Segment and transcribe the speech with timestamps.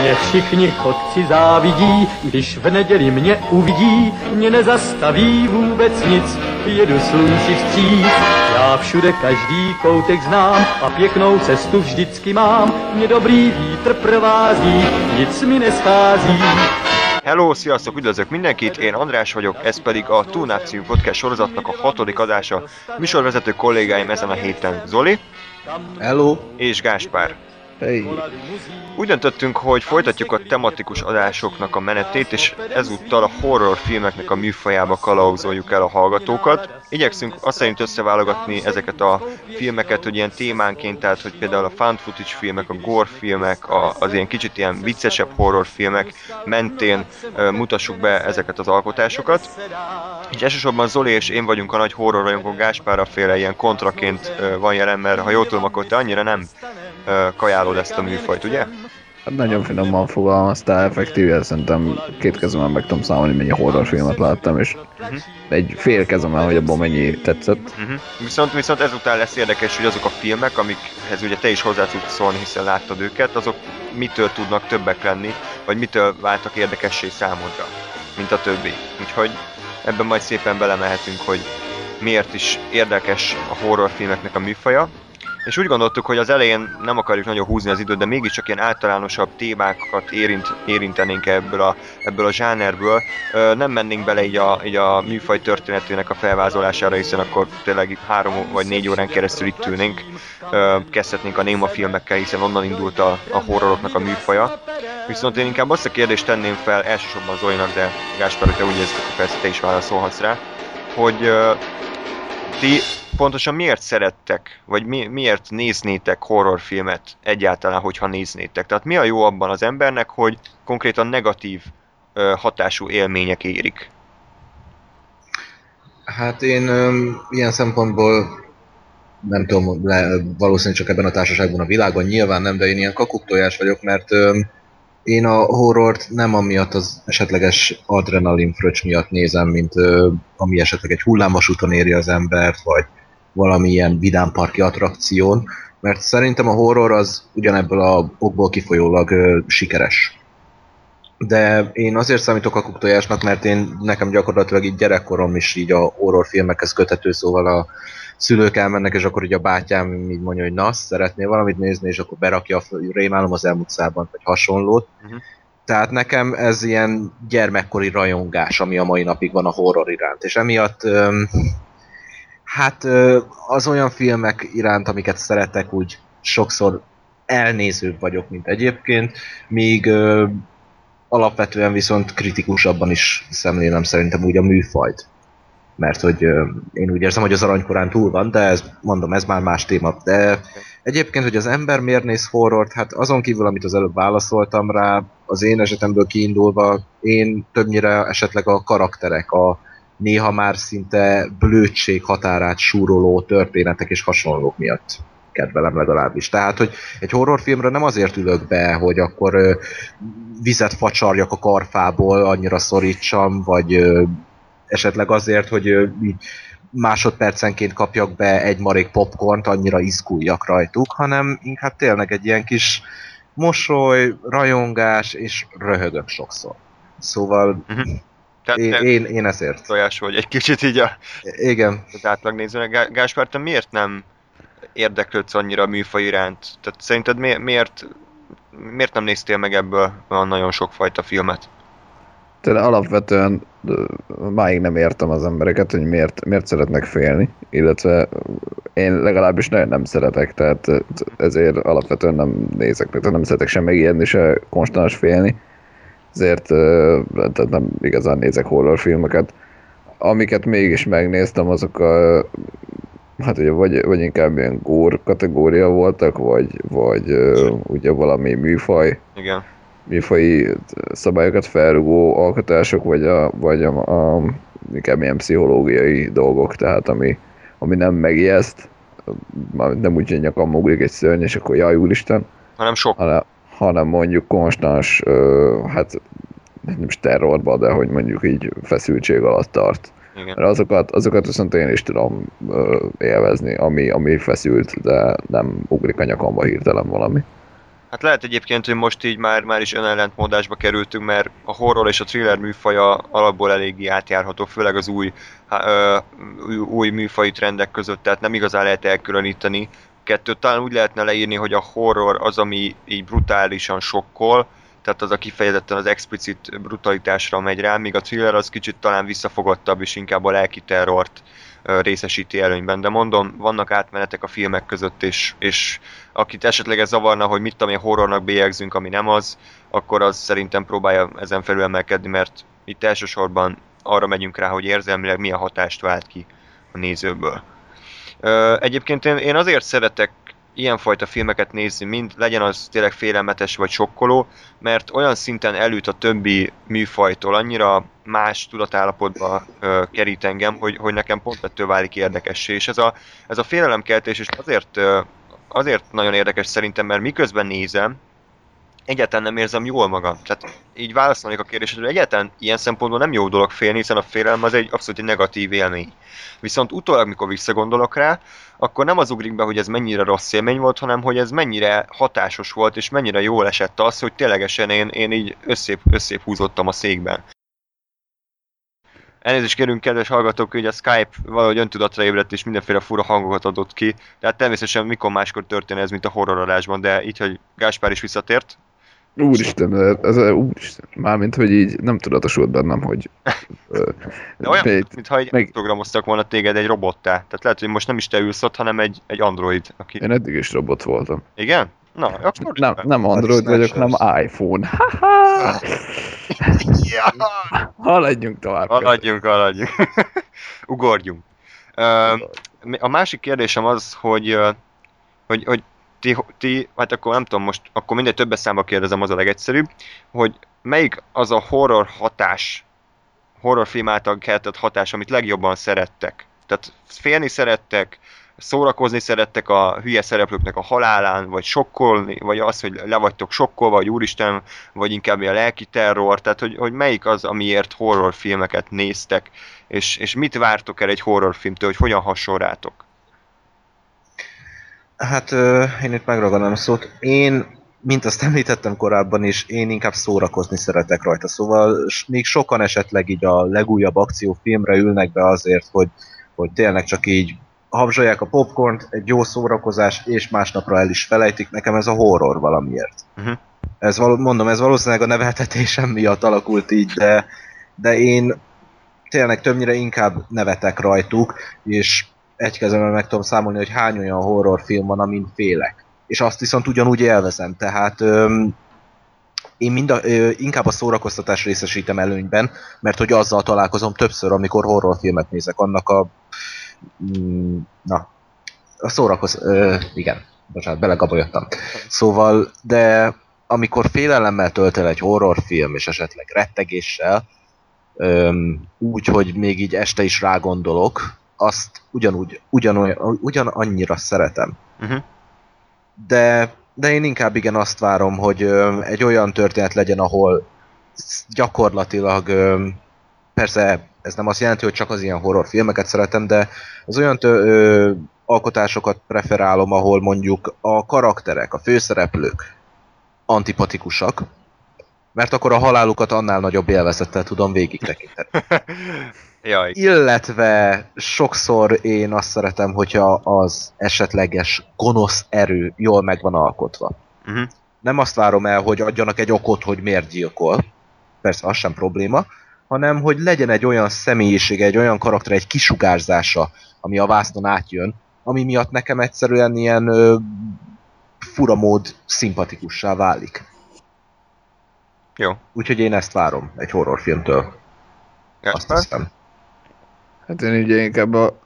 [0.00, 7.54] Mě všichni chodci závidí, když v neděli mě uvidí, mě nezastaví vůbec nic, jedu slunci
[7.54, 8.06] vstříc.
[8.54, 14.84] Já všude každý koutek znám a pěknou cestu vždycky mám, mě dobrý vítr provází,
[15.18, 16.42] nic mi neschází.
[17.24, 20.24] Hello, sziasztok, üdvözlök mindenkit, én András vagyok, ez pedig a
[20.64, 22.62] című podcast sorozatnak a hatodik adása.
[22.98, 25.18] Műsorvezető kollégáim ezen a héten Zoli.
[25.98, 26.36] Hello.
[26.56, 27.36] És Gáspár.
[27.78, 28.08] Hey.
[28.96, 34.34] Úgy döntöttünk, hogy folytatjuk a tematikus adásoknak a menetét, és ezúttal a horror filmeknek a
[34.34, 36.68] műfajába kalauzoljuk el a hallgatókat.
[36.88, 39.22] Igyekszünk azt szerint összeválogatni ezeket a
[39.56, 43.94] filmeket, hogy ilyen témánként, tehát hogy például a found footage filmek, a gore filmek, a,
[43.98, 46.14] az ilyen kicsit ilyen viccesebb horror filmek
[46.44, 47.04] mentén
[47.36, 49.48] uh, mutassuk be ezeket az alkotásokat.
[50.30, 54.32] És elsősorban Zoli és én vagyunk a nagy horror rajongó Gáspár a féle ilyen kontraként
[54.38, 56.48] uh, van jelen, mert ha jól tudom, akkor te annyira nem
[57.36, 58.66] kajálod ezt a műfajt, ugye?
[59.24, 64.76] Hát nagyon finoman fogalmaztál, effektíve szerintem két kezemben meg tudom számolni, mennyi horrorfilmet láttam, és
[65.00, 65.18] uh-huh.
[65.48, 67.74] egy fél kezemben, hogy abban mennyi tetszett.
[67.78, 68.00] Uh-huh.
[68.18, 72.14] Viszont, viszont ezután lesz érdekes, hogy azok a filmek, amikhez ugye te is hozzá tudsz
[72.14, 73.56] szólni, hiszen láttad őket, azok
[73.92, 77.66] mitől tudnak többek lenni, vagy mitől váltak érdekessé számodra,
[78.16, 78.72] mint a többi.
[79.00, 79.30] Úgyhogy
[79.84, 81.40] ebben majd szépen belemehetünk, hogy
[81.98, 84.88] miért is érdekes a horrorfilmeknek a műfaja,
[85.46, 88.60] és úgy gondoltuk, hogy az elején nem akarjuk nagyon húzni az időt, de mégiscsak ilyen
[88.60, 93.02] általánosabb témákat érint, érintenénk ebből a, ebből a zsánerből.
[93.32, 98.52] Nem mennénk bele így a, így a műfaj történetének a felvázolására, hiszen akkor tényleg három
[98.52, 100.02] vagy négy órán keresztül itt ülnénk.
[100.90, 104.60] Kezdhetnénk a Néma filmekkel, hiszen onnan indult a, a horroroknak a műfaja.
[105.06, 108.78] Viszont én inkább azt a kérdést tenném fel elsősorban Zolinak, de Gáspár, hogy te úgy
[108.78, 110.38] érzed, akkor persze te is válaszolhatsz rá,
[110.94, 111.30] hogy
[112.58, 112.82] ti
[113.16, 118.66] pontosan miért szerettek, vagy mi, miért néznétek horrorfilmet egyáltalán, hogyha néznétek?
[118.66, 121.64] Tehát mi a jó abban az embernek, hogy konkrétan negatív
[122.12, 123.90] ö, hatású élmények érik?
[126.04, 128.44] Hát én ö, ilyen szempontból
[129.20, 130.08] nem tudom, le,
[130.38, 134.12] valószínűleg csak ebben a társaságban a világon nyilván nem, de én ilyen kakuktojás vagyok, mert
[134.12, 134.40] ö,
[135.06, 140.90] én a horrort nem amiatt az esetleges adrenalin fröccs miatt nézem, mint ö, ami esetleg
[140.90, 142.84] egy hullámvasúton éri az embert, vagy
[143.32, 145.44] valamilyen vidámparki attrakción,
[145.80, 150.18] mert szerintem a horror az ugyanebből a okból kifolyólag ö, sikeres.
[151.18, 155.78] De én azért számítok a kuktojásnak, mert én nekem gyakorlatilag így gyerekkorom is így a
[155.78, 157.66] horrorfilmekhez kötető, szóval a
[158.16, 161.98] szülők elmennek, és akkor így a bátyám így mondja, hogy na, szeretnél valamit nézni, és
[161.98, 162.62] akkor berakja a
[162.92, 164.88] rémálom az elmúcában, vagy hasonlót.
[165.04, 165.20] Uh-huh.
[165.64, 170.36] Tehát nekem ez ilyen gyermekkori rajongás, ami a mai napig van a horror iránt, és
[170.36, 171.28] emiatt öm,
[172.44, 172.84] hát
[173.46, 176.82] az olyan filmek iránt, amiket szeretek, úgy sokszor
[177.26, 179.12] elnézőbb vagyok, mint egyébként,
[179.48, 180.26] míg ö,
[181.08, 185.06] alapvetően viszont kritikusabban is szemlélem szerintem úgy a műfajt.
[185.76, 186.22] Mert hogy
[186.72, 189.96] én úgy érzem, hogy az aranykorán túl van, de ez, mondom, ez már más téma.
[190.04, 190.40] De
[190.82, 195.02] egyébként, hogy az ember miért néz horrort, hát azon kívül, amit az előbb válaszoltam rá,
[195.26, 199.58] az én esetemből kiindulva, én többnyire esetleg a karakterek, a,
[199.96, 204.98] néha már szinte blödség határát súroló történetek és hasonlók miatt
[205.32, 206.28] kedvelem legalábbis.
[206.28, 206.70] Tehát, hogy
[207.00, 209.54] egy horrorfilmre nem azért ülök be, hogy akkor ö,
[210.42, 214.02] vizet facsarjak a karfából, annyira szorítsam, vagy ö,
[214.66, 215.66] esetleg azért, hogy
[216.02, 216.14] így
[216.70, 222.82] másodpercenként kapjak be egy marék popcornt, annyira izguljak rajtuk, hanem inkább tényleg egy ilyen kis
[223.34, 226.54] mosoly, rajongás, és röhögök sokszor.
[226.98, 227.92] Szóval uh-huh.
[228.46, 229.66] Tehát én, én, én ezért.
[229.66, 231.84] Tojás vagy egy kicsit így a, Igen.
[231.92, 232.90] az átlagnézőnek.
[232.92, 234.04] Gáspár, te miért nem
[234.72, 236.46] érdeklődsz annyira a műfaj iránt?
[236.60, 237.86] Tehát szerinted mi, miért,
[238.50, 241.48] miért nem néztél meg ebből olyan nagyon sokfajta filmet?
[242.40, 243.42] Tehát alapvetően
[244.34, 248.08] máig nem értem az embereket, hogy miért, miért szeretnek félni, illetve
[248.72, 250.66] én legalábbis nagyon nem szeretek, tehát
[251.16, 255.36] ezért alapvetően nem nézek, tehát nem szeretek sem megijedni, se konstans félni
[256.16, 256.46] ezért
[257.12, 259.34] tehát nem igazán nézek horrorfilmeket.
[259.98, 262.24] Amiket mégis megnéztem, azok a
[263.18, 267.16] hát ugye vagy, vagy inkább ilyen gór kategória voltak, vagy, vagy
[267.62, 268.98] ugye valami műfaj.
[269.16, 269.42] Igen.
[269.88, 270.48] Műfai
[270.92, 274.22] szabályokat felrugó alkotások, vagy, a, vagy a, a,
[274.74, 277.18] inkább ilyen pszichológiai dolgok, tehát ami,
[277.58, 278.68] ami nem megijeszt,
[279.52, 282.26] nem úgy, hogy nyakam ugrik egy szörny, és akkor jaj úristen.
[282.56, 282.96] Hanem sok.
[282.96, 283.22] Hanem,
[283.56, 285.02] hanem mondjuk konstans,
[285.66, 286.00] hát
[286.60, 289.92] nem is terrorba, de hogy mondjuk így feszültség alatt tart.
[290.14, 290.34] Igen.
[290.36, 292.26] Mert azokat, azokat viszont én is tudom
[292.98, 297.20] élvezni, ami, ami feszült, de nem ugrik a nyakamba hirtelen valami.
[297.90, 302.00] Hát lehet egyébként, hogy most így már, már is önellentmódásba kerültünk, mert a horror és
[302.00, 305.12] a thriller műfaja alapból eléggé átjárható, főleg az új,
[305.50, 305.98] ö,
[306.68, 309.68] új, műfai trendek között, tehát nem igazán lehet elkülöníteni.
[310.04, 314.46] Kettőt talán úgy lehetne leírni, hogy a horror az, ami így brutálisan sokkol,
[314.82, 319.06] tehát az a kifejezetten az explicit brutalitásra megy rá, míg a thriller az kicsit talán
[319.06, 321.22] visszafogottabb, és inkább a lelki terrort
[321.66, 322.80] részesíti előnyben.
[322.80, 325.80] De mondom, vannak átmenetek a filmek között, és, és
[326.12, 329.38] akit esetleg ez zavarna, hogy mit tudom én horrornak bélyegzünk, ami nem az,
[329.70, 335.18] akkor az szerintem próbálja ezen felül emelkedni, mert itt elsősorban arra megyünk rá, hogy érzelmileg
[335.18, 336.26] milyen hatást vált ki
[336.72, 337.42] a nézőből.
[338.58, 340.10] Egyébként én, én azért szeretek
[340.56, 344.26] ilyenfajta filmeket nézni, mind legyen az tényleg félelmetes vagy sokkoló,
[344.58, 350.94] mert olyan szinten elüt a többi műfajtól, annyira más tudatállapotba ö, kerít engem, hogy, hogy
[350.94, 352.54] nekem pont ettől válik érdekessé.
[352.54, 352.94] És ez a,
[353.26, 355.00] ez a félelemkeltés is azért, ö,
[355.48, 357.96] azért nagyon érdekes szerintem, mert miközben nézem,
[358.86, 360.18] egyáltalán nem érzem jól magam.
[360.24, 364.02] Tehát így válaszolnék a kérdésre, hogy egyáltalán ilyen szempontból nem jó dolog félni, hiszen a
[364.02, 365.92] félelem az egy abszolút egy negatív élmény.
[366.40, 368.20] Viszont utólag, mikor visszagondolok rá,
[368.56, 371.86] akkor nem az ugrik be, hogy ez mennyire rossz élmény volt, hanem hogy ez mennyire
[371.88, 376.66] hatásos volt, és mennyire jól esett az, hogy ténylegesen én, én így összép, összép húzottam
[376.66, 377.24] a székben.
[379.26, 383.72] Elnézést kérünk, kedves hallgatók, hogy a Skype valahogy öntudatra ébredt, és mindenféle fura hangokat adott
[383.72, 383.94] ki.
[384.20, 388.58] Tehát természetesen mikor máskor történne ez, mint a horroradásban, de így, hogy Gáspár is visszatért.
[389.16, 390.88] Úristen, ez, ez úristen.
[390.94, 393.10] Mármint, hogy így nem tudatosult bennem, hogy...
[394.38, 397.10] De olyan, még- mintha egy meg- programoztak volna téged egy robottá.
[397.12, 399.66] Tehát lehet, hogy most nem is te ülsz ott, hanem egy, egy android.
[399.76, 399.98] Aki...
[399.98, 401.22] Én eddig is robot voltam.
[401.34, 401.66] Igen?
[401.92, 402.52] Na, akkor...
[402.58, 404.70] Nem, nem Android vagyok, hanem iPhone.
[406.82, 407.12] Ja.
[407.78, 408.68] Haladjunk tovább.
[408.68, 409.70] Haladjunk, haladjunk.
[410.66, 411.22] Ugorjunk.
[412.78, 414.38] A másik kérdésem az, hogy,
[415.26, 415.62] hogy, hogy
[416.00, 419.66] ti, ti, hát akkor nem tudom, most akkor mindegy többes számba kérdezem, az a legegyszerűbb,
[420.10, 422.64] hogy melyik az a horror hatás,
[423.40, 426.26] horrorfilm által keltett hatás, amit legjobban szerettek?
[426.46, 427.98] Tehát félni szerettek,
[428.36, 433.76] szórakozni szerettek a hülye szereplőknek a halálán, vagy sokkolni, vagy az, hogy le vagytok sokkolva,
[433.76, 434.42] vagy úristen,
[434.72, 439.30] vagy inkább a lelki terror, tehát hogy, hogy melyik az, amiért horrorfilmeket néztek,
[439.68, 442.85] és, és mit vártok el egy horrorfilmtől, hogy hogyan hason rátok?
[444.96, 445.32] Hát
[445.82, 446.90] én itt megragadom a szót.
[446.98, 447.46] Én,
[447.80, 451.28] mint azt említettem korábban is, én inkább szórakozni szeretek rajta.
[451.28, 455.88] Szóval még sokan esetleg így a legújabb akciófilmre ülnek be azért, hogy,
[456.34, 457.34] hogy tényleg csak így
[457.68, 461.50] habzsolják a popcornt, egy jó szórakozás, és másnapra el is felejtik.
[461.50, 462.94] Nekem ez a horror valamiért.
[463.14, 463.32] Mhm.
[463.78, 467.26] Ez val- mondom, ez valószínűleg a neveltetésem miatt alakult így, de,
[467.74, 468.34] de én
[469.08, 471.34] tényleg többnyire inkább nevetek rajtuk,
[471.64, 475.84] és egy kezemben meg tudom számolni, hogy hány olyan horrorfilm van, amin félek.
[476.06, 478.54] És azt viszont ugyanúgy élvezem, tehát öm,
[479.56, 482.50] én mind a, ö, inkább a szórakoztatás részesítem előnyben,
[482.80, 486.06] mert hogy azzal találkozom többször, amikor horrorfilmet nézek, annak a...
[487.18, 488.08] Mm, na,
[488.78, 489.38] a szórakoz...
[489.42, 491.46] Ö, igen, bocsánat, belegabolyodtam.
[491.88, 493.14] Szóval, de
[493.46, 497.24] amikor félelemmel tölt el egy horrorfilm, és esetleg rettegéssel,
[497.96, 504.52] öm, úgy, hogy még így este is rágondolok, azt ugyanúgy, ugyanolyan, ugyanannyira szeretem.
[504.80, 505.02] Uh-huh.
[506.06, 510.46] De, de én inkább igen azt várom, hogy öm, egy olyan történet legyen, ahol
[511.28, 512.74] gyakorlatilag, öm,
[513.34, 516.48] persze ez nem azt jelenti, hogy csak az ilyen horrorfilmeket szeretem, de
[516.86, 517.92] az olyan tö, ö,
[518.26, 522.54] alkotásokat preferálom, ahol mondjuk a karakterek, a főszereplők
[523.26, 524.22] antipatikusak,
[525.16, 528.28] mert akkor a halálukat annál nagyobb élvezettel tudom végig tekinteni.
[529.42, 536.90] Jaj, Illetve sokszor én azt szeretem, hogyha az esetleges gonosz erő jól meg van alkotva.
[537.26, 537.48] uh-huh.
[537.80, 540.64] Nem azt várom el, hogy adjanak egy okot, hogy miért gyilkol,
[541.20, 542.26] persze az sem probléma,
[542.68, 547.94] hanem hogy legyen egy olyan személyisége, egy olyan karakter, egy kisugárzása, ami a vásznon átjön,
[548.22, 550.16] ami miatt nekem egyszerűen ilyen ö,
[551.18, 553.54] furamód szimpatikussá válik.
[555.16, 555.32] Jó.
[555.52, 557.38] Úgyhogy én ezt várom egy horrorfilmtől.
[557.38, 557.54] Azt
[558.40, 558.78] Gáspár?
[558.78, 559.08] hiszem.
[560.26, 561.38] Hát én ugye inkább a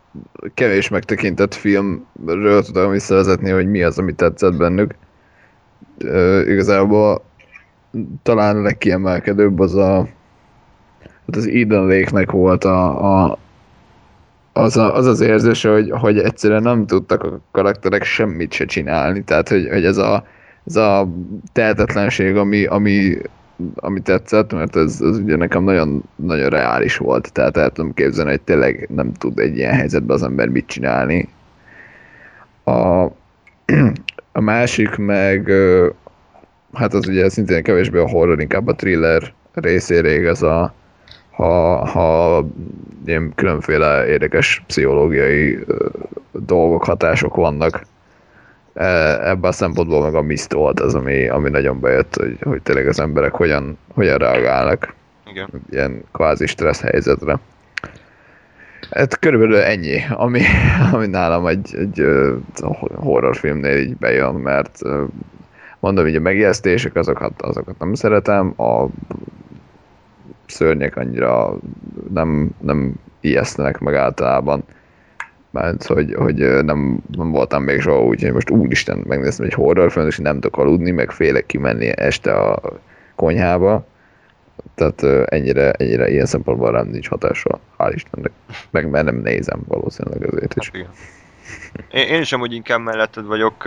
[0.55, 4.95] kevés megtekintett filmről tudom visszavezetni, hogy mi az, ami tetszett bennük.
[5.99, 7.25] Ö, igazából
[8.23, 10.09] talán a legkiemelkedőbb az a
[11.01, 13.39] hát az Eden Lake-nek volt a, a
[14.53, 19.25] az, a, az az érzése, hogy, hogy egyszerűen nem tudtak a karakterek semmit se csinálni,
[19.25, 20.25] tehát hogy, hogy ez, a,
[20.67, 21.09] ez a
[21.53, 23.19] tehetetlenség, ami, ami
[23.75, 28.31] ami tetszett, mert ez, ez ugye nekem nagyon, nagyon reális volt, tehát el tudom képzelni,
[28.31, 31.29] hogy tényleg nem tud egy ilyen helyzetben az ember mit csinálni.
[32.65, 32.71] A,
[34.33, 35.51] a másik meg,
[36.73, 40.75] hát az ugye szintén kevésbé a horror, inkább a thriller részére igaz a,
[41.31, 42.47] ha, ha
[43.07, 45.59] ilyen különféle érdekes pszichológiai
[46.33, 47.83] dolgok, hatások vannak.
[48.81, 52.63] E, Ebben a szempontból meg a Mist volt az, ami, ami nagyon bejött, hogy, hogy
[52.63, 54.95] tényleg az emberek hogyan, hogyan reagálnak
[55.31, 55.49] Igen.
[55.71, 57.39] ilyen kvázi stressz helyzetre.
[58.91, 60.41] Hát körülbelül ennyi, ami,
[60.93, 62.05] ami nálam egy, egy
[62.95, 64.79] horrorfilmnél így bejön, mert
[65.79, 68.87] mondom, így a megijesztések, azokat, azokat nem szeretem, a
[70.47, 71.57] szörnyek annyira
[72.13, 74.65] nem, nem ijesztenek meg általában.
[75.51, 80.11] Mert hogy, hogy nem, nem voltam még soha úgy, hogy most úristen megnéztem egy horrorfilmet,
[80.11, 82.61] és nem tudok aludni, meg félek kimenni este a
[83.15, 83.87] konyhába.
[84.75, 88.33] Tehát ennyire, ennyire ilyen szempontból rám nincs hatása, hál' Istennek.
[88.71, 90.71] Meg mert nem nézem valószínűleg ezért is.
[90.71, 90.87] Hát.
[91.93, 93.65] Én, én is amúgy inkább melletted vagyok,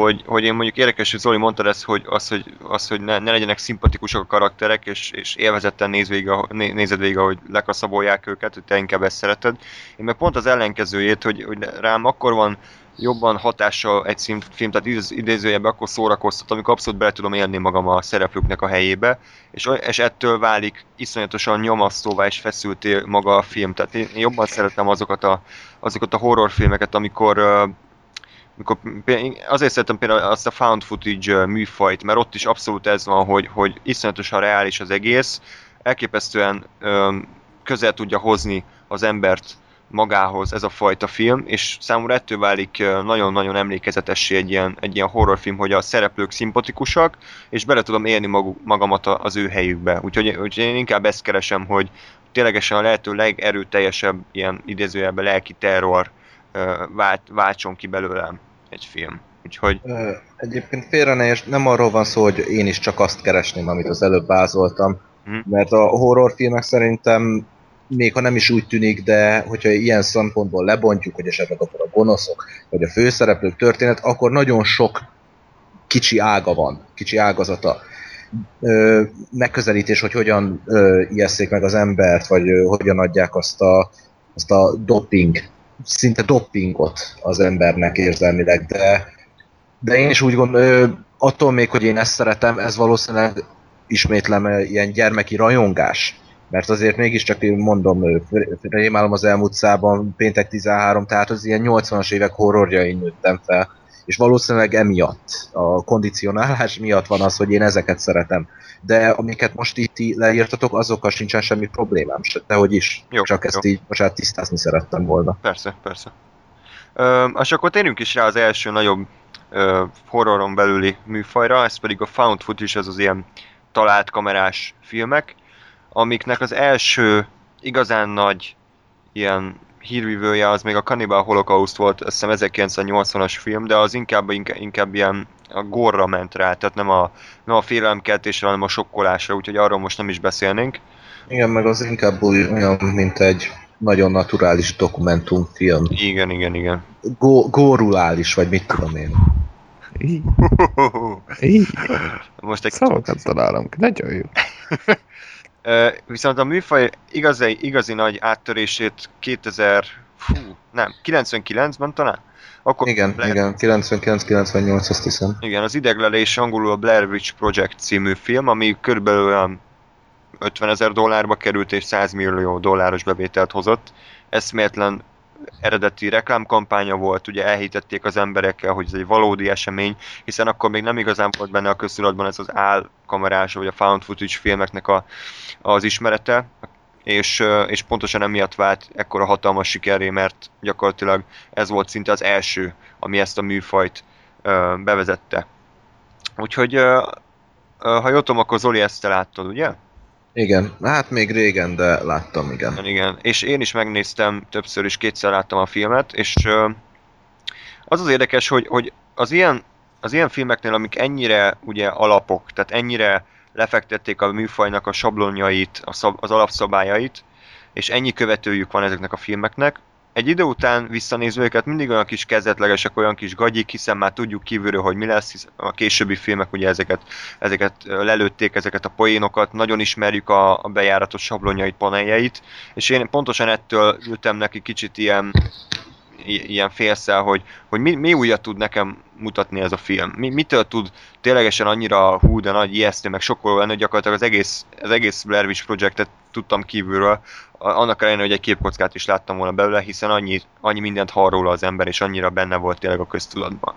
[0.00, 3.18] hogy, hogy én mondjuk érdekes, hogy Zoli mondtad ezt, hogy az, hogy, az, hogy ne,
[3.18, 8.26] ne legyenek szimpatikusak a karakterek, és, és élvezetten néz végig, né, nézed végig, ahogy lekaszabolják
[8.26, 9.56] őket, hogy te inkább ezt szereted.
[9.96, 12.58] Én meg pont az ellenkezőjét, hogy, hogy rám akkor van
[12.96, 17.58] jobban hatása egy szín- film, tehát idéz- idézőjelben akkor szórakoztat, amikor abszolút bele tudom élni
[17.58, 19.18] magam a szereplőknek a helyébe,
[19.50, 23.74] és, és ettől válik iszonyatosan nyomasztóvá és feszülté maga a film.
[23.74, 25.42] Tehát én, jobban szeretem azokat a,
[25.78, 27.64] azokat a horrorfilmeket, amikor ö,
[28.54, 28.76] mikor,
[29.48, 33.48] azért szeretem például azt a found footage műfajt, mert ott is abszolút ez van, hogy,
[33.52, 35.40] hogy iszonyatosan reális az egész,
[35.82, 37.16] elképesztően ö,
[37.62, 39.56] közel tudja hozni az embert
[39.88, 45.08] magához ez a fajta film, és számomra ettől válik nagyon-nagyon emlékezetessé egy ilyen, egy ilyen
[45.08, 47.18] horrorfilm, hogy a szereplők szimpatikusak,
[47.50, 50.00] és bele tudom élni maguk, magamat az ő helyükbe.
[50.02, 51.90] Úgyhogy, úgyhogy én inkább ezt keresem, hogy
[52.32, 56.10] ténylegesen a lehető legerőteljesebb ilyen idézőjelben lelki terror
[56.94, 58.38] vált, váltson ki belőlem
[58.70, 59.20] egy film.
[59.46, 63.20] Úgyhogy Ö, Egyébként félre ne érts, nem arról van szó, hogy én is csak azt
[63.20, 65.36] keresném, amit az előbb vázoltam, Mhm.
[65.50, 67.46] mert a horrorfilmek szerintem
[67.86, 71.88] még ha nem is úgy tűnik, de hogyha ilyen szempontból lebontjuk, hogy esetleg akkor a
[71.92, 75.02] gonoszok, vagy a főszereplők történet, akkor nagyon sok
[75.86, 77.76] kicsi ága van, kicsi ágazata.
[78.60, 83.90] Ö, megközelítés, hogy hogyan ö, ijesszék meg az embert, vagy ö, hogyan adják azt a,
[84.34, 85.36] azt a doping,
[85.84, 89.12] szinte dopingot az embernek érzelmileg, de
[89.84, 93.44] de én is úgy gondolom, attól még, hogy én ezt szeretem, ez valószínűleg
[93.86, 96.18] ismétlem ilyen gyermeki rajongás.
[96.50, 98.22] Mert azért mégiscsak én mondom,
[98.60, 103.68] rémálom az elmúlt szában, péntek 13, tehát az ilyen 80-as évek horrorjain nőttem fel.
[104.04, 108.48] És valószínűleg emiatt, a kondicionálás miatt van az, hogy én ezeket szeretem.
[108.86, 113.04] De amiket most itt leírtatok, azokkal sincsen semmi problémám, se, dehogy is.
[113.10, 113.70] Jó, Csak ezt jó.
[113.70, 115.36] így, bocsánat, tisztázni szerettem volna.
[115.40, 116.12] persze, persze.
[116.94, 119.06] Ö, és akkor térjünk is rá az első nagyobb
[119.50, 123.24] ö, horroron belüli műfajra, ez pedig a found footage, ez az ilyen
[123.72, 125.34] talált kamerás filmek,
[125.92, 127.26] amiknek az első
[127.60, 128.56] igazán nagy
[129.12, 134.30] ilyen hírvívője az még a Cannibal Holocaust volt, azt hiszem 1980-as film, de az inkább,
[134.30, 137.10] inkább, inkább ilyen a gorra ment rá, tehát nem a,
[137.44, 140.78] nem a félelemkeltésre, hanem a sokkolásra, úgyhogy arról most nem is beszélnénk.
[141.28, 145.84] Igen, meg az inkább úgy olyan, mint egy nagyon naturális dokumentumfilm.
[145.88, 146.84] Igen, igen, igen.
[147.18, 149.14] Go- górulális, vagy mit tudom én.
[152.40, 154.22] Most egy Szavakat találom nagyon jó.
[156.06, 159.84] Viszont a műfaj igazi, igazi nagy áttörését 2000,
[160.16, 160.34] fú,
[160.72, 162.18] nem, 99-ben talán?
[162.62, 165.36] Akkor Igen, Blair- igen, 99-98 azt hiszem.
[165.40, 169.60] Igen, az ideglelés angolul a Blair Witch Project című film, ami körülbelül olyan
[170.38, 173.92] 50 ezer dollárba került és 100 millió dolláros bevételt hozott.
[174.28, 175.02] Eszméletlen
[175.60, 180.82] eredeti reklámkampánya volt, ugye elhitették az emberekkel, hogy ez egy valódi esemény, hiszen akkor még
[180.82, 185.04] nem igazán volt benne a köztudatban ez az álkamerás, vagy a found footage filmeknek a,
[185.62, 186.46] az ismerete,
[187.04, 192.74] és, és pontosan emiatt vált ekkora hatalmas sikeré, mert gyakorlatilag ez volt szinte az első,
[192.98, 194.04] ami ezt a műfajt
[194.76, 195.46] bevezette.
[196.36, 196.74] Úgyhogy,
[197.78, 199.74] ha jól tudom, akkor Zoli ezt te láttad, ugye?
[200.34, 202.86] Igen, hát még régen, de láttam, igen.
[202.86, 203.18] Igen.
[203.22, 206.34] És én is megnéztem, többször is kétszer láttam a filmet, és
[207.84, 209.62] az az érdekes, hogy, hogy az, ilyen,
[210.00, 215.92] az ilyen filmeknél, amik ennyire ugye alapok, tehát ennyire lefektették a műfajnak a sablonjait, a
[215.92, 217.24] szab, az alapszabályait,
[217.72, 219.78] és ennyi követőjük van ezeknek a filmeknek,
[220.14, 224.42] egy idő után visszanézve őket mindig olyan kis kezdetlegesek, olyan kis gagyik, hiszen már tudjuk
[224.42, 227.00] kívülről, hogy mi lesz, a későbbi filmek ugye ezeket,
[227.38, 232.42] ezeket lelőtték, ezeket a poénokat, nagyon ismerjük a, a bejáratos sablonjait, paneljeit,
[232.74, 235.32] és én pontosan ettől ültem neki kicsit ilyen,
[236.26, 240.12] ilyen félszel, hogy, hogy mi, mi újat tud nekem mutatni ez a film.
[240.16, 240.90] Mi, mitől tud
[241.20, 245.22] ténylegesen annyira hú, de nagy ijesztő, meg sokkoló lenni, hogy gyakorlatilag az egész, az egész
[245.22, 247.20] Blair Witch Projectet tudtam kívülről,
[247.58, 251.50] annak ellenére, hogy egy képkockát is láttam volna belőle, hiszen annyi, annyi mindent hall róla
[251.50, 253.74] az ember, és annyira benne volt tényleg a köztudatban.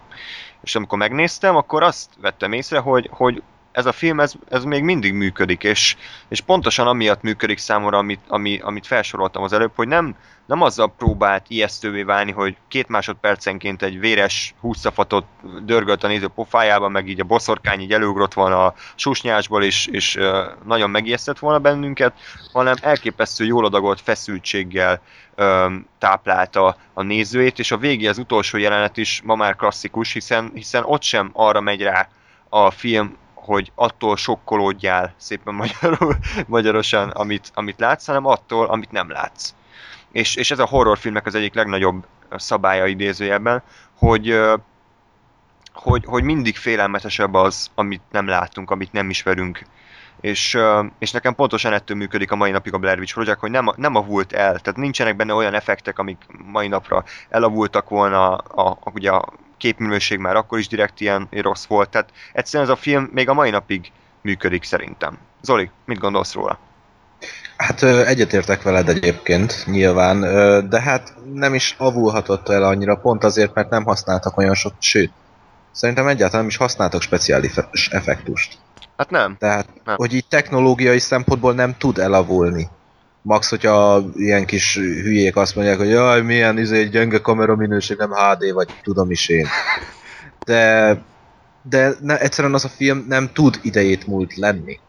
[0.62, 4.84] És amikor megnéztem, akkor azt vettem észre, hogy, hogy ez a film, ez, ez még
[4.84, 5.96] mindig működik, és,
[6.28, 10.16] és pontosan amiatt működik számomra, amit, ami, amit felsoroltam az előbb, hogy nem,
[10.48, 15.26] nem azzal próbált ijesztővé válni, hogy két másodpercenként egy véres húszafatot
[15.64, 20.20] dörgölt a néző pofájába, meg így a boszorkány így előugrott volna a susnyásból, és, és
[20.66, 22.14] nagyon megijesztett volna bennünket,
[22.54, 25.02] hanem elképesztő jól adagolt feszültséggel
[25.38, 30.52] um, táplálta a nézőét, és a végé az utolsó jelenet is ma már klasszikus, hiszen,
[30.54, 32.10] hiszen ott sem arra megy rá
[32.50, 36.16] a film, hogy attól sokkolódjál szépen magyarul,
[36.48, 39.54] magyarosan, amit, amit látsz, hanem attól, amit nem látsz.
[40.18, 43.64] És, és ez a horrorfilmek az egyik legnagyobb szabálya idézőjelben,
[43.98, 44.40] hogy,
[45.74, 49.62] hogy, hogy mindig félelmetesebb az, amit nem látunk, amit nem ismerünk.
[50.22, 50.58] És,
[51.00, 53.96] és nekem pontosan ettől működik a mai napig a Blair Witch Project, hogy nem, nem
[53.96, 59.12] avult el, tehát nincsenek benne olyan effektek, amik mai napra elavultak volna a, a, ugye
[59.12, 63.30] a képminőség már akkor is direkt ilyen rossz volt, tehát egyszerűen ez a film még
[63.30, 65.18] a mai napig működik szerintem.
[65.42, 66.60] Zoli, mit gondolsz róla?
[67.58, 70.20] Hát egyetértek veled egyébként, nyilván,
[70.70, 75.12] de hát nem is avulhatott el annyira, pont azért, mert nem használtak olyan sok, sőt,
[75.72, 77.52] szerintem egyáltalán nem is használtak speciális
[77.90, 78.58] effektust.
[78.98, 79.36] Hát nem.
[79.40, 79.96] Tehát, nem.
[79.96, 82.70] hogy így technológiai szempontból nem tud elavulni.
[83.22, 88.12] Max, hogyha ilyen kis hülyék azt mondják, hogy jaj, milyen izé, gyenge kamera minőség, nem
[88.12, 89.48] HD, vagy tudom is én.
[90.46, 90.98] De,
[91.62, 94.80] de ne, egyszerűen az a film nem tud idejét múlt lenni.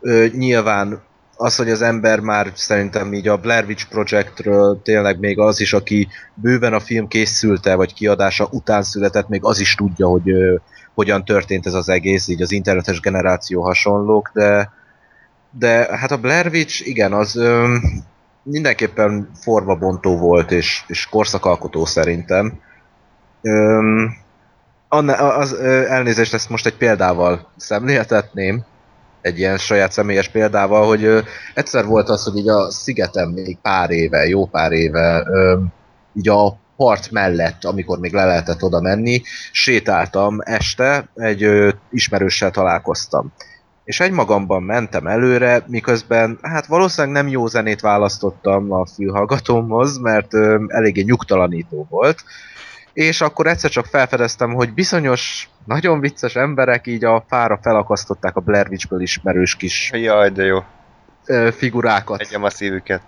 [0.00, 1.02] Ö, nyilván
[1.40, 5.72] az, hogy az ember már szerintem így a Blair Witch Projectről tényleg még az is,
[5.72, 10.54] aki bőven a film készülte, vagy kiadása után született, még az is tudja, hogy ö,
[10.94, 14.76] hogyan történt ez az egész, így az internetes generáció hasonlók, de
[15.50, 17.76] de hát a Blair Witch, igen, az ö,
[18.42, 22.60] mindenképpen formabontó volt, és, és korszakalkotó szerintem.
[23.42, 24.04] Ö,
[24.88, 28.64] az, ö, elnézést, ezt most egy példával szemléltetném,
[29.20, 31.20] egy ilyen saját személyes példával, hogy ö,
[31.54, 35.60] egyszer volt az, hogy így a szigeten még pár éve, jó pár éve, ö,
[36.14, 42.50] így a part mellett, amikor még le lehetett oda menni, sétáltam este, egy ö, ismerőssel
[42.50, 43.32] találkoztam.
[43.84, 50.64] És egymagamban mentem előre, miközben hát valószínűleg nem jó zenét választottam a fülhallgatómhoz, mert ö,
[50.68, 52.24] eléggé nyugtalanító volt,
[52.92, 58.40] és akkor egyszer csak felfedeztem, hogy bizonyos nagyon vicces emberek így a fára felakasztották a
[58.40, 60.58] Blair Witch-ből ismerős kis Jaj, de jó.
[61.52, 62.20] Figurákat.
[62.20, 63.02] Egyem a szívüket.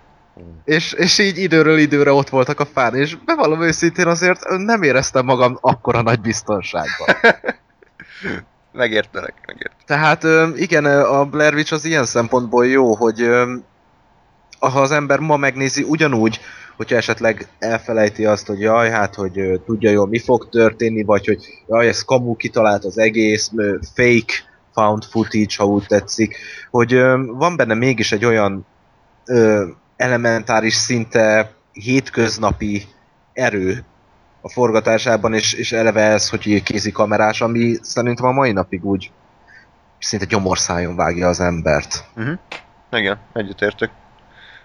[0.63, 5.25] És, és így időről időre ott voltak a fán, és bevallom őszintén azért nem éreztem
[5.25, 7.15] magam akkora nagy biztonságban.
[8.71, 9.85] Megértelek, megértelek.
[9.85, 10.23] Tehát
[10.57, 13.29] igen, a Blair Witch az ilyen szempontból jó, hogy
[14.59, 16.39] ha az ember ma megnézi ugyanúgy,
[16.81, 21.45] hogyha esetleg elfelejti azt, hogy jaj, hát, hogy tudja jól mi fog történni, vagy hogy
[21.67, 23.51] jaj, ez kamu kitalált az egész,
[23.93, 24.33] fake
[24.73, 26.37] found footage, ha úgy tetszik,
[26.71, 26.93] hogy
[27.27, 28.65] van benne mégis egy olyan
[29.95, 32.87] elementáris, szinte hétköznapi
[33.33, 33.85] erő,
[34.41, 39.11] a forgatásában, és, és eleve ez, hogy kézi kamerás, ami szerintem a mai napig úgy
[39.99, 42.05] szinte gyomorszájon vágja az embert.
[42.15, 42.37] Uh-huh.
[42.91, 43.91] Igen, egyetértek.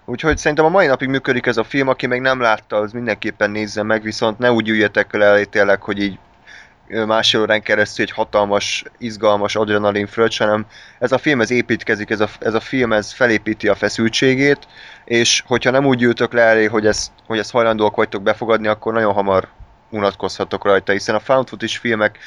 [0.09, 3.51] Úgyhogy szerintem a mai napig működik ez a film, aki még nem látta, az mindenképpen
[3.51, 6.19] nézze meg, viszont ne úgy üljetek le tényleg, hogy így
[7.07, 10.67] másfél órán keresztül egy hatalmas, izgalmas adrenalin fröccs, hanem
[10.99, 14.59] ez a film ez építkezik, ez a, ez a film ez felépíti a feszültségét,
[15.05, 18.93] és hogyha nem úgy ültök le elé, hogy ezt, hogy ezt hajlandóak vagytok befogadni, akkor
[18.93, 19.49] nagyon hamar
[19.91, 22.19] unatkozhatok rajta, hiszen a found footage filmek,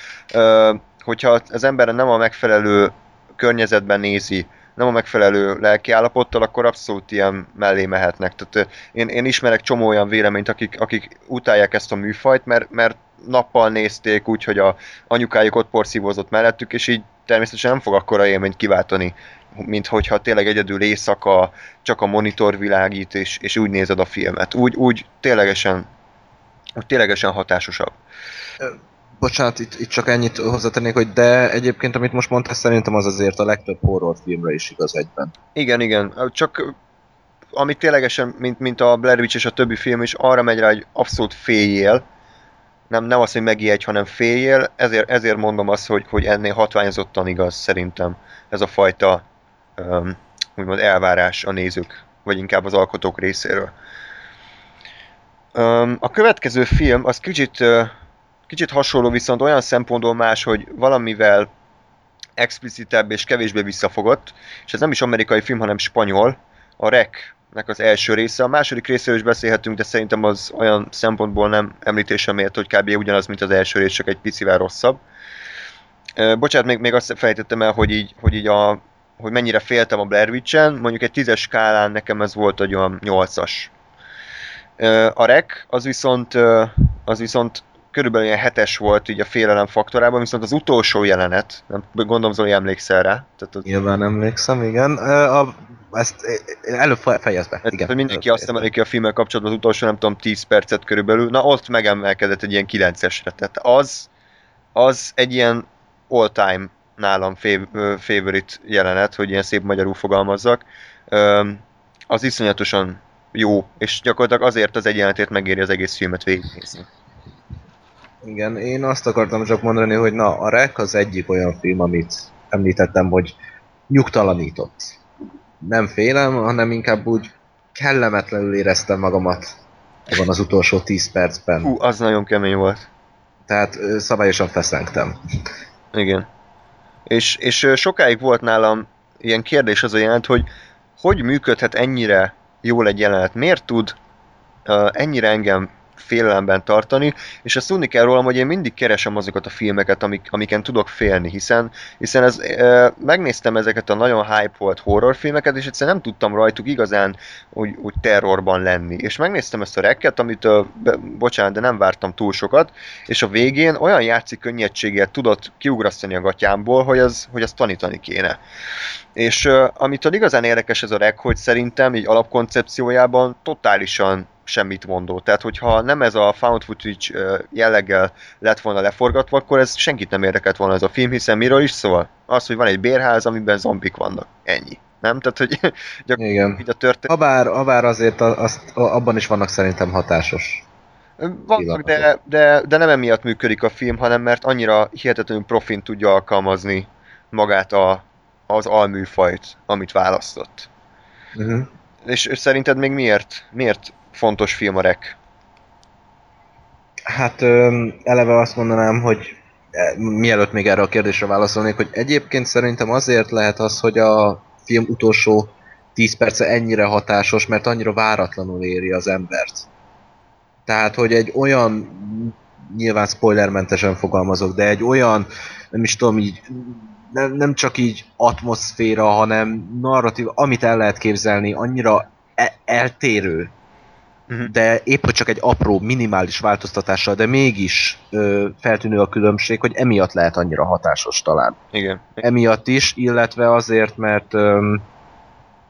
[1.03, 2.91] hogyha az ember nem a megfelelő
[3.35, 4.47] környezetben nézi,
[4.79, 8.33] nem a megfelelő lelkiállapottal, akkor abszolút ilyen mellé mehetnek.
[8.35, 12.97] Tehát én, én ismerek csomó olyan véleményt, akik, akik utálják ezt a műfajt, mert, mert
[13.25, 14.75] nappal nézték úgy, hogy a
[15.07, 19.13] anyukájuk ott porszívózott mellettük, és így természetesen nem fog akkora élményt kiváltani,
[19.55, 24.53] mint hogyha tényleg egyedül éjszaka csak a monitor világít, és, és úgy nézed a filmet.
[24.53, 25.85] Úgy, úgy ténylegesen
[26.87, 27.91] ténylegesen hatásosabb.
[29.19, 33.39] Bocsánat, itt, itt csak ennyit hozzátennék, hogy de egyébként, amit most mondtál, szerintem az azért
[33.39, 35.31] a legtöbb horrorfilmre is igaz egyben.
[35.53, 36.75] Igen, igen, csak
[37.51, 40.67] ami ténylegesen, mint, mint a Blair Witch és a többi film is, arra megy rá,
[40.67, 42.03] hogy abszolút féljél,
[42.87, 47.27] nem, nem az, hogy megijedj, hanem féljél, ezért, ezért mondom azt, hogy, hogy ennél hatványozottan
[47.27, 48.15] igaz szerintem
[48.49, 49.23] ez a fajta
[49.77, 50.17] um,
[50.55, 53.69] úgymond elvárás a nézők, vagy inkább az alkotók részéről.
[55.53, 57.87] Um, a következő film az kicsit, uh,
[58.49, 61.49] kicsit hasonló, viszont olyan szempontból más, hogy valamivel
[62.33, 64.33] explicitebb és kevésbé visszafogott,
[64.65, 66.37] és ez nem is amerikai film, hanem spanyol,
[66.77, 67.09] a Rec
[67.53, 68.43] nek az első része.
[68.43, 72.89] A második részéről is beszélhetünk, de szerintem az olyan szempontból nem említésem ért, hogy kb.
[72.89, 74.99] ugyanaz, mint az első rész, csak egy picivel rosszabb.
[76.39, 78.81] Bocsánat, még, még azt fejtettem el, hogy így, hogy így a,
[79.17, 82.99] hogy mennyire féltem a Blair Witch-en, mondjuk egy tízes skálán nekem ez volt egy olyan
[83.03, 83.71] nyolcas.
[85.13, 86.33] A Rec az viszont,
[87.05, 91.83] az viszont körülbelül ilyen hetes volt így a félelem faktorában, viszont az utolsó jelenet, nem
[91.93, 93.25] gondolom Zoli emlékszel rá.
[93.37, 93.63] Tehát az...
[93.63, 94.97] Nyilván emlékszem, igen.
[94.97, 95.53] A,
[95.91, 96.15] ezt
[96.61, 97.59] előbb fejezd be.
[97.63, 100.43] Hát, igen, hogy mindenki azt emelik ki a filmmel kapcsolatban az utolsó, nem tudom, 10
[100.43, 103.31] percet körülbelül, na ott megemelkedett egy ilyen 9-esre.
[103.35, 104.09] Tehát az,
[104.73, 105.65] az egy ilyen
[106.07, 107.67] all-time nálam fav-
[107.99, 110.63] favorite jelenet, hogy ilyen szép magyarul fogalmazzak.
[112.07, 116.85] Az iszonyatosan jó, és gyakorlatilag azért az egy jelenetét megéri az egész filmet végignézni.
[118.25, 122.13] Igen, én azt akartam csak mondani, hogy na, a Rek az egyik olyan film, amit
[122.49, 123.35] említettem, hogy
[123.87, 124.97] nyugtalanított.
[125.67, 127.31] Nem félem, hanem inkább úgy
[127.71, 129.45] kellemetlenül éreztem magamat
[130.11, 131.61] abban az utolsó 10 percben.
[131.61, 132.89] Hú, az nagyon kemény volt.
[133.45, 135.17] Tehát szabályosan feszengtem.
[135.93, 136.27] Igen.
[137.03, 140.43] És, és sokáig volt nálam ilyen kérdés az a jelent, hogy
[140.97, 143.33] hogy működhet ennyire jól egy jelenet?
[143.33, 143.93] Miért tud
[144.67, 149.45] uh, ennyire engem félelemben tartani, és ezt tudni kell rólam, hogy én mindig keresem azokat
[149.45, 154.55] a filmeket, amik, amiken tudok félni, hiszen, hiszen ez, e, megnéztem ezeket a nagyon hype
[154.57, 157.15] volt horrorfilmeket, és egyszerűen nem tudtam rajtuk igazán
[157.49, 158.95] úgy, úgy terrorban lenni.
[158.95, 160.47] És megnéztem ezt a rekket, amit,
[160.83, 162.71] be, bocsánat, de nem vártam túl sokat,
[163.05, 167.99] és a végén olyan játszik könnyedséget tudott kiugrasztani a gatyámból, hogy az, hogy azt tanítani
[167.99, 168.39] kéne.
[169.13, 175.19] És uh, amitől igazán érdekes ez a reg, hogy szerintem így alapkoncepciójában totálisan semmit mondó.
[175.19, 180.23] Tehát, hogyha nem ez a found footage jelleggel lett volna leforgatva, akkor ez senkit nem
[180.23, 182.09] érdekelt volna ez a film, hiszen miről is szól?
[182.25, 184.27] Az, hogy van egy bérház, amiben zombik vannak.
[184.43, 184.77] Ennyi.
[184.99, 185.19] Nem?
[185.19, 185.59] Tehát, hogy
[186.29, 186.57] Igen.
[186.59, 187.19] így a történet...
[187.19, 190.67] Habár, habár azért azt, abban is vannak szerintem hatásos
[191.45, 196.13] vannak, de, de, de nem emiatt működik a film, hanem mert annyira hihetetlenül profin tudja
[196.13, 196.87] alkalmazni
[197.29, 198.03] magát a,
[198.47, 200.69] az alműfajt, amit választott.
[201.35, 201.67] Uh-huh.
[202.05, 205.17] És, és szerinted még miért, miért fontos film a rek?
[207.03, 207.41] Hát
[208.03, 209.35] eleve azt mondanám, hogy
[209.71, 214.43] e, mielőtt még erre a kérdésre válaszolnék, hogy egyébként szerintem azért lehet az, hogy a
[214.63, 215.49] film utolsó
[215.93, 219.67] 10 perce ennyire hatásos, mert annyira váratlanul éri az embert.
[220.65, 221.89] Tehát, hogy egy olyan,
[222.77, 225.27] nyilván spoilermentesen fogalmazok, de egy olyan,
[225.69, 226.41] nem is tudom, így
[227.13, 233.49] nem, nem csak így atmoszféra, hanem narratív, amit el lehet képzelni, annyira e- eltérő
[234.29, 234.47] uh-huh.
[234.47, 239.73] de épp hogy csak egy apró, minimális változtatással, de mégis ö, feltűnő a különbség, hogy
[239.75, 241.55] emiatt lehet annyira hatásos talán.
[241.71, 241.99] Igen.
[242.15, 244.75] Emiatt is, illetve azért, mert ö,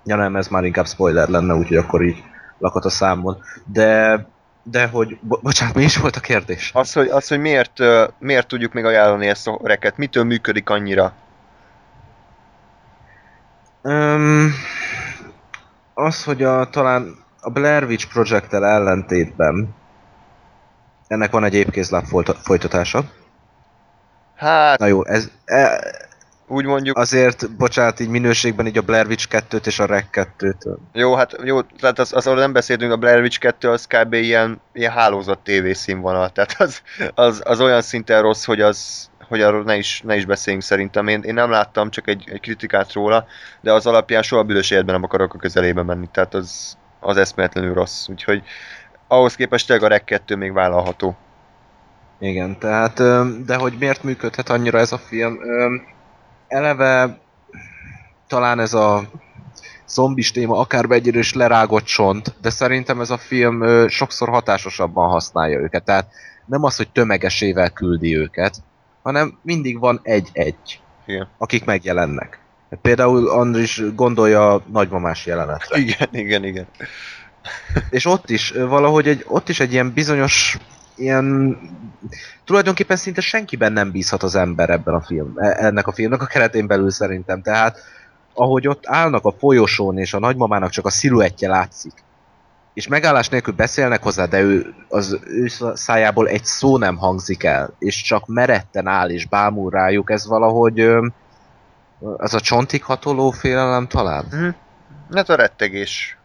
[0.05, 2.23] ja nem, ez már inkább spoiler lenne, úgyhogy akkor így
[2.57, 3.37] lakott a számon.
[3.65, 4.27] De
[4.63, 6.71] de hogy, bo- bocsánat, mi is volt a kérdés?
[6.73, 7.79] Az, hogy, az, hogy miért,
[8.19, 11.13] miért tudjuk még ajánlani ezt a reket, mitől működik annyira?
[13.81, 14.51] Um,
[15.93, 19.75] az, hogy a, talán a Blair Witch project ellentétben
[21.08, 22.06] ennek van egy épkézláb
[22.41, 23.04] folytatása.
[24.36, 24.80] Hát...
[24.80, 25.32] Na jó, ez...
[25.45, 25.82] E,
[26.47, 26.97] úgy mondjuk...
[26.97, 30.78] Azért, bocsánat, így minőségben így a Blair Witch 2-t és a Rec 2-t.
[30.93, 34.13] Jó, hát jó, tehát az, az, ahol nem beszéltünk, a Blair Witch 2 az kb.
[34.13, 36.82] ilyen, ilyen hálózat TV színvonal, tehát az,
[37.15, 41.08] az, az olyan szinten rossz, hogy az, hogy arról ne is, ne is beszéljünk szerintem.
[41.08, 43.25] Én, én nem láttam csak egy, egy kritikát róla,
[43.62, 47.73] de az alapján soha büdös életben nem akarok a közelébe menni, tehát az, az eszméletlenül
[47.73, 48.07] rossz.
[48.07, 48.43] Úgyhogy
[49.07, 51.17] ahhoz képest tényleg a Rec 2 még vállalható.
[52.19, 52.95] Igen, tehát,
[53.45, 55.39] de hogy miért működhet annyira ez a film?
[56.47, 57.19] Eleve
[58.27, 59.03] talán ez a
[59.88, 65.59] zombis téma akár egyre is lerágott csont, de szerintem ez a film sokszor hatásosabban használja
[65.59, 65.83] őket.
[65.83, 66.07] Tehát
[66.45, 68.55] nem az, hogy tömegesével küldi őket,
[69.01, 70.81] hanem mindig van egy-egy,
[71.38, 72.38] akik megjelennek.
[72.82, 75.77] Például Andris gondolja a nagymamás jelenetre.
[75.77, 76.67] Igen, igen, igen.
[77.89, 80.58] És ott is valahogy egy, ott is egy ilyen bizonyos
[80.95, 81.58] ilyen
[82.45, 86.25] tulajdonképpen szinte senkiben nem bízhat az ember ebben a film, e, ennek a filmnek a
[86.25, 87.41] keretén belül szerintem.
[87.41, 87.77] Tehát
[88.34, 91.93] ahogy ott állnak a folyosón, és a nagymamának csak a sziluettje látszik,
[92.73, 97.73] és megállás nélkül beszélnek hozzá, de ő, az ő szájából egy szó nem hangzik el,
[97.79, 100.79] és csak meretten áll és bámul rájuk, ez valahogy
[101.99, 104.25] az a csontig hatoló félelem talán.
[104.31, 104.49] Mhm.
[105.13, 106.17] Hát a rettegés.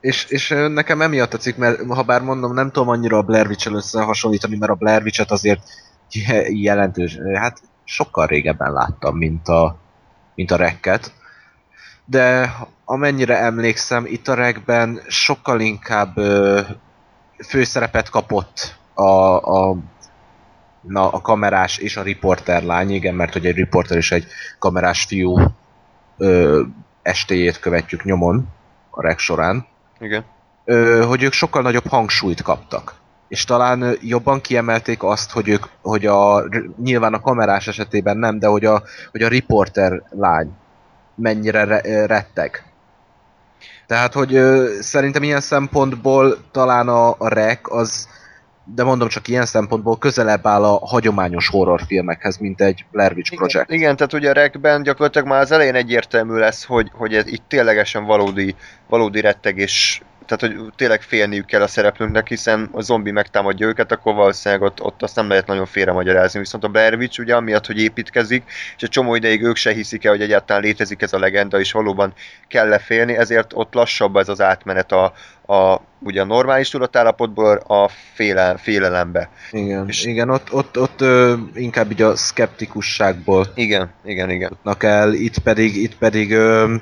[0.00, 3.74] És, és nekem emiatt tetszik, mert ha bár mondom, nem tudom annyira a Blair Witch-el
[3.74, 5.62] összehasonlítani, mert a Blair Witch-et azért
[6.10, 9.76] je- jelentős, hát sokkal régebben láttam, mint a,
[10.34, 11.12] mint a rekket.
[12.04, 12.52] De
[12.84, 16.60] amennyire emlékszem, itt a rekben sokkal inkább ö,
[17.48, 19.76] főszerepet kapott a, a,
[20.86, 24.26] na, a kamerás és a riporter lány, igen, mert hogy egy riporter és egy
[24.58, 25.38] kamerás fiú
[26.18, 26.62] ö,
[27.02, 28.48] estéjét követjük nyomon
[28.90, 29.66] a rek során
[30.00, 30.24] Igen.
[30.64, 32.94] ö, hogy ők sokkal nagyobb hangsúlyt kaptak.
[33.28, 36.44] És talán jobban kiemelték azt, hogy ők, hogy a,
[36.82, 40.52] nyilván a kamerás esetében nem, de hogy a, hogy a riporter lány
[41.14, 42.64] mennyire re, retteg.
[43.86, 48.08] Tehát, hogy ö, szerintem ilyen szempontból talán a, a rek az,
[48.64, 53.68] de mondom csak ilyen szempontból közelebb áll a hagyományos horrorfilmekhez, mint egy Blair Witch Project.
[53.68, 57.26] Igen, igen, tehát ugye a rekben gyakorlatilag már az elején egyértelmű lesz, hogy, hogy ez
[57.26, 58.54] itt ténylegesen valódi,
[58.88, 64.14] valódi rettegés, tehát hogy tényleg félniük kell a szereplőnknek, hiszen a zombi megtámadja őket, akkor
[64.14, 66.38] valószínűleg ott, ott azt nem lehet nagyon félre magyarázni.
[66.38, 68.42] Viszont a Blair Witch ugye amiatt, hogy építkezik,
[68.76, 71.72] és egy csomó ideig ők se hiszik el, hogy egyáltalán létezik ez a legenda, és
[71.72, 72.12] valóban
[72.48, 75.12] kell lefélni, ezért ott lassabb ez az átmenet a,
[75.46, 79.30] a ugye a normális tudatállapotból a féle, félelembe.
[79.50, 84.58] Igen, És- igen ott, ott, ott ö, inkább így a szkeptikusságból Igen, igen, igen.
[84.78, 86.74] el, itt pedig, itt pedig ö,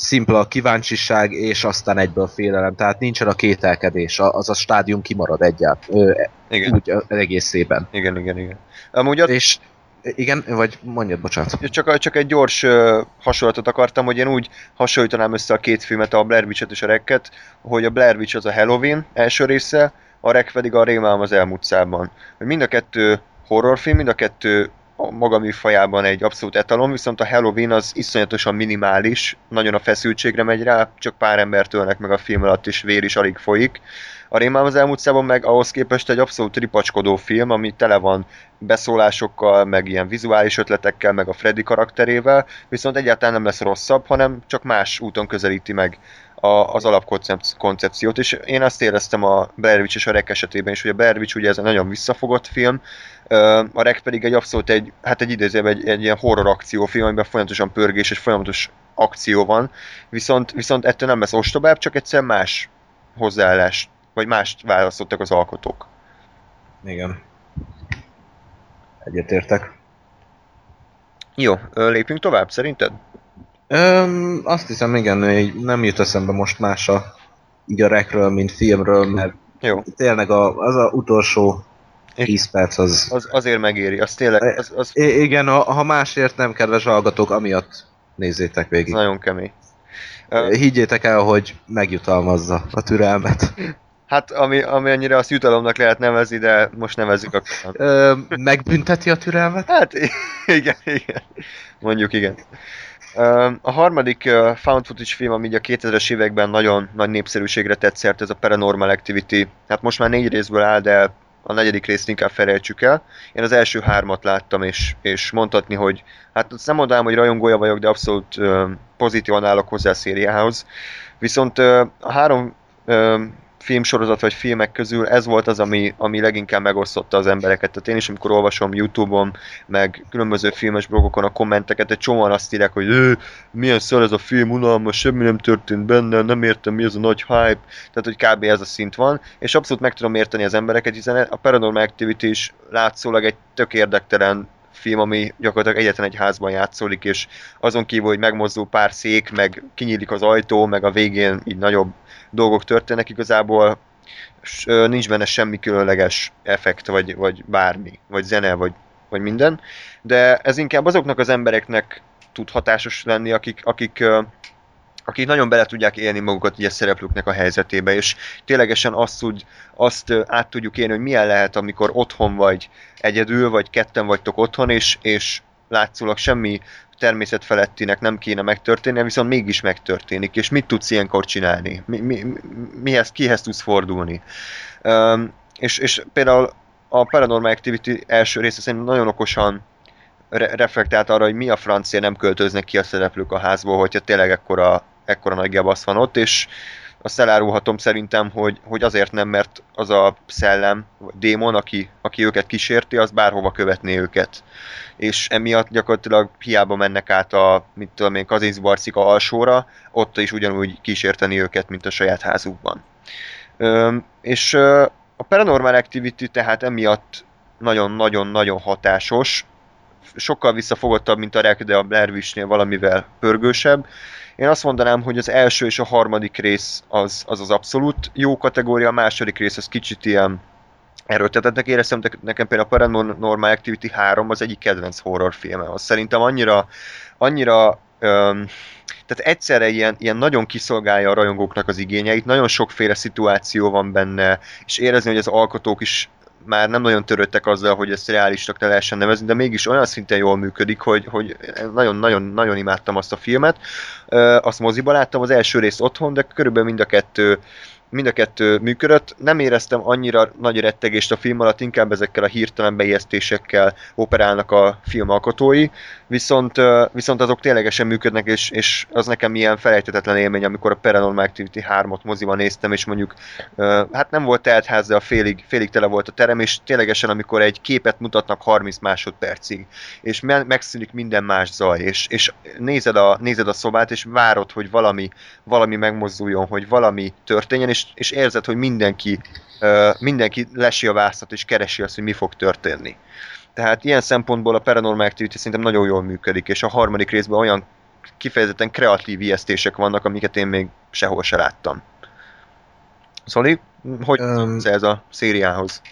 [0.00, 5.02] szimpla a kíváncsiság, és aztán egyből félelem, tehát nincsen a kételkedés, a- az a stádium
[5.02, 7.88] kimarad egyáltalán, ö, Igen, úgy ö, egészében.
[7.90, 8.58] igen, igen, igen.
[8.92, 9.58] Amúgy ott És
[10.02, 11.70] igen, vagy mondjad, bocsánat.
[11.70, 16.14] Csak, csak egy gyors uh, hasonlatot akartam, hogy én úgy hasonlítanám össze a két filmet,
[16.14, 19.92] a Blair Witch-et és a Rekket, hogy a Blair Witch az a Halloween első része,
[20.20, 22.10] a Rek pedig a Rémálom az elmúlt szában.
[22.38, 24.70] Mind a kettő horrorfilm, mind a kettő
[25.02, 30.42] a maga műfajában egy abszolút etalon, viszont a Halloween az iszonyatosan minimális, nagyon a feszültségre
[30.42, 33.80] megy rá, csak pár embert ölnek meg a film alatt, és vér is alig folyik.
[34.28, 38.26] A Rémálom az elmúlt szában meg ahhoz képest egy abszolút ripacskodó film, ami tele van
[38.58, 44.38] beszólásokkal, meg ilyen vizuális ötletekkel, meg a Freddy karakterével, viszont egyáltalán nem lesz rosszabb, hanem
[44.46, 45.98] csak más úton közelíti meg
[46.34, 50.90] a, az alapkoncepciót, és én azt éreztem a Blair és a Rek esetében is, hogy
[50.90, 52.80] a Blair Witch ugye ez egy nagyon visszafogott film,
[53.72, 57.24] a Rek pedig egy abszolút egy, hát egy idézőben egy, egy ilyen horror akciófilm, amiben
[57.24, 59.70] folyamatosan pörgés és folyamatos akció van,
[60.08, 62.68] viszont, viszont ettől nem lesz ostobább, csak egyszer más
[63.16, 65.86] hozzáállás, vagy mást választottak az alkotók.
[66.84, 67.22] Igen.
[69.04, 69.72] Egyetértek.
[71.34, 72.92] Jó, lépjünk tovább, szerinted?
[73.66, 75.18] Öm, azt hiszem, igen,
[75.60, 77.04] nem jut eszembe most más a,
[77.66, 81.64] így a rekről, mint filmről, mert Jó, tényleg a, az a utolsó
[82.14, 83.08] 10 perc az...
[83.10, 87.30] az, azért megéri, az tényleg, az, az I- igen, ha, ha másért nem, kedves hallgatók,
[87.30, 88.94] amiatt nézzétek végig.
[88.94, 89.52] nagyon kemény.
[90.50, 93.54] Higgyétek el, hogy megjutalmazza a türelmet.
[94.06, 97.46] Hát, ami, ami annyira azt jutalomnak lehet nevezni, de most nevezzük akkor.
[97.72, 99.68] Ö, megbünteti a türelmet?
[99.68, 99.92] Hát,
[100.58, 101.22] igen, igen.
[101.80, 102.34] Mondjuk igen.
[103.62, 104.22] A harmadik
[104.56, 108.90] found footage film, ami a 2000-es években nagyon nagy népszerűségre tett szert, ez a Paranormal
[108.90, 109.48] Activity.
[109.68, 111.10] Hát most már négy részből áll, de
[111.42, 113.02] a negyedik részt inkább felejtsük el.
[113.32, 117.78] Én az első hármat láttam, és, és mondhatni, hogy hát nem mondanám, hogy rajongója vagyok,
[117.78, 120.66] de abszolút ö, pozitívan állok hozzá a szériához.
[121.18, 123.24] Viszont ö, a három ö,
[123.62, 127.70] filmsorozat vagy filmek közül ez volt az, ami, ami leginkább megosztotta az embereket.
[127.70, 132.52] Tehát én is, amikor olvasom Youtube-on, meg különböző filmes blogokon a kommenteket, egy csomóan azt
[132.54, 133.12] írják, hogy "Ö,
[133.50, 136.98] milyen szar ez a film, unalmas, semmi nem történt benne, nem értem mi ez a
[137.00, 137.58] nagy hype,
[137.92, 138.42] tehát hogy kb.
[138.44, 142.22] ez a szint van, és abszolút meg tudom érteni az embereket, hiszen a Paranormal Activity
[142.22, 147.26] is látszólag egy tök érdektelen film, ami gyakorlatilag egyetlen egy házban játszódik, és
[147.60, 151.88] azon kívül, hogy megmozdul pár szék, meg kinyílik az ajtó, meg a végén így nagyobb
[152.30, 153.78] dolgok történnek, igazából
[154.64, 158.72] nincs benne semmi különleges effekt, vagy, vagy bármi, vagy zene, vagy,
[159.08, 159.60] vagy minden,
[160.02, 164.04] de ez inkább azoknak az embereknek tud hatásos lenni, akik, akik,
[165.04, 170.12] akik nagyon bele tudják élni magukat ugye szereplőknek a helyzetébe, és ténylegesen azt, úgy, azt
[170.26, 174.98] át tudjuk élni, hogy milyen lehet, amikor otthon vagy egyedül, vagy ketten vagytok otthon, és,
[175.02, 176.60] és látszólag semmi
[176.98, 181.82] természet felettinek nem kéne megtörténnie, viszont mégis megtörténik, és mit tudsz ilyenkor csinálni?
[181.86, 182.24] Mi, mi-
[182.82, 184.22] mihez, kihez tudsz fordulni?
[184.82, 186.50] Um, és, és például
[186.88, 189.62] a Paranormal Activity első része szerintem nagyon okosan
[190.28, 194.00] re- reflektált arra, hogy mi a francia nem költöznek ki a szereplők a házból, hogyha
[194.00, 196.46] tényleg ekkora, ekkora nagy gebasz van ott, és
[197.02, 202.24] azt elárulhatom szerintem, hogy, hogy azért nem, mert az a szellem, vagy démon, aki, aki
[202.24, 204.44] őket kísérti, az bárhova követné őket.
[204.96, 210.80] És emiatt gyakorlatilag hiába mennek át a, mint tudom én, Kazinszbarcika alsóra, ott is ugyanúgy
[210.80, 212.84] kísérteni őket, mint a saját házukban.
[213.58, 214.54] Üm, és
[215.16, 217.24] a Paranormal Activity tehát emiatt
[217.58, 219.44] nagyon-nagyon-nagyon hatásos,
[220.16, 223.86] sokkal visszafogottabb, mint a Rek, de a Blair valamivel pörgősebb.
[224.40, 228.36] Én azt mondanám, hogy az első és a harmadik rész az az, az abszolút jó
[228.36, 230.40] kategória, a második rész az kicsit ilyen
[231.06, 235.72] erőltetettnek éreztem, de nekem például a Paranormal Activity 3 az egyik kedvenc horrorfilme.
[235.72, 236.68] Az szerintem annyira,
[237.18, 238.46] annyira öm,
[239.06, 244.38] tehát egyszerre ilyen, ilyen nagyon kiszolgálja a rajongóknak az igényeit, nagyon sokféle szituáció van benne,
[244.66, 246.08] és érezni, hogy az alkotók is
[246.44, 250.18] már nem nagyon törődtek azzal, hogy ezt reálisnak ne lehessen nevezni, de mégis olyan szinten
[250.18, 251.36] jól működik, hogy, hogy
[251.74, 253.58] nagyon-nagyon-nagyon imádtam azt a filmet.
[254.40, 257.38] Azt moziba láttam, az első rész otthon, de körülbelül mind a kettő
[257.90, 259.14] mind a kettő működött.
[259.18, 264.80] Nem éreztem annyira nagy rettegést a film alatt, inkább ezekkel a hirtelen beijesztésekkel operálnak a
[264.86, 265.66] filmalkotói,
[266.10, 266.60] viszont,
[266.92, 271.60] viszont azok ténylegesen működnek, és, és az nekem ilyen felejthetetlen élmény, amikor a Paranormal Activity
[271.68, 273.14] 3-ot moziban néztem, és mondjuk
[273.92, 277.42] hát nem volt teltház, de a félig, félig tele volt a terem, és ténylegesen amikor
[277.42, 279.66] egy képet mutatnak 30 másodpercig,
[280.02, 284.52] és me- megszűnik minden más zaj, és, és nézed, a, nézed a szobát, és várod,
[284.52, 285.08] hogy valami,
[285.44, 289.18] valami megmozduljon, hogy valami történjen, és, és érzed, hogy mindenki,
[289.98, 292.96] mindenki lesi a vászat, és keresi azt, hogy mi fog történni.
[293.54, 297.64] Tehát ilyen szempontból a Paranormal Activity szerintem nagyon jól működik, és a harmadik részben olyan
[298.16, 301.82] kifejezetten kreatív ijesztések vannak, amiket én még sehol se láttam.
[303.24, 303.60] Szoli,
[304.04, 305.82] hogy um, ez a szériához?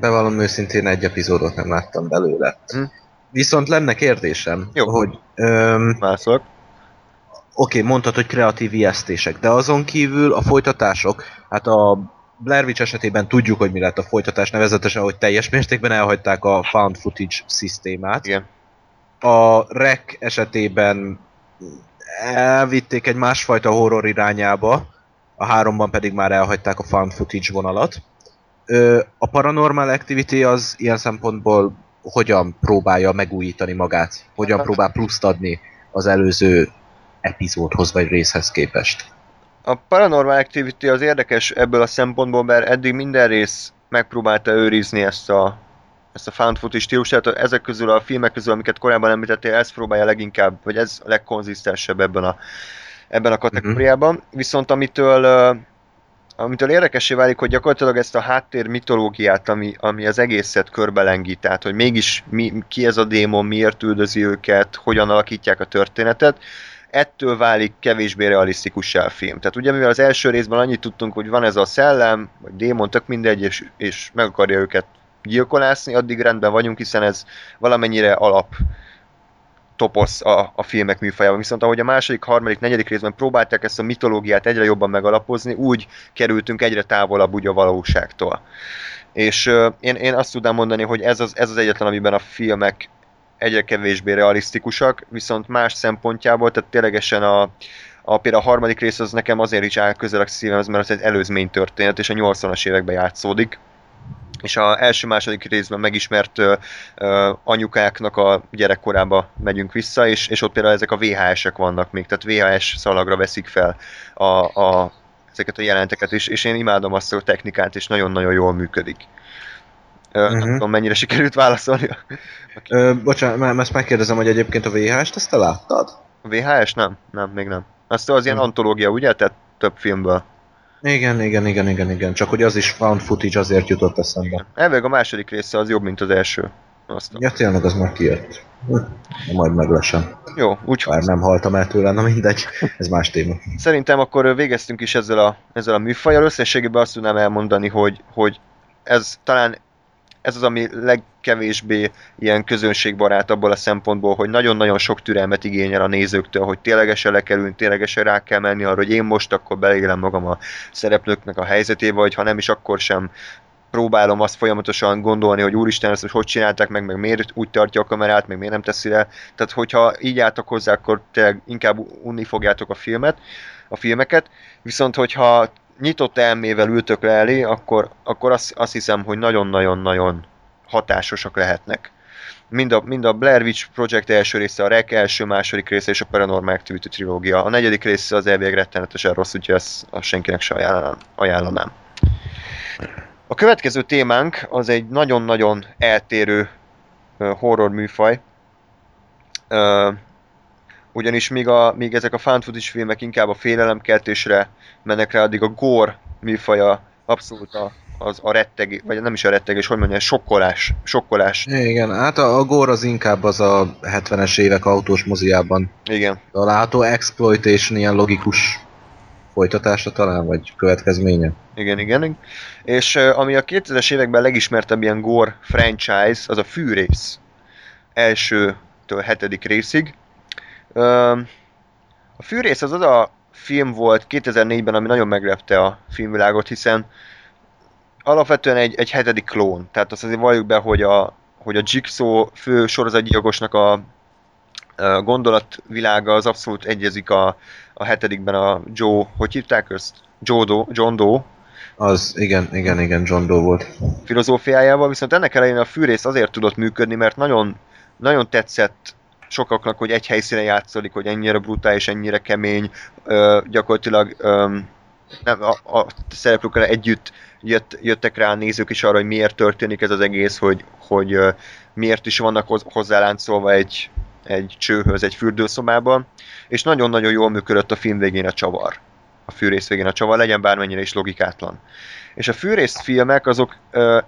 [0.00, 2.58] Bevallom őszintén egy epizódot nem láttam belőle.
[2.66, 2.82] Hm?
[3.30, 4.90] Viszont lenne kérdésem, Jó.
[4.90, 5.18] hogy...
[5.36, 6.42] Um, Mászok.
[7.54, 11.98] Oké, mondtad, hogy kreatív ijesztések, de azon kívül a folytatások, hát a
[12.42, 16.62] Blair Witch esetében tudjuk, hogy mi lett a folytatás, nevezetesen, hogy teljes mértékben elhagyták a
[16.62, 18.26] found footage szisztémát.
[18.26, 18.46] Igen.
[19.20, 21.18] A Rec esetében
[22.34, 24.86] elvitték egy másfajta horror irányába,
[25.36, 28.02] a háromban pedig már elhagyták a found footage vonalat.
[29.18, 31.72] A Paranormal Activity az ilyen szempontból
[32.02, 35.60] hogyan próbálja megújítani magát, hogyan próbál pluszt adni
[35.92, 36.68] az előző
[37.20, 39.04] epizódhoz vagy részhez képest.
[39.62, 45.30] A Paranormal Activity az érdekes ebből a szempontból, mert eddig minden rész megpróbálta őrizni ezt
[45.30, 45.58] a,
[46.12, 47.26] ezt a found footage stílusát.
[47.26, 52.00] Ezek közül a filmek közül, amiket korábban említettél, ez próbálja leginkább, vagy ez a legkonzisztensebb
[52.00, 52.36] ebben a,
[53.08, 54.14] ebben a kategóriában.
[54.14, 54.30] Uh-huh.
[54.30, 55.24] Viszont amitől,
[56.36, 61.62] amitől érdekesé válik, hogy gyakorlatilag ezt a háttér mitológiát, ami, ami az egészet körbelengi, tehát
[61.62, 66.38] hogy mégis mi, ki ez a démon, miért üldözi őket, hogyan alakítják a történetet,
[66.90, 69.38] ettől válik kevésbé realisztikussá a film.
[69.38, 72.90] Tehát ugye mivel az első részben annyit tudtunk, hogy van ez a szellem, vagy démon,
[72.90, 74.84] tök mindegy, és, és meg akarja őket
[75.22, 77.24] gyilkolászni, addig rendben vagyunk, hiszen ez
[77.58, 78.54] valamennyire alap
[79.76, 81.38] toposz a, a filmek műfajában.
[81.38, 85.86] Viszont ahogy a második, harmadik, negyedik részben próbálták ezt a mitológiát egyre jobban megalapozni, úgy
[86.12, 88.42] kerültünk egyre távolabb úgy a valóságtól.
[89.12, 92.18] És uh, én, én azt tudnám mondani, hogy ez az, ez az egyetlen, amiben a
[92.18, 92.88] filmek
[93.40, 97.42] egyre kevésbé realisztikusak, viszont más szempontjából, tehát ténylegesen a,
[98.02, 100.90] a, például a harmadik rész az nekem azért is áll közel a szívemhez, mert az
[100.90, 103.58] egy előzmény történet, és a 80-as években játszódik.
[104.42, 106.54] És a első-második részben megismert ö,
[106.94, 112.06] ö, anyukáknak a gyerekkorába megyünk vissza, és, és ott például ezek a VHS-ek vannak még,
[112.06, 113.76] tehát VHS szalagra veszik fel
[114.14, 114.24] a,
[114.60, 114.92] a,
[115.32, 118.96] ezeket a jelenteket, és, és én imádom azt a technikát, és nagyon-nagyon jól működik.
[120.14, 120.38] Uh-huh.
[120.38, 121.88] Nem tudom, mennyire sikerült válaszolni.
[122.68, 125.88] Ö, bocsánat, már ezt megkérdezem, hogy egyébként a VHS-t ezt te láttad?
[126.22, 127.64] A VHS nem, nem, még nem.
[127.88, 128.48] Azt az ilyen uh-huh.
[128.48, 129.12] antológia, ugye?
[129.12, 130.22] Tehát több filmből.
[130.82, 132.12] Igen, igen, igen, igen, igen.
[132.12, 134.46] Csak hogy az is found footage azért jutott eszembe.
[134.54, 136.50] Elvég a második része az jobb, mint az első.
[136.86, 138.44] Azt ja, tényleg az már kijött.
[138.66, 138.88] Na,
[139.32, 140.18] majd meglesem.
[140.36, 140.84] Jó, úgy...
[140.88, 142.46] Bár nem haltam el tőle, na mindegy,
[142.78, 143.34] ez más téma.
[143.56, 146.22] Szerintem akkor végeztünk is ezzel a, ezzel a műfajjal.
[146.22, 148.40] Összességében azt tudnám elmondani, hogy, hogy
[148.82, 149.56] ez talán
[150.22, 155.86] ez az, ami legkevésbé ilyen közönségbarát abból a szempontból, hogy nagyon-nagyon sok türelmet igényel a
[155.86, 159.98] nézőktől, hogy ténylegesen le kell ténylegesen rá kell menni arra, hogy én most akkor beleélem
[159.98, 160.38] magam a
[160.72, 163.10] szereplőknek a helyzetébe, vagy ha nem is akkor sem
[163.70, 167.80] próbálom azt folyamatosan gondolni, hogy úristen, ezt most hogy csinálták meg, meg miért úgy tartja
[167.80, 169.08] a kamerát, meg miért nem teszi le.
[169.34, 173.18] Tehát, hogyha így álltok hozzá, akkor tényleg inkább unni fogjátok a filmet,
[173.68, 174.30] a filmeket.
[174.62, 180.26] Viszont, hogyha nyitott elmével ültök le elé, akkor, akkor azt, azt hiszem, hogy nagyon-nagyon-nagyon
[180.66, 181.92] hatásosak lehetnek.
[182.48, 186.00] Mind a, mind a Blair Witch Project első része, a Rek első, második része és
[186.00, 187.44] a Paranormal Activity trilógia.
[187.44, 190.96] A negyedik része az elvég rettenetesen rossz, úgyhogy ezt, azt senkinek se ajánlanám.
[191.14, 191.72] ajánlanám.
[193.26, 196.48] A következő témánk az egy nagyon-nagyon eltérő
[197.18, 198.20] horror műfaj.
[200.92, 204.48] Ugyanis míg, a, míg ezek a found footage filmek inkább a félelemkeltésre
[204.82, 209.30] mennek rá, addig a gore műfaja abszolút a, az a retteg, vagy nem is a
[209.30, 211.46] rettegés, hogy mondjam, sokkolás, sokkolás.
[211.46, 216.82] Igen, hát a, a gore az inkább az a 70-es évek autós moziában Igen, található
[216.82, 218.60] exploitation ilyen logikus
[219.32, 221.32] folytatása talán, vagy következménye.
[221.54, 222.18] igen, igen.
[222.64, 227.18] És ami a 2000-es években legismertebb ilyen gore franchise, az a fűrész.
[227.92, 229.94] Elsőtől hetedik részig.
[232.16, 236.86] A fűrész az az a film volt 2004-ben, ami nagyon meglepte a filmvilágot, hiszen
[238.02, 239.68] alapvetően egy, egy hetedik klón.
[239.72, 243.72] Tehát azt azért valljuk be, hogy a, hogy a Jigsaw fő sorozatgyilkosnak a,
[244.76, 247.36] a gondolatvilága az abszolút egyezik a,
[247.74, 249.96] a hetedikben a Joe, hogy hívták ezt?
[250.22, 251.24] Joe Doe, John Doe
[251.76, 253.66] Az, igen, igen, igen, John Doe volt.
[254.04, 257.56] filozófiájával, viszont ennek ellenére a fűrész azért tudott működni, mert nagyon,
[257.96, 258.94] nagyon tetszett
[259.30, 262.70] sokaknak, hogy egy helyszínen játszolik, hogy ennyire brutális, ennyire kemény,
[263.04, 264.58] ö, gyakorlatilag ö,
[265.24, 269.80] nem, a, a szereplőkkel együtt jött, jöttek rá a nézők is arra, hogy miért történik
[269.80, 271.30] ez az egész, hogy, hogy ö,
[271.74, 273.90] miért is vannak hoz- hozzáláncolva egy,
[274.24, 276.06] egy csőhöz, egy fürdőszobában,
[276.48, 278.78] és nagyon-nagyon jól működött a film végén a csavar.
[279.24, 281.58] A fűrész végén a csavar, legyen bármennyire is logikátlan.
[282.14, 283.98] És a fűrész filmek azok ö,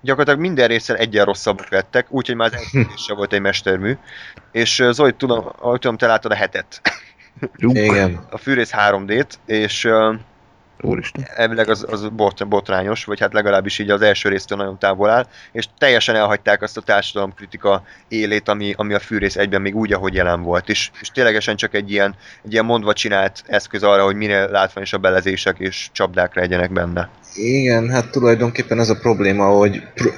[0.00, 3.96] gyakorlatilag minden részen egyen rosszabbak lettek, úgyhogy már az sem volt egy mestermű.
[4.52, 6.80] És Zoli, tudom, ahogy tudom, te láttad a hetet,
[7.56, 8.26] Igen.
[8.30, 9.88] a fűrész 3D-t, és
[10.80, 11.26] Úristen.
[11.34, 15.26] elvileg az, az bot, botrányos, vagy hát legalábbis így az első résztől nagyon távol áll,
[15.52, 20.14] és teljesen elhagyták azt a társadalomkritika élét, ami, ami a fűrész egyben még úgy, ahogy
[20.14, 22.14] jelen volt, és, és ténylegesen csak egy ilyen,
[22.44, 27.08] egy ilyen mondva csinált eszköz arra, hogy minél látványosabb belezések és csapdák legyenek benne.
[27.34, 29.82] Igen, hát tulajdonképpen ez a probléma, hogy...
[29.94, 30.14] Pr-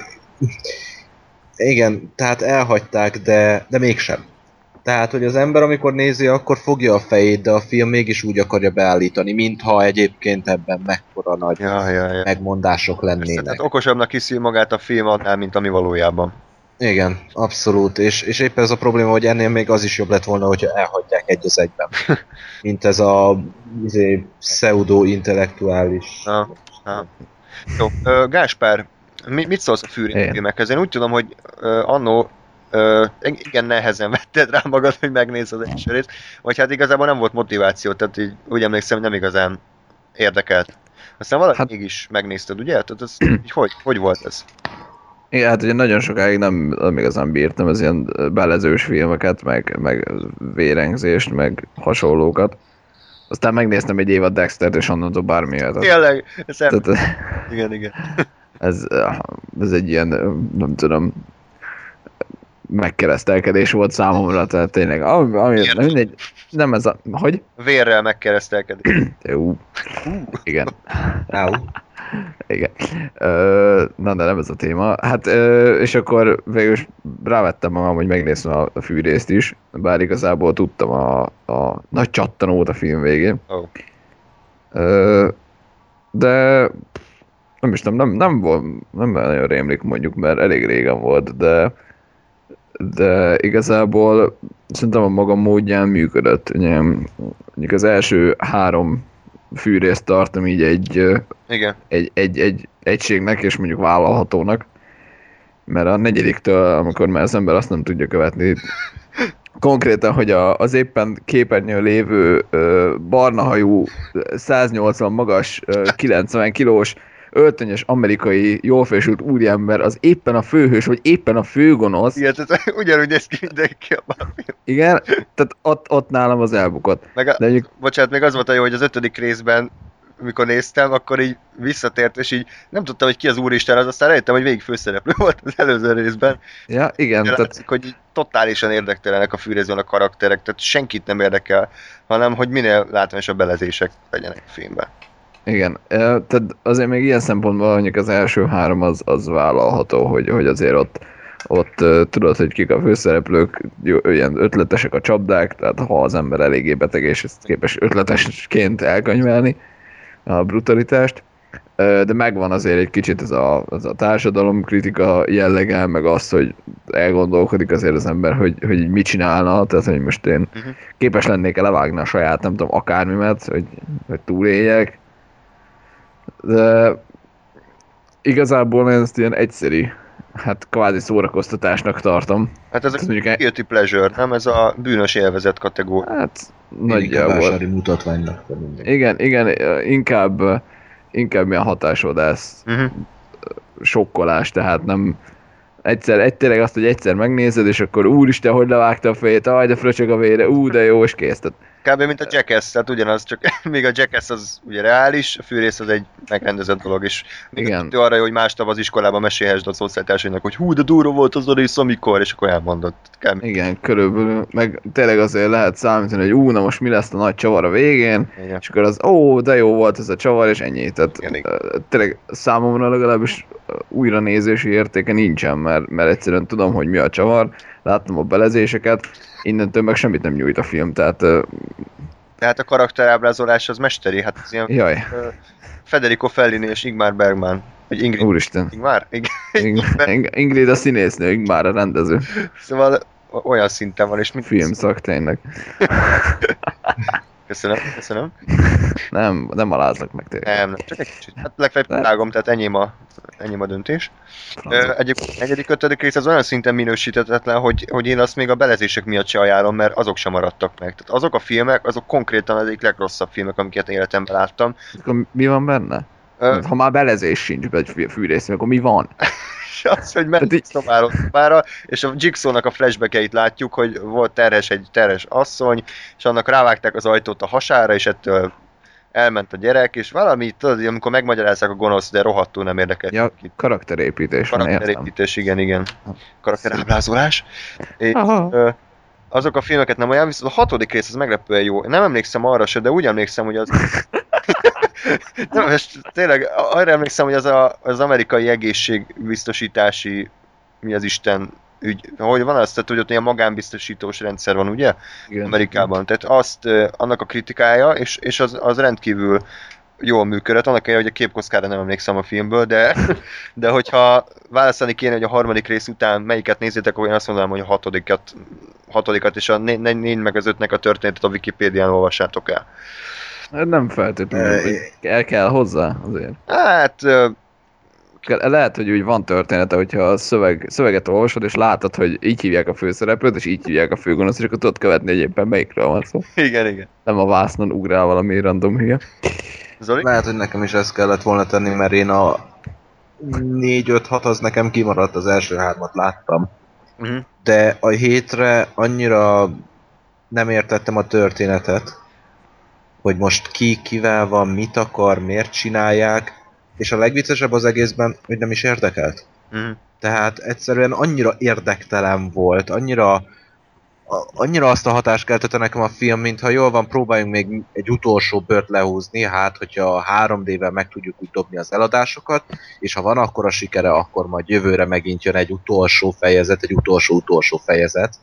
[1.55, 4.25] igen, tehát elhagyták, de, de mégsem.
[4.83, 8.39] Tehát, hogy az ember amikor nézi, akkor fogja a fejét, de a film mégis úgy
[8.39, 12.23] akarja beállítani, mintha egyébként ebben mekkora nagy Ja, ja, ja.
[12.23, 13.43] megmondások Persze, lennének.
[13.43, 16.33] tehát okosabbnak hiszi magát a film annál, mint ami valójában.
[16.77, 20.23] Igen, abszolút, és, és éppen ez a probléma, hogy ennél még az is jobb lett
[20.23, 21.89] volna, hogyha elhagyják egy az egyben.
[22.61, 23.39] Mint ez a
[23.85, 26.23] izé, pseudo-intellektuális.
[26.23, 26.49] Na,
[26.83, 27.05] na.
[27.79, 27.87] Jó,
[28.29, 28.87] Gáspár,
[29.27, 30.31] mi, mit szólsz a Én.
[30.31, 30.69] filmekhez?
[30.69, 31.35] Én úgy tudom, hogy
[31.85, 32.29] annó
[33.21, 36.11] igen nehezen vetted rá magad, hogy megnézd az első részt,
[36.41, 39.59] vagy hát igazából nem volt motiváció, tehát így úgy emlékszem, nem igazán
[40.15, 40.77] érdekelt.
[41.17, 42.81] Aztán valahogy hát, Hát- mégis megnézted, ugye?
[42.81, 44.45] Tehát ez, így, hogy, hogy volt ez?
[45.29, 50.11] Igen, hát ugye nagyon sokáig nem, nem igazán bírtam az ilyen belezős filmeket, meg, meg
[50.53, 52.57] vérengzést, meg hasonlókat.
[53.27, 55.79] Aztán megnéztem egy évad Dextert, és onnantól bármi jöhet.
[55.79, 56.87] Tényleg, ez, Tehát
[57.53, 57.91] igen, igen.
[58.57, 58.83] ez,
[59.59, 60.07] ez egy ilyen,
[60.57, 61.13] nem tudom,
[62.69, 66.13] megkeresztelkedés volt számomra, tehát tényleg, ami, ami mindegy,
[66.49, 67.41] nem ez a, hogy?
[67.63, 68.87] Vérrel megkeresztelkedik.
[69.21, 69.57] Jó,
[70.43, 70.67] igen.
[72.47, 72.71] Igen.
[73.13, 74.95] Ö, na, de nem ez a téma.
[75.01, 76.87] Hát, ö, és akkor végül is
[77.23, 82.69] rávettem magam, hogy megnéztem a, a fűrészt is, bár igazából tudtam a, a nagy csattanót
[82.69, 83.39] a film végén.
[83.49, 83.67] Ó.
[84.71, 85.27] Ö,
[86.11, 86.67] de
[87.59, 91.73] nem is nem, nem, nem, volt, nem nagyon rémlik mondjuk, mert elég régen volt, de
[92.79, 96.49] de igazából szerintem a maga módján működött.
[96.55, 99.03] Ugye, mondjuk az első három
[99.55, 100.95] fűrészt tartom így egy,
[101.49, 101.75] Igen.
[101.87, 104.65] egy, egy, egy egységnek, és mondjuk vállalhatónak.
[105.65, 108.55] Mert a negyediktől, amikor már az ember azt nem tudja követni,
[109.59, 113.83] konkrétan, hogy a, az éppen képernyőn lévő ö, barnahajú,
[114.35, 116.95] 180 magas, ö, 90 kilós,
[117.35, 122.15] öltönyös amerikai jól fésült úriember az éppen a főhős, vagy éppen a főgonosz.
[122.15, 124.15] Igen, tehát ugyanúgy néz ki mindenki a.
[124.63, 127.03] Igen, tehát ott, ott nálam az elbukott.
[127.13, 129.71] Meg a, De mondjuk, bocsánat, még az volt a jó, hogy az ötödik részben,
[130.19, 134.09] mikor néztem, akkor így visszatért, és így nem tudtam, hogy ki az úristen, az aztán
[134.09, 136.39] rájöttem, hogy végig főszereplő volt az előző részben.
[136.67, 141.05] ja, igen, De tehát látszik, hogy így totálisan érdektelenek a fűrészben a karakterek, tehát senkit
[141.05, 141.69] nem érdekel,
[142.07, 144.87] hanem hogy minél látványosabb belezések legyenek a filmben.
[145.45, 150.47] Igen, tehát azért még ilyen szempontból mondjuk az első három az, az vállalható, hogy, hogy
[150.47, 150.99] azért ott,
[151.47, 153.61] ott tudod, hogy kik a főszereplők,
[154.03, 159.55] ilyen ötletesek a csapdák, tehát ha az ember eléggé beteg és ezt képes ötletesként elkönyvelni
[160.23, 161.23] a brutalitást.
[161.75, 166.55] De megvan azért egy kicsit ez a, ez a társadalomkritika jellege, meg az, hogy
[166.87, 170.67] elgondolkodik azért az ember, hogy, hogy mit csinálna, tehát hogy most én Mhm.
[170.97, 173.65] képes lennék-e levágni a saját, nem tudom, akármimet, hogy,
[174.07, 174.97] hogy túléljek.
[176.41, 176.91] De
[178.21, 179.85] igazából én ezt ilyen egyszerű,
[180.33, 182.51] hát kvázi szórakoztatásnak tartom.
[182.71, 184.33] Hát ez Ez a mondjuk guilty pleasure, nem?
[184.33, 186.13] Ez a bűnös élvezet kategória.
[186.13, 186.39] Hát
[186.79, 187.59] nagyjából.
[187.59, 188.43] mutatványnak.
[188.83, 189.47] Igen, igen,
[189.83, 190.63] inkább,
[191.11, 192.91] inkább ilyen hatásodás, Uh-huh.
[193.81, 195.17] sokkolás, tehát nem
[195.81, 199.67] egyszer, egy, tényleg azt, hogy egyszer megnézed, és akkor úristen, hogy levágta a fejét, aj,
[199.67, 201.39] de fröcsög a vére, ú, de jó, és kész.
[201.39, 202.03] Tehát, Kb.
[202.03, 205.89] mint a Jackass, tehát ugyanaz, csak még a Jackass az ugye reális, a fűrész az
[205.89, 207.85] egy megrendezett dolog, és még Igen.
[207.85, 208.01] Igen.
[208.01, 211.53] arra, hogy másnap az iskolában mesélhessd a szociáltársainak, hogy hú, de durva volt az a
[211.53, 212.93] rész, amikor, és akkor elmondod.
[213.19, 213.43] Kb.
[213.43, 217.35] igen, körülbelül, meg tényleg azért lehet számítani, hogy ú, na most mi lesz a nagy
[217.35, 218.57] csavar a végén, Igen.
[218.59, 220.91] és akkor az, ó, de jó volt ez a csavar, és ennyi.
[220.91, 221.45] Tehát Igen,
[221.89, 223.47] tényleg számomra legalábbis
[223.87, 227.49] újra nézési értéke nincsen, mert, mert egyszerűen tudom, hogy mi a csavar,
[227.85, 229.07] láttam a belezéseket,
[229.41, 231.17] innentől meg semmit nem nyújt a film, tehát
[232.37, 235.03] Tehát a karakterábrázolás az mesteri, hát az ilyen jaj,
[235.83, 237.63] Federico Fellini és Ingmar Bergman.
[237.87, 238.23] Vagy Ingrid.
[238.25, 238.67] úristen.
[238.71, 239.07] Ingmar?
[239.09, 239.27] Ing-
[240.05, 242.19] Ing- Ingrid a színésznő, Ingmar a rendező.
[242.59, 242.99] Szóval
[243.43, 245.39] olyan szinten van, és mit Filmszak, tényleg.
[247.55, 248.31] Köszönöm, köszönöm.
[249.09, 250.57] Nem, nem alázlak meg tényleg.
[250.57, 251.33] Nem, csak egy kicsit.
[251.35, 252.93] Hát legfeljebb vágom, tehát enyém a,
[253.37, 254.11] enyém a döntés.
[254.97, 259.05] Egyik, negyedik, ötödik rész az olyan szinten minősítetetlen, hogy, hogy én azt még a belezések
[259.05, 260.95] miatt se ajánlom, mert azok sem maradtak meg.
[260.95, 264.75] Tehát azok a filmek, azok konkrétan az egyik legrosszabb filmek, amiket életemben láttam.
[264.99, 266.07] Akkor mi van benne?
[266.37, 269.09] Ö, Ha már belezés sincs be egy fű- fűrész, akkor mi van?
[269.99, 274.87] az, hogy ment szobáról szobára, és a Jigsaw-nak a flashbackeit látjuk, hogy volt terhes egy
[274.91, 275.83] terhes asszony,
[276.17, 278.53] és annak rávágták az ajtót a hasára, és ettől
[279.11, 283.09] elment a gyerek, és valami, tudod, amikor megmagyarázzák a gonosz, de rohadtul nem érdekel.
[283.13, 284.49] Ja, karakterépítés.
[284.49, 285.85] Karakterépítés, igen, igen.
[286.41, 287.43] Karakterábrázolás.
[287.97, 288.49] És, Aha.
[288.51, 288.69] ö,
[289.29, 291.83] azok a filmeket nem olyan, viszont a hatodik rész az meglepően jó.
[291.83, 293.69] Nem emlékszem arra se, de úgy emlékszem, hogy az...
[295.51, 300.29] nem, most tényleg arra emlékszem, hogy az a, az amerikai egészségbiztosítási
[300.79, 304.93] mi az Isten ügy, hogy van azt, tehát, hogy ott ilyen magánbiztosítós rendszer van, ugye?
[305.27, 305.45] Igen.
[305.45, 306.05] Amerikában.
[306.05, 309.39] Tehát azt, annak a kritikája, és, és az, az rendkívül
[309.99, 312.95] jól működött, annak ellenére, hogy a képkockára nem emlékszem a filmből, de,
[313.53, 317.51] de hogyha választani kéne, hogy a harmadik rész után melyiket nézzétek, akkor én azt mondanám,
[317.51, 318.35] hogy a hatodikat,
[318.91, 322.67] hatodikat és a né- né- négy meg az ötnek a történetet a Wikipédián olvassátok el.
[323.55, 326.33] Hát Nem feltétlenül, hogy el kell hozzá azért.
[326.47, 327.01] Hát,
[328.27, 332.67] Lehet, hogy úgy van története, hogyha a szöveg, szöveget olvasod, és látod, hogy így hívják
[332.67, 336.01] a főszereplőt, és így hívják a főgonoszt, és akkor tudod követni, hogy éppen melyikről van
[336.01, 336.19] szó.
[336.35, 336.87] igen, igen.
[337.03, 338.99] Nem a vásznon ugrál valami random hülye.
[339.79, 340.03] Zoli?
[340.03, 342.45] Lehet, hogy nekem is ezt kellett volna tenni, mert én a
[343.31, 346.49] 4-5-6 az nekem kimaradt, az első hármat láttam.
[346.99, 347.17] Uh-huh.
[347.43, 349.49] De a hétre annyira
[350.27, 352.03] nem értettem a történetet,
[353.05, 356.33] hogy most ki, kivel van, mit akar, miért csinálják,
[356.77, 359.25] és a legviccesebb az egészben, hogy nem is érdekelt.
[359.51, 359.77] Uh-huh.
[359.99, 363.23] Tehát egyszerűen annyira érdektelen volt, annyira, a,
[364.33, 368.39] annyira azt a hatást keltette nekem a film, mintha jól van, próbáljunk még egy utolsó
[368.39, 372.43] bört lehúzni, hát hogyha 3D-vel meg tudjuk úgy dobni az eladásokat,
[372.79, 376.73] és ha van akkor a sikere, akkor majd jövőre megint jön egy utolsó fejezet, egy
[376.73, 378.15] utolsó-utolsó fejezet.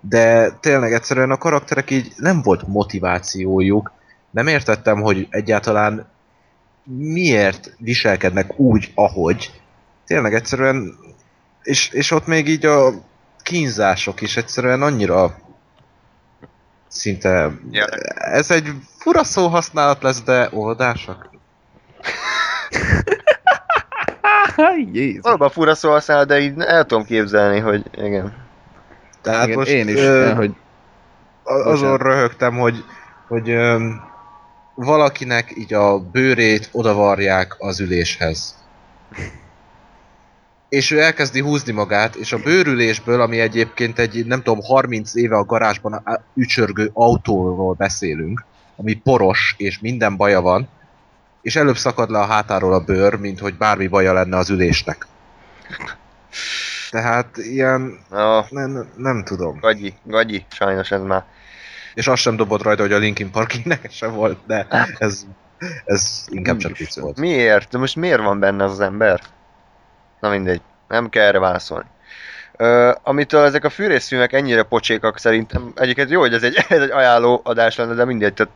[0.00, 3.98] De tényleg egyszerűen a karakterek így nem volt motivációjuk,
[4.30, 6.08] nem értettem, hogy egyáltalán
[6.96, 9.60] miért viselkednek úgy, ahogy.
[10.06, 10.94] Tényleg egyszerűen,
[11.62, 12.92] és, és ott még így a
[13.42, 15.38] kínzások is egyszerűen annyira
[16.88, 17.86] szinte, Ja.
[18.14, 21.28] ez egy fura szóhasználat lesz, de oldásak.
[24.92, 25.22] Jézus.
[25.22, 28.34] Valóban fura szó használ, de így el tudom képzelni, hogy igen.
[29.22, 30.54] Tehát Igen, most én is, ö, hogy
[31.42, 32.84] azon röhögtem, hogy,
[33.28, 34.09] hogy öm,
[34.84, 38.58] valakinek így a bőrét odavarják az üléshez.
[40.68, 45.36] És ő elkezdi húzni magát, és a bőrülésből, ami egyébként egy, nem tudom, 30 éve
[45.36, 46.02] a garázsban
[46.34, 48.44] ücsörgő autóról beszélünk,
[48.76, 50.68] ami poros, és minden baja van,
[51.42, 55.06] és előbb szakad le a hátáról a bőr, mint hogy bármi baja lenne az ülésnek.
[56.90, 59.58] Tehát ilyen, Na, nem, nem tudom.
[59.60, 61.24] gagyi, gagyi, sajnos ez már.
[61.94, 64.66] És azt sem dobott rajta, hogy a Linkin Park énekese se volt, de
[64.98, 65.26] ez,
[65.84, 67.18] ez inkább csak vicc volt.
[67.18, 67.70] Miért?
[67.70, 69.20] De most miért van benne az, ember?
[70.20, 71.86] Na mindegy, nem kell erre válaszolni.
[72.56, 76.90] Ö, amitől ezek a fűrészfilmek ennyire pocsékak szerintem, egyiket jó, hogy ez egy, ez egy
[76.90, 78.52] ajánló adás lenne, de mindegy, tehát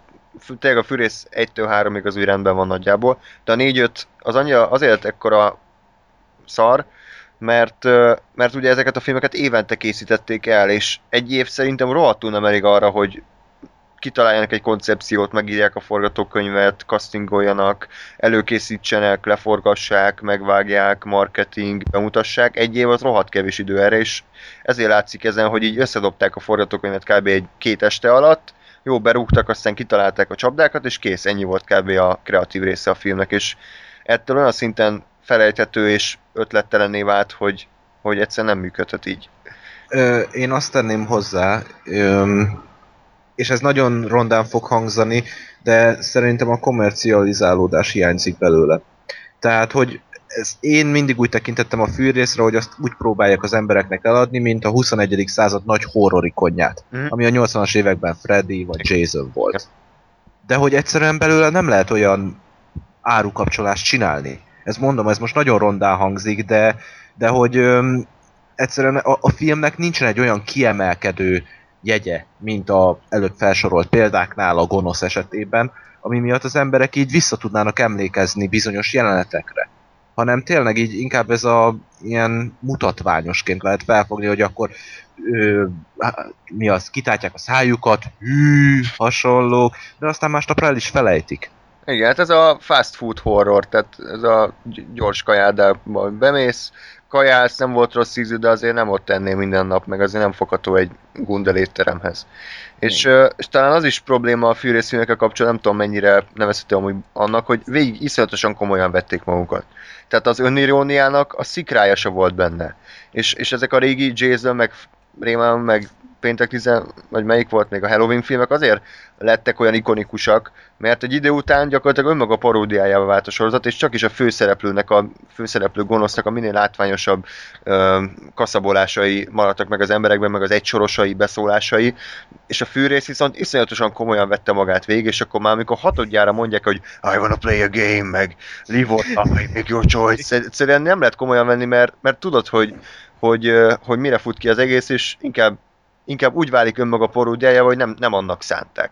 [0.59, 4.70] tényleg a fűrész 1-től 3-ig az úgy rendben van nagyjából, de a 4-5 az annyira
[4.70, 5.59] azért ekkora
[6.47, 6.85] szar,
[7.45, 7.84] mert,
[8.34, 12.64] mert ugye ezeket a filmeket évente készítették el, és egy év szerintem rohadtul nem elég
[12.64, 13.22] arra, hogy
[14.05, 22.57] kitaláljanak egy koncepciót, megírják a forgatókönyvet, castingoljanak, előkészítsenek, leforgassák, megvágják, marketing, bemutassák.
[22.57, 24.22] Egy év az rohadt kevés idő erre, és
[24.62, 27.26] ezért látszik ezen, hogy így összedobták a forgatókönyvet kb.
[27.26, 31.88] egy két este alatt, jó, berúgtak, aztán kitalálták a csapdákat, és kész, ennyi volt kb.
[31.88, 33.57] a kreatív része a filmnek, és
[34.03, 37.68] ettől olyan szinten felejthető és ötlettelenné vált, hogy,
[38.02, 39.28] hogy egyszerűen nem működhet így.
[39.88, 42.62] Ö, én azt tenném hozzá, öm,
[43.34, 45.22] és ez nagyon rondán fog hangzani,
[45.62, 48.80] de szerintem a komercializálódás hiányzik belőle.
[49.38, 54.04] Tehát, hogy ez, én mindig úgy tekintettem a fűrészre, hogy azt úgy próbálják az embereknek
[54.04, 55.24] eladni, mint a 21.
[55.26, 57.06] század nagy horrorikonját, Mhm.
[57.08, 59.68] ami a 80-as években Freddy vagy Jason volt.
[60.46, 62.40] De hogy egyszerűen belőle nem lehet olyan
[63.02, 64.40] árukapcsolást csinálni.
[64.64, 66.76] Ez mondom, ez most nagyon rondán hangzik, de,
[67.14, 68.06] de hogy öm,
[68.54, 71.44] egyszerűen a, a filmnek nincsen egy olyan kiemelkedő
[71.80, 77.36] jegye, mint a előbb felsorolt példáknál a gonosz esetében, ami miatt az emberek így vissza
[77.36, 79.68] tudnának emlékezni bizonyos jelenetekre.
[80.14, 84.70] Hanem tényleg így inkább ez a ilyen mutatványosként lehet felfogni, hogy akkor
[85.32, 85.64] ö,
[86.44, 91.50] mi az, kitátják a szájukat, hű, hasonlók, de aztán másnap el is felejtik.
[91.87, 96.72] Igen, hát ez a fast food horror, tehát ez a gy- gyors kajádába bemész,
[97.09, 100.32] kajálsz, nem volt rossz ízű, de azért nem ott ennél minden nap, meg azért nem
[100.32, 102.26] fogható egy gundel étteremhez.
[102.78, 107.47] És, és talán az is probléma a fűrészfilmekkel kapcsolatban, nem tudom mennyire nevezhető amúgy annak,
[107.47, 109.64] hogy végig iszonyatosan komolyan vették magukat.
[110.09, 112.76] Tehát az öniróniának a szikrája se volt benne.
[113.11, 114.72] És, és ezek a régi Jason, meg
[115.20, 115.89] Rémán, meg
[116.24, 116.70] Péntek 10,
[117.08, 118.82] vagy melyik volt még a Halloween filmek azért
[119.18, 123.94] lettek olyan ikonikusak, mert egy idő után gyakorlatilag önmaga paródiájával vált a sorozat, és csak
[123.94, 127.24] is a főszereplőnek, a főszereplő gonosznak a minél látványosabb
[127.62, 128.02] ö,
[128.34, 131.94] kaszabolásai maradtak meg az emberekben, meg az egysorosai beszólásai,
[132.46, 136.64] és a fűrész viszont iszonyatosan komolyan vette magát végig, és akkor már amikor hatodjára mondják,
[136.64, 140.98] hogy I wanna play a game, meg live or die, make your choice, egyszerűen nem
[140.98, 142.74] lehet komolyan venni, mert, mert tudod, hogy,
[143.18, 143.52] hogy,
[143.82, 145.58] hogy mire fut ki az egész, és inkább,
[146.05, 148.90] inkább úgy válik önmaga paródiája, hogy nem, nem annak szánták.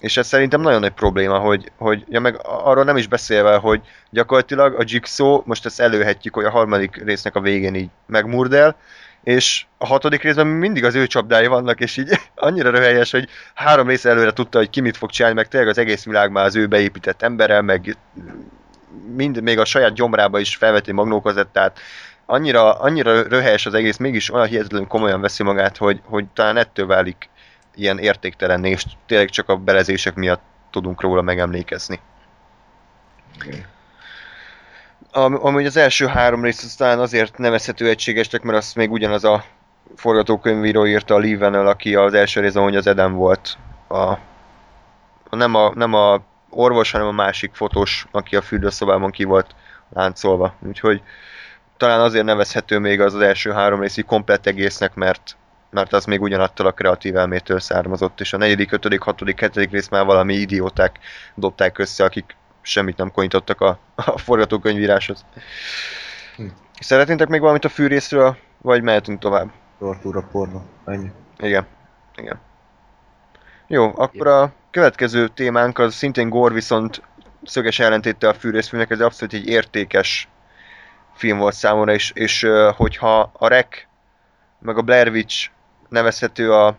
[0.00, 3.80] És ez szerintem nagyon nagy probléma, hogy, hogy ja meg arról nem is beszélve, hogy
[4.10, 8.76] gyakorlatilag a Jigsaw, most ezt előhetjük, hogy a harmadik résznek a végén így megmurdel,
[9.22, 13.88] és a hatodik részben mindig az ő csapdái vannak, és így annyira röhelyes, hogy három
[13.88, 16.56] rész előre tudta, hogy ki mit fog csinálni, meg tényleg az egész világ már az
[16.56, 17.96] ő beépített emberrel, meg
[19.14, 21.78] mind, még a saját gyomrába is felveti magnókazettát,
[22.26, 26.86] annyira, annyira röhelyes az egész, mégis olyan hihetetlenül komolyan veszi magát, hogy, hogy talán ettől
[26.86, 27.28] válik
[27.74, 32.00] ilyen értéktelenné, és tényleg csak a belezések miatt tudunk róla megemlékezni.
[35.12, 39.24] Am, amúgy az első három rész az talán azért nevezhető egységesnek, mert azt még ugyanaz
[39.24, 39.44] a
[39.96, 43.58] forgatókönyvíró írta a Lee aki az első részben, hogy az Eden volt.
[43.88, 49.24] A, a, nem, a, nem a orvos, hanem a másik fotós, aki a fürdőszobában ki
[49.24, 49.54] volt
[49.92, 50.54] láncolva.
[50.66, 51.02] Úgyhogy
[51.76, 55.36] talán azért nevezhető még az az első három rész így komplett egésznek, mert
[55.74, 59.88] mert az még ugyanattól a kreatív elmétől származott, és a negyedik, ötödik, hatodik, hetedik rész
[59.88, 60.98] már valami idióták
[61.34, 65.24] dobták össze, akik semmit nem konítottak a, a forgatókönyvíráshoz.
[66.36, 66.46] Hm.
[66.80, 69.50] Szeretnétek még valamit a fűrészről, vagy mehetünk tovább?
[69.78, 70.60] Tortúra porno.
[70.84, 71.10] Ennyi.
[71.38, 71.66] Igen.
[72.16, 72.40] Igen.
[73.66, 77.02] Jó, akkor a következő témánk az szintén Gore, viszont
[77.42, 80.28] szöges ellentéttel a fűrészfilmnek, ez abszolút egy értékes
[81.14, 82.46] film volt számomra, és, és
[82.76, 83.86] hogyha a Rec
[84.58, 85.48] meg a Blair Witch
[85.88, 86.76] nevezhető a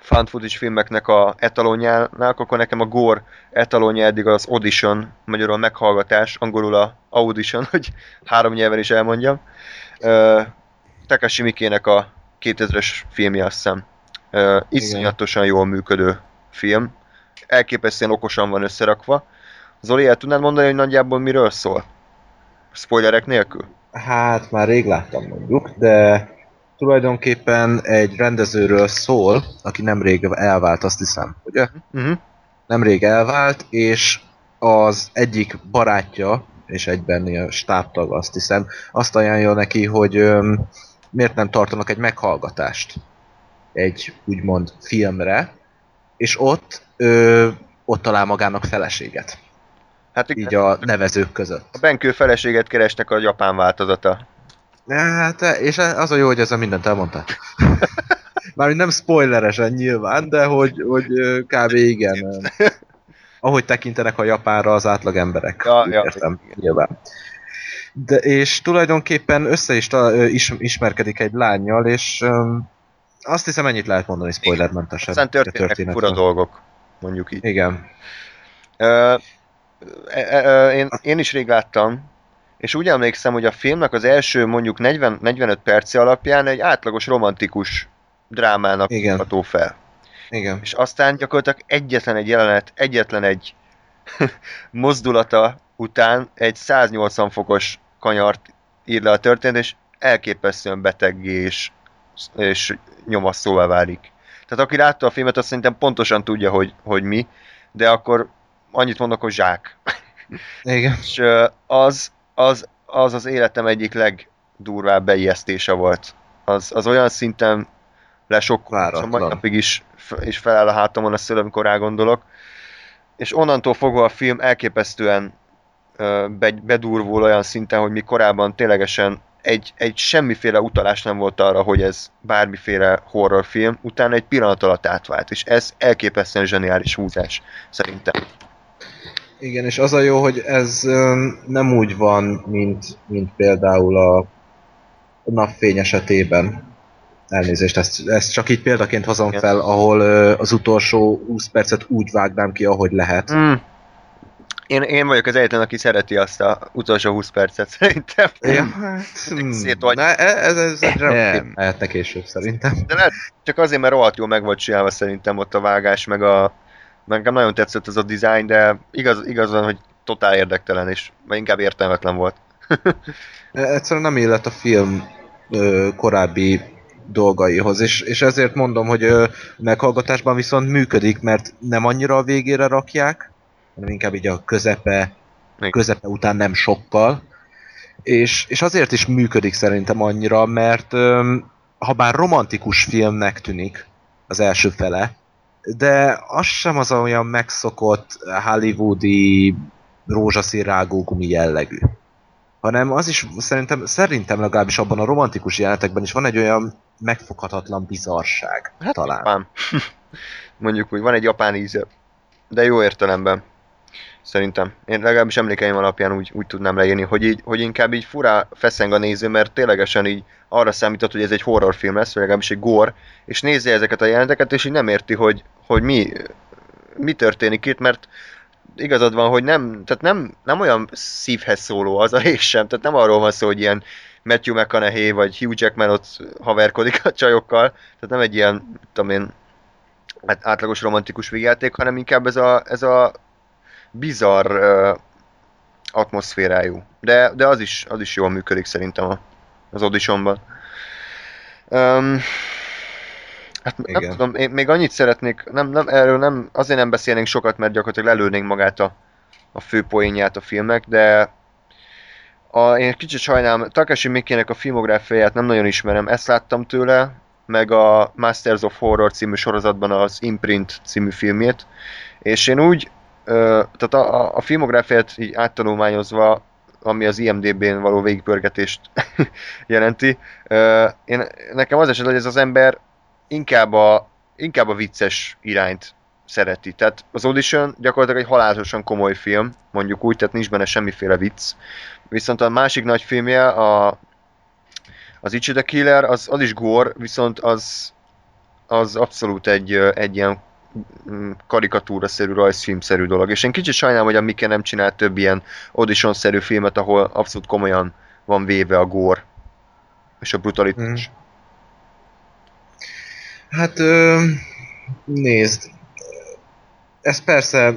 [0.00, 5.56] found footage filmeknek a etalonjának, akkor nekem a Gore etalonja eddig az Audition, magyarul a
[5.56, 7.88] meghallgatás, angolul a Audition, hogy
[8.24, 9.40] három nyelven is elmondjam.
[10.00, 10.42] Uh,
[11.06, 13.84] Takashi Mikének a 2000-es filmje, azt hiszem.
[14.68, 16.94] Iszonyatosan jól működő film.
[17.46, 19.24] Elképesztően okosan van összerakva.
[19.80, 21.84] Zoli, el tudnád mondani, hogy nagyjából miről szól?
[22.72, 23.64] Spoilerek nélkül?
[23.92, 26.28] Hát már rég láttam mondjuk, de
[26.76, 31.68] tulajdonképpen egy rendezőről szól, aki nemrég elvált, azt hiszem, ugye?
[31.92, 32.18] Uh-huh.
[32.66, 34.20] Nemrég elvált, és
[34.58, 40.68] az egyik barátja, és egyben ilyen stábtag, azt hiszem, azt ajánlja neki, hogy öm,
[41.10, 42.94] miért nem tartanak egy meghallgatást
[43.72, 45.52] egy úgymond filmre,
[46.16, 47.48] és ott ö,
[47.84, 49.38] ott talál magának feleséget,
[50.20, 51.64] Hát igen, így a nevezők között.
[51.72, 54.26] a Benkő feleséget keresnek a japán változata.
[54.88, 57.24] Hát, és az a jó, hogy ezzel mindent elmondtál.
[58.54, 61.06] Mármint nem spoileresen nyilván, de hogy, hogy
[61.46, 61.72] kb.
[61.72, 62.50] igen.
[63.40, 65.62] Ahogy tekintenek a Japánra az átlag emberek.
[65.64, 66.98] Ja, ja, értem, nyilván.
[67.92, 69.88] De, és tulajdonképpen össze is,
[70.28, 72.68] is ismerkedik egy lányjal, és öm,
[73.20, 75.08] azt hiszem ennyit lehet mondani spoilermentesen.
[75.08, 76.60] Aztán történnek fura dolgok,
[76.98, 77.44] mondjuk így.
[77.44, 77.86] Igen.
[78.76, 79.14] Ö,
[80.72, 82.10] én, én is rég láttam,
[82.58, 87.06] és úgy emlékszem, hogy a filmnek az első mondjuk 40, 45 perce alapján egy átlagos
[87.06, 87.88] romantikus
[88.28, 89.16] drámának Igen.
[89.16, 89.76] ható fel.
[90.30, 90.58] Igen.
[90.62, 93.54] És aztán gyakorlatilag egyetlen egy jelenet, egyetlen egy
[94.70, 98.54] mozdulata után egy 180 fokos kanyart
[98.84, 101.70] ír le a történet, és elképesztően beteggé és,
[102.36, 102.76] és
[103.06, 104.12] nyomasztóvá válik.
[104.48, 107.26] Tehát aki látta a filmet, azt szerintem pontosan tudja, hogy, hogy mi,
[107.72, 108.28] de akkor
[108.70, 109.76] annyit mondok, hogy zsák.
[110.62, 110.96] Igen.
[111.00, 111.22] És
[111.66, 116.14] az az, az, az életem egyik legdurvább beijesztése volt.
[116.44, 117.66] Az, az olyan szinten
[118.26, 119.84] lesokkolt, a mai napig is,
[120.20, 122.22] is feláll a hátamon a szöl, amikor rá gondolok.
[123.16, 125.32] És onnantól fogva a film elképesztően
[126.28, 131.62] be, bedurvul olyan szinten, hogy mi korábban ténylegesen egy, egy semmiféle utalás nem volt arra,
[131.62, 138.22] hogy ez bármiféle horrorfilm, utána egy pillanat alatt átvált, és ez elképesztően zseniális húzás, szerintem.
[139.40, 140.82] Igen, és az a jó, hogy ez
[141.46, 144.26] nem úgy van, mint, mint például a
[145.24, 146.68] napfény esetében.
[147.28, 149.40] Elnézést, ezt, ezt csak így példaként hozom Igen.
[149.40, 153.32] fel, ahol az utolsó 20 percet úgy vágnám ki, ahogy lehet.
[153.34, 153.52] Mm.
[154.66, 158.30] Én, én vagyok az egyetlen, aki szereti azt a utolsó 20 percet, szerintem.
[158.40, 159.96] Ja, hát, hmm, Szétvagy.
[159.96, 161.52] ne, ez, ez egy nem.
[161.54, 162.72] lehetne később szerintem.
[162.86, 163.12] De lehet,
[163.42, 166.52] csak azért, mert rohadt jól meg volt csinálva szerintem ott a vágás, meg a...
[167.04, 171.58] Nekem nagyon tetszett ez a design, de igaz, igaz van, hogy totál érdektelen, és inkább
[171.58, 172.34] értelmetlen volt.
[173.52, 175.08] Egyszerűen nem illet a film
[175.50, 176.60] ö, korábbi
[177.06, 179.26] dolgaihoz, és, és ezért mondom, hogy ö,
[179.56, 183.30] meghallgatásban viszont működik, mert nem annyira a végére rakják,
[183.74, 185.12] hanem inkább így a közepe,
[185.58, 185.70] Igen.
[185.70, 187.22] közepe után nem sokkal,
[188.02, 191.36] és, és azért is működik szerintem annyira, mert ö,
[191.78, 193.86] ha bár romantikus filmnek tűnik
[194.26, 195.12] az első fele,
[195.76, 199.54] de az sem az olyan megszokott hollywoodi
[200.06, 201.78] rózsaszín rágógumi jellegű
[202.60, 207.84] hanem az is szerintem, szerintem legalábbis abban a romantikus jelenetekben is van egy olyan megfoghatatlan
[207.84, 209.16] bizarság, hát talán.
[209.16, 209.46] Japán.
[210.58, 211.86] Mondjuk úgy, van egy japán íze.
[212.48, 213.42] De jó értelemben.
[214.30, 214.72] Szerintem.
[214.84, 218.92] Én legalábbis emlékeim alapján úgy, úgy tudnám leírni, hogy, így, hogy inkább így furá feszeng
[218.92, 222.58] a néző, mert ténylegesen így arra számított, hogy ez egy horrorfilm lesz, vagy legalábbis egy
[222.58, 226.12] gore, és nézi ezeket a jeleneteket, és így nem érti, hogy, hogy mi,
[226.96, 228.08] mi történik itt, mert
[228.76, 232.84] igazad van, hogy nem, tehát nem, nem olyan szívhez szóló az a rész sem, tehát
[232.84, 233.82] nem arról van szó, hogy ilyen
[234.22, 236.06] Matthew McConaughey vagy Hugh Jackman ott
[236.40, 239.32] haverkodik a csajokkal, tehát nem egy ilyen, tudom én,
[240.40, 243.12] átlagos romantikus végjáték, hanem inkább ez a, ez a
[243.90, 244.98] bizarr uh,
[245.92, 246.82] atmoszférájú.
[247.00, 249.18] De, de az, is, az is jól működik szerintem a,
[249.70, 250.38] az auditionban.
[251.68, 252.20] Um,
[253.62, 254.10] hát nem Igen.
[254.10, 258.16] tudom, én még annyit szeretnék, nem, nem, erről nem, azért nem beszélnénk sokat, mert gyakorlatilag
[258.16, 258.92] lelőnénk magát a,
[259.52, 261.32] a fő poénját a filmnek, de
[262.50, 267.12] a, én kicsit sajnálom, Takashi Mikének a filmográfiáját nem nagyon ismerem, ezt láttam tőle,
[267.46, 271.66] meg a Masters of Horror című sorozatban az Imprint című filmjét,
[272.18, 272.90] és én úgy,
[273.76, 276.42] tehát a, a, filmográfiát így áttanulmányozva,
[276.82, 278.80] ami az IMDB-n való végigpörgetést
[279.66, 280.18] jelenti,
[281.04, 282.78] én, nekem az eset, hogy ez az ember
[283.28, 286.72] inkább a, inkább a vicces irányt szereti.
[286.72, 291.52] Tehát az Audition gyakorlatilag egy halálosan komoly film, mondjuk úgy, tehát nincs benne semmiféle vicc.
[292.08, 293.98] Viszont a másik nagy filmje, a,
[295.20, 297.92] az Itchy the Killer, az, az is gore, viszont az,
[298.66, 300.40] az abszolút egy, egy ilyen
[301.46, 303.30] karikatúra-szerű, rajzfilmszerű dolog.
[303.30, 305.42] És én kicsit sajnálom, hogy a Mike nem csinál több ilyen
[305.72, 307.94] audition-szerű filmet, ahol abszolút komolyan
[308.24, 309.24] van véve a gore
[310.20, 311.10] és a brutalitás.
[313.50, 314.24] Hát ö,
[315.04, 315.70] nézd,
[317.00, 317.74] ez persze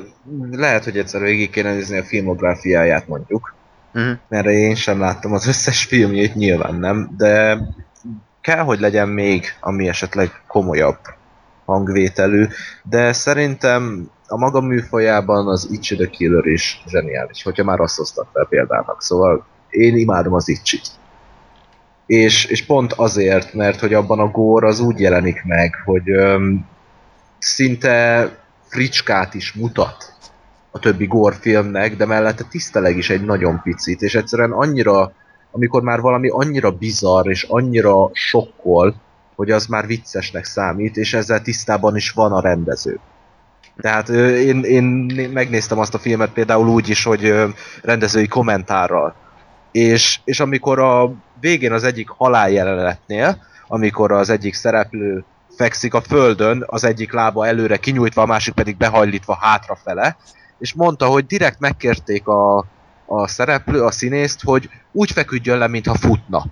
[0.52, 3.56] lehet, hogy egyszer végig kéne nézni a filmográfiáját mondjuk,
[3.94, 4.12] Mhm.
[4.28, 7.60] mert én sem láttam az összes filmjét, nyilván nem, de
[8.42, 11.00] kell, hogy legyen még, ami esetleg komolyabb
[11.66, 12.46] hangvételű,
[12.84, 18.28] de szerintem a maga műfajában az Itchy the Killer is zseniális, hogyha már azt hoztak
[18.34, 20.88] fel példának, szóval én imádom az Itchy-t.
[22.06, 26.66] És, és pont azért, mert hogy abban a gór az úgy jelenik meg, hogy öm,
[27.40, 28.30] szinte
[28.68, 30.14] fricskát is mutat
[30.72, 35.12] a többi gore filmnek, de mellette tiszteleg is egy nagyon picit, és egyszerűen annyira,
[35.52, 38.96] amikor már valami annyira bizarr és annyira sokkol,
[39.36, 43.00] hogy az már viccesnek számít, és ezzel tisztában is van a rendező.
[43.78, 44.84] Tehát én, én
[45.34, 47.34] megnéztem azt a filmet például úgy is, hogy
[47.82, 49.16] rendezői kommentárral.
[49.72, 55.24] És, és amikor a végén az egyik haláljelenetnél, amikor az egyik szereplő
[55.56, 60.18] fekszik a földön, az egyik lába előre kinyújtva, a másik pedig behajlítva hátrafele,
[60.60, 62.58] és mondta, hogy direkt megkérték a,
[63.06, 66.46] a szereplő, a színészt, hogy úgy feküdjön le, mintha futna.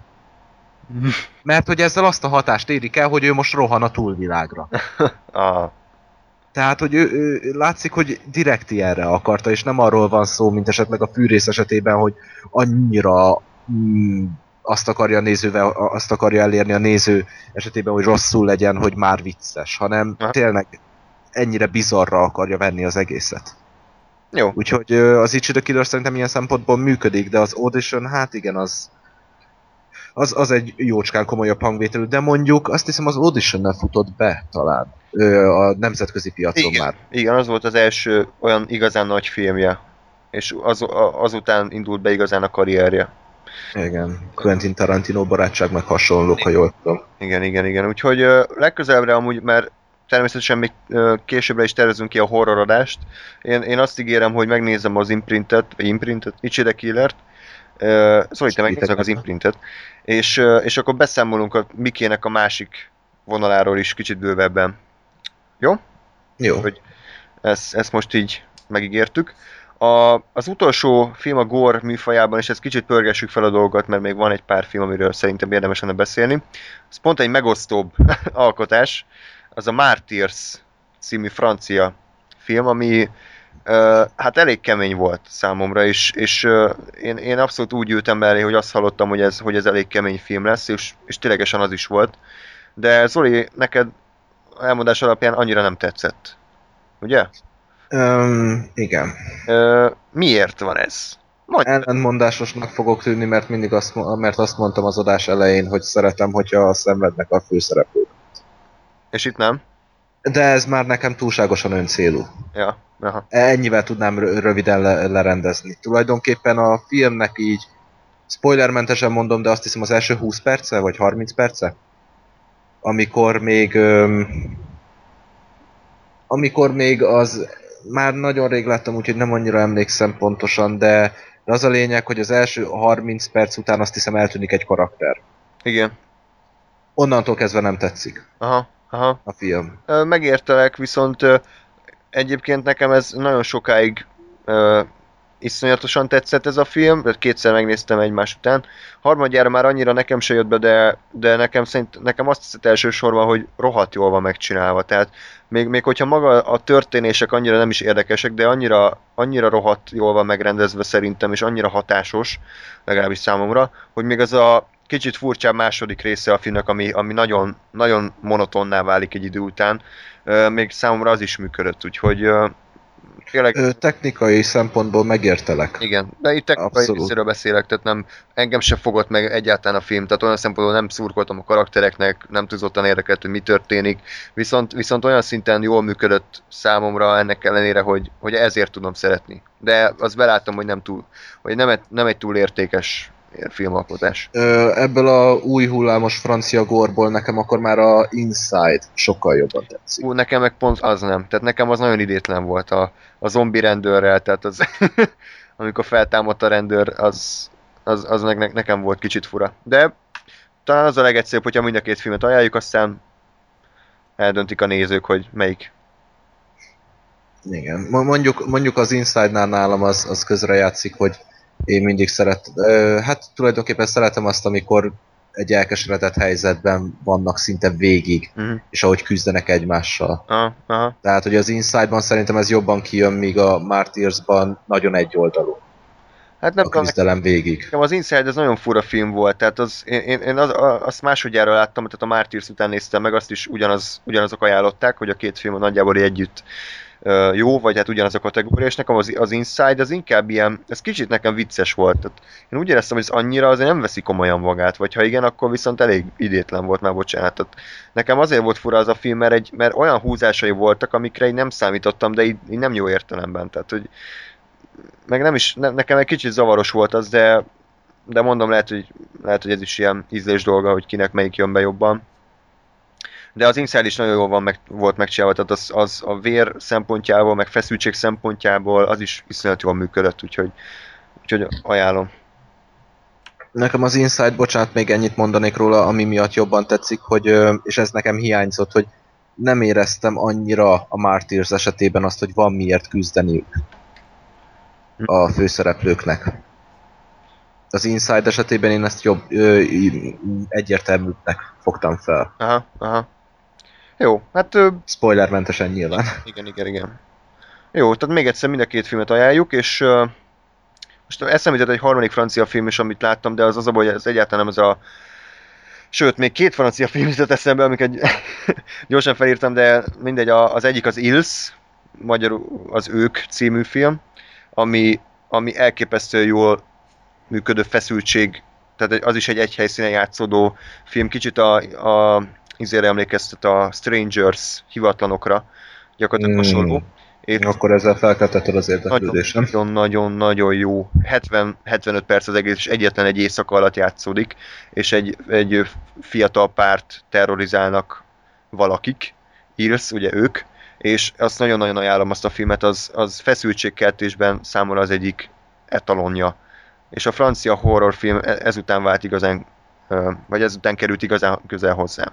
[1.44, 4.68] Mert hogy ezzel azt a hatást érik el, hogy ő most rohan a túlvilágra.
[5.34, 5.70] Ah,
[6.52, 10.68] Tehát, hogy ő, ő látszik, hogy direkt ilyenre akarta, és nem arról van szó, mint
[10.68, 12.14] esetleg a fűrész esetében, hogy
[12.50, 14.26] annyira mm,
[14.62, 19.22] azt akarja a nézővel, azt akarja elérni a néző esetében, hogy rosszul legyen, hogy már
[19.22, 20.68] vicces, hanem tényleg
[21.32, 23.56] ennyire bizarra akarja venni az egészet.
[24.32, 24.52] jó.
[24.54, 28.90] Úgyhogy az Itchy the Killer szerintem ilyen szempontból működik, de az Audition, hát igen, az
[30.14, 34.94] az, az egy jócskán komolyabb hangvételű, de mondjuk azt hiszem az Audition-nel futott be talán
[35.12, 36.84] ö, a nemzetközi piacon Igen.
[36.84, 36.96] már.
[37.12, 39.80] Igen, az volt az első olyan igazán nagy filmje.
[40.32, 43.10] És az, azután indult be igazán a karrierje.
[43.74, 47.02] Igen, Quentin Tarantino barátság meg hasonlók, ha jól tudom.
[47.20, 47.88] Igen, igen, igen.
[47.88, 49.72] Úgyhogy ö, legközelebbre amúgy, mert
[50.10, 50.72] természetesen még
[51.26, 53.00] későbbre is tervezünk ki a horrorodást.
[53.42, 57.16] Én, én azt ígérem, hogy megnézem az imprintet, vagy imprintet, Itchy the Killert.
[57.82, 59.58] Szóval te megnézem az imprintet.
[60.04, 62.92] És, és akkor beszámolunk a Mikének a másik
[63.24, 64.78] vonaláról is kicsit bővebben.
[66.38, 66.60] Jó.
[66.60, 66.82] Hogy-
[67.42, 69.34] Ezt, ezt most így megígértük.
[69.78, 74.02] A, az utolsó film a gore műfajában, és ezt kicsit pörgessük fel a dolgot, mert
[74.02, 76.42] még van egy pár film, amiről szerintem érdemes lenne beszélni.
[76.90, 77.92] Ez pont egy megosztóbb
[78.34, 79.06] alkotás,
[79.50, 80.56] az a Martyrs
[81.00, 81.94] című francia
[82.38, 83.10] film, ami
[84.16, 88.42] hát elég kemény volt számomra, és, és uh, én, én abszolút úgy ültem be elé,
[88.42, 91.72] hogy azt hallottam, hogy ez, hogy ez elég kemény film lesz, és, és ténylegesen az
[91.72, 92.18] is volt.
[92.74, 93.88] De Zoli, neked
[94.62, 96.38] elmondás alapján annyira nem tetszett.
[97.00, 97.26] Ugye?
[97.90, 99.14] Um, igen.
[99.46, 101.20] Ö, miért van ez?
[101.46, 101.70] Mondj.
[101.70, 106.74] Ellentmondásosnak fogok tűnni, mert mindig azt, mert azt mondtam az adás elején, hogy szeretem, hogyha
[106.74, 108.08] szenvednek a főszereplők.
[109.10, 109.62] És itt nem?
[110.22, 112.26] De ez már nekem túlságosan öncélú.
[112.54, 112.78] Ja.
[113.00, 113.26] Aha.
[113.30, 115.78] Ennyivel tudnám rö- röviden le- lerendezni.
[115.82, 117.64] Tulajdonképpen a filmnek így
[118.28, 121.76] spoilermentesen mondom, de azt hiszem az első 20 perce, vagy 30 perce,
[122.82, 124.28] amikor még öm,
[126.28, 127.48] amikor még az
[127.90, 131.14] már nagyon rég láttam, úgyhogy nem annyira emlékszem pontosan, de,
[131.46, 135.22] de az a lényeg, hogy az első 30 perc után azt hiszem eltűnik egy karakter.
[135.64, 135.92] Igen.
[136.94, 138.68] Onnantól kezdve nem tetszik Aha.
[138.94, 139.20] Aha.
[139.24, 139.80] a film.
[139.86, 141.26] Megértelek, viszont
[142.10, 144.06] egyébként nekem ez nagyon sokáig
[145.40, 148.64] iszonyatosan tetszett ez a film, mert kétszer megnéztem egymás után.
[149.02, 153.26] Harmadjára már annyira nekem se jött be, de, de nekem szerint, nekem azt tetszett elsősorban,
[153.26, 154.82] hogy rohadt jól van megcsinálva.
[154.82, 155.10] Tehát
[155.48, 160.14] még, még hogyha maga a történések annyira nem is érdekesek, de annyira, annyira rohadt jól
[160.14, 162.40] van megrendezve szerintem, és annyira hatásos,
[162.86, 167.56] legalábbis számomra, hogy még az a kicsit furcsább második része a filmnek, ami, ami nagyon,
[167.72, 169.82] nagyon monotonná válik egy idő után,
[170.50, 172.30] még számomra az is működött, úgyhogy
[173.32, 175.78] tényleg Ö, technikai szempontból megértelek.
[175.80, 177.02] igen, de itt technikai Abszolút.
[177.02, 180.90] részéről beszélek, tehát nem, engem sem fogott meg egyáltalán a film, tehát olyan szempontból nem
[180.90, 184.00] szurkoltam a karaktereknek, nem tudottan érdekelt, hogy mi történik,
[184.34, 189.42] viszont, viszont olyan szinten jól működött számomra ennek ellenére, hogy, hogy ezért tudom szeretni.
[189.60, 191.06] De azt beláttam, hogy nem túl,
[191.42, 193.11] hogy nem nem egy túl értékes
[193.50, 194.30] filmalkotás.
[194.32, 200.06] Ö, ebből a új hullámos francia gorból nekem akkor már a Inside sokkal jobban tetszik.
[200.06, 201.28] Ú, nekem meg pont az nem.
[201.28, 204.60] Tehát nekem az nagyon idétlen volt a, a zombi rendőrrel, tehát az,
[205.58, 207.50] amikor feltámadt a rendőr, az,
[207.84, 209.54] az, az ne, nekem volt kicsit fura.
[209.64, 209.94] De
[210.64, 213.02] talán az a legegyszerűbb, hogyha mind a két filmet ajánljuk, aztán
[214.16, 215.72] eldöntik a nézők, hogy melyik.
[217.44, 217.88] Igen.
[217.90, 221.18] Mo- Mondjuk, mondjuk az Inside-nál nálam az, az közrejátszik, hogy
[221.66, 222.52] én mindig szeret,
[223.04, 224.92] hát tulajdonképpen szeretem azt, amikor
[225.32, 228.60] egy elkeseredett helyzetben vannak szinte végig, Uh-huh.
[228.70, 230.26] és ahogy küzdenek egymással.
[230.68, 230.98] Aha.
[231.02, 235.60] Tehát, hogy az Inside-ban szerintem ez jobban kijön, míg a Martyrs-ban nagyon egyoldalú
[236.42, 237.60] Hát nem a küzdelem végig.
[237.64, 241.02] Nekem az Inside ez nagyon fura film volt, tehát az, én, én, az, a- azt
[241.02, 245.14] másodjára láttam, tehát a Martyrs után néztem meg, azt is ugyanaz, ugyanazok ajánlották, hogy a
[245.14, 246.44] két film nagyjából együtt
[247.34, 250.82] jó, vagy hát ugyanaz a kategória, és nekem az, az Inside az inkább ilyen, ez
[250.82, 254.40] kicsit nekem vicces volt, tehát én úgy éreztem, hogy ez annyira azért nem veszi komolyan
[254.40, 257.34] magát, vagy ha igen, akkor viszont elég idétlen volt már, bocsánat.
[257.34, 257.56] Tehát
[257.94, 261.34] nekem azért volt fura az a film, mert, egy, mert olyan húzásai voltak, amikre én
[261.34, 263.90] nem számítottam, de így, így nem jó értelemben, tehát hogy
[265.06, 267.44] meg nem is, ne, nekem egy kicsit zavaros volt az, de,
[268.06, 268.88] de mondom, lehet hogy,
[269.24, 272.02] lehet, hogy ez is ilyen ízlés dolga, hogy kinek melyik jön be jobban.
[273.34, 276.56] De az Inside is nagyon jól van meg, volt megcsinálva, tehát az, az a vér
[276.58, 280.52] szempontjából, meg feszültség szempontjából az is viszonylag jól működött, úgyhogy,
[281.22, 282.10] úgyhogy ajánlom.
[283.52, 287.92] Nekem az Inside, bocsánat, még ennyit mondanék róla, ami miatt jobban tetszik, hogy, és ez
[287.92, 288.88] nekem hiányzott, hogy
[289.36, 293.48] nem éreztem annyira a Martyrs esetében azt, hogy van miért küzdeniük
[295.06, 296.42] a főszereplőknek.
[297.70, 299.64] Az Inside esetében én ezt jobb, ö,
[300.48, 302.34] egyértelműbbnek fogtam fel.
[302.38, 303.08] Aha, aha.
[304.02, 306.06] Jó, hát ö, Spoilermentesen nyilván.
[306.24, 307.00] igen, igen, igen.
[307.72, 310.10] Jó, tehát még egyszer mind a két filmet ajánljuk, és uh,
[311.06, 313.86] most eszembe jutott egy harmadik francia film is, amit láttam, de az az a baj,
[313.86, 314.78] hogy ez egyáltalán nem ez a...
[315.90, 317.92] Sőt, még két francia film jutott eszembe, amiket
[318.88, 321.54] gyorsan felírtam, de mindegy, az egyik az Ils,
[321.92, 324.02] magyarul az Ők című film,
[324.54, 326.64] ami, ami elképesztő jól
[327.28, 328.44] működő feszültség,
[328.78, 331.56] tehát az is egy egy helyszínen játszódó film, kicsit a,
[332.16, 332.24] a
[332.62, 335.46] izére emlékeztet a Strangers hivatlanokra,
[335.98, 336.44] gyakorlatilag Mm.
[336.44, 336.82] hasonló.
[337.22, 339.44] És Akkor ezzel felkeltetted az érdeklődésem.
[339.44, 340.90] nagyon-nagyon-nagyon jó.
[341.04, 344.36] 70-75 perc az egész, és egyetlen egy éjszaka alatt játszódik,
[344.74, 345.70] és egy, egy
[346.02, 348.04] fiatal párt terrorizálnak
[348.50, 349.14] valakik,
[349.56, 350.40] Ills, ugye ők,
[350.78, 355.30] és azt nagyon-nagyon ajánlom azt a filmet, az, az feszültségkeltésben számomra az egyik
[355.66, 356.36] etalonja.
[356.90, 359.46] És a francia horrorfilm e- ezután vált igazán,
[360.28, 362.12] vagy ezután került igazán közel hozzám.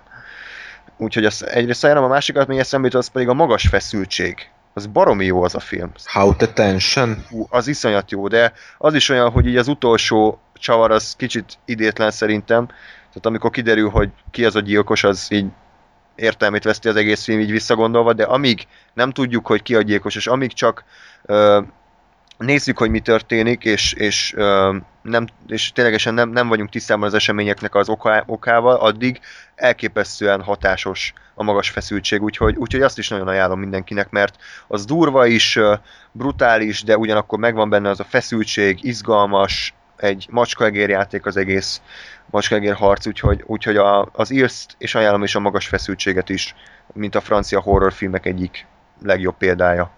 [0.98, 4.50] Úgyhogy azt egyrészt ajánlom, a másikat még eszembe jut, az pedig a magas feszültség.
[4.74, 5.92] Az baromi jó az a film.
[6.04, 7.24] How the tension?
[7.28, 11.58] Fú, az iszonyat jó, de az is olyan, hogy így az utolsó csavar az kicsit
[11.64, 12.66] idétlen szerintem.
[12.66, 15.46] Tehát amikor kiderül, hogy ki az a gyilkos, az így
[16.14, 20.16] értelmét veszti az egész film így visszagondolva, de amíg nem tudjuk, hogy ki a gyilkos,
[20.16, 20.84] és amíg csak
[21.24, 21.60] ö,
[22.38, 24.76] nézzük, hogy mi történik, és, és, ö,
[25.08, 29.20] nem, és ténylegesen nem, nem vagyunk tisztában az eseményeknek az oká, okával, addig
[29.54, 34.36] elképesztően hatásos a magas feszültség, úgyhogy, úgyhogy azt is nagyon ajánlom mindenkinek, mert
[34.66, 35.58] az durva is,
[36.12, 41.80] brutális, de ugyanakkor megvan benne az a feszültség, izgalmas, egy macskaegér játék az egész
[42.30, 46.54] macskaegér harc, úgyhogy, úgyhogy a, az Ilst és ajánlom is a magas feszültséget is,
[46.92, 48.66] mint a francia horrorfilmek egyik
[49.02, 49.90] legjobb példája.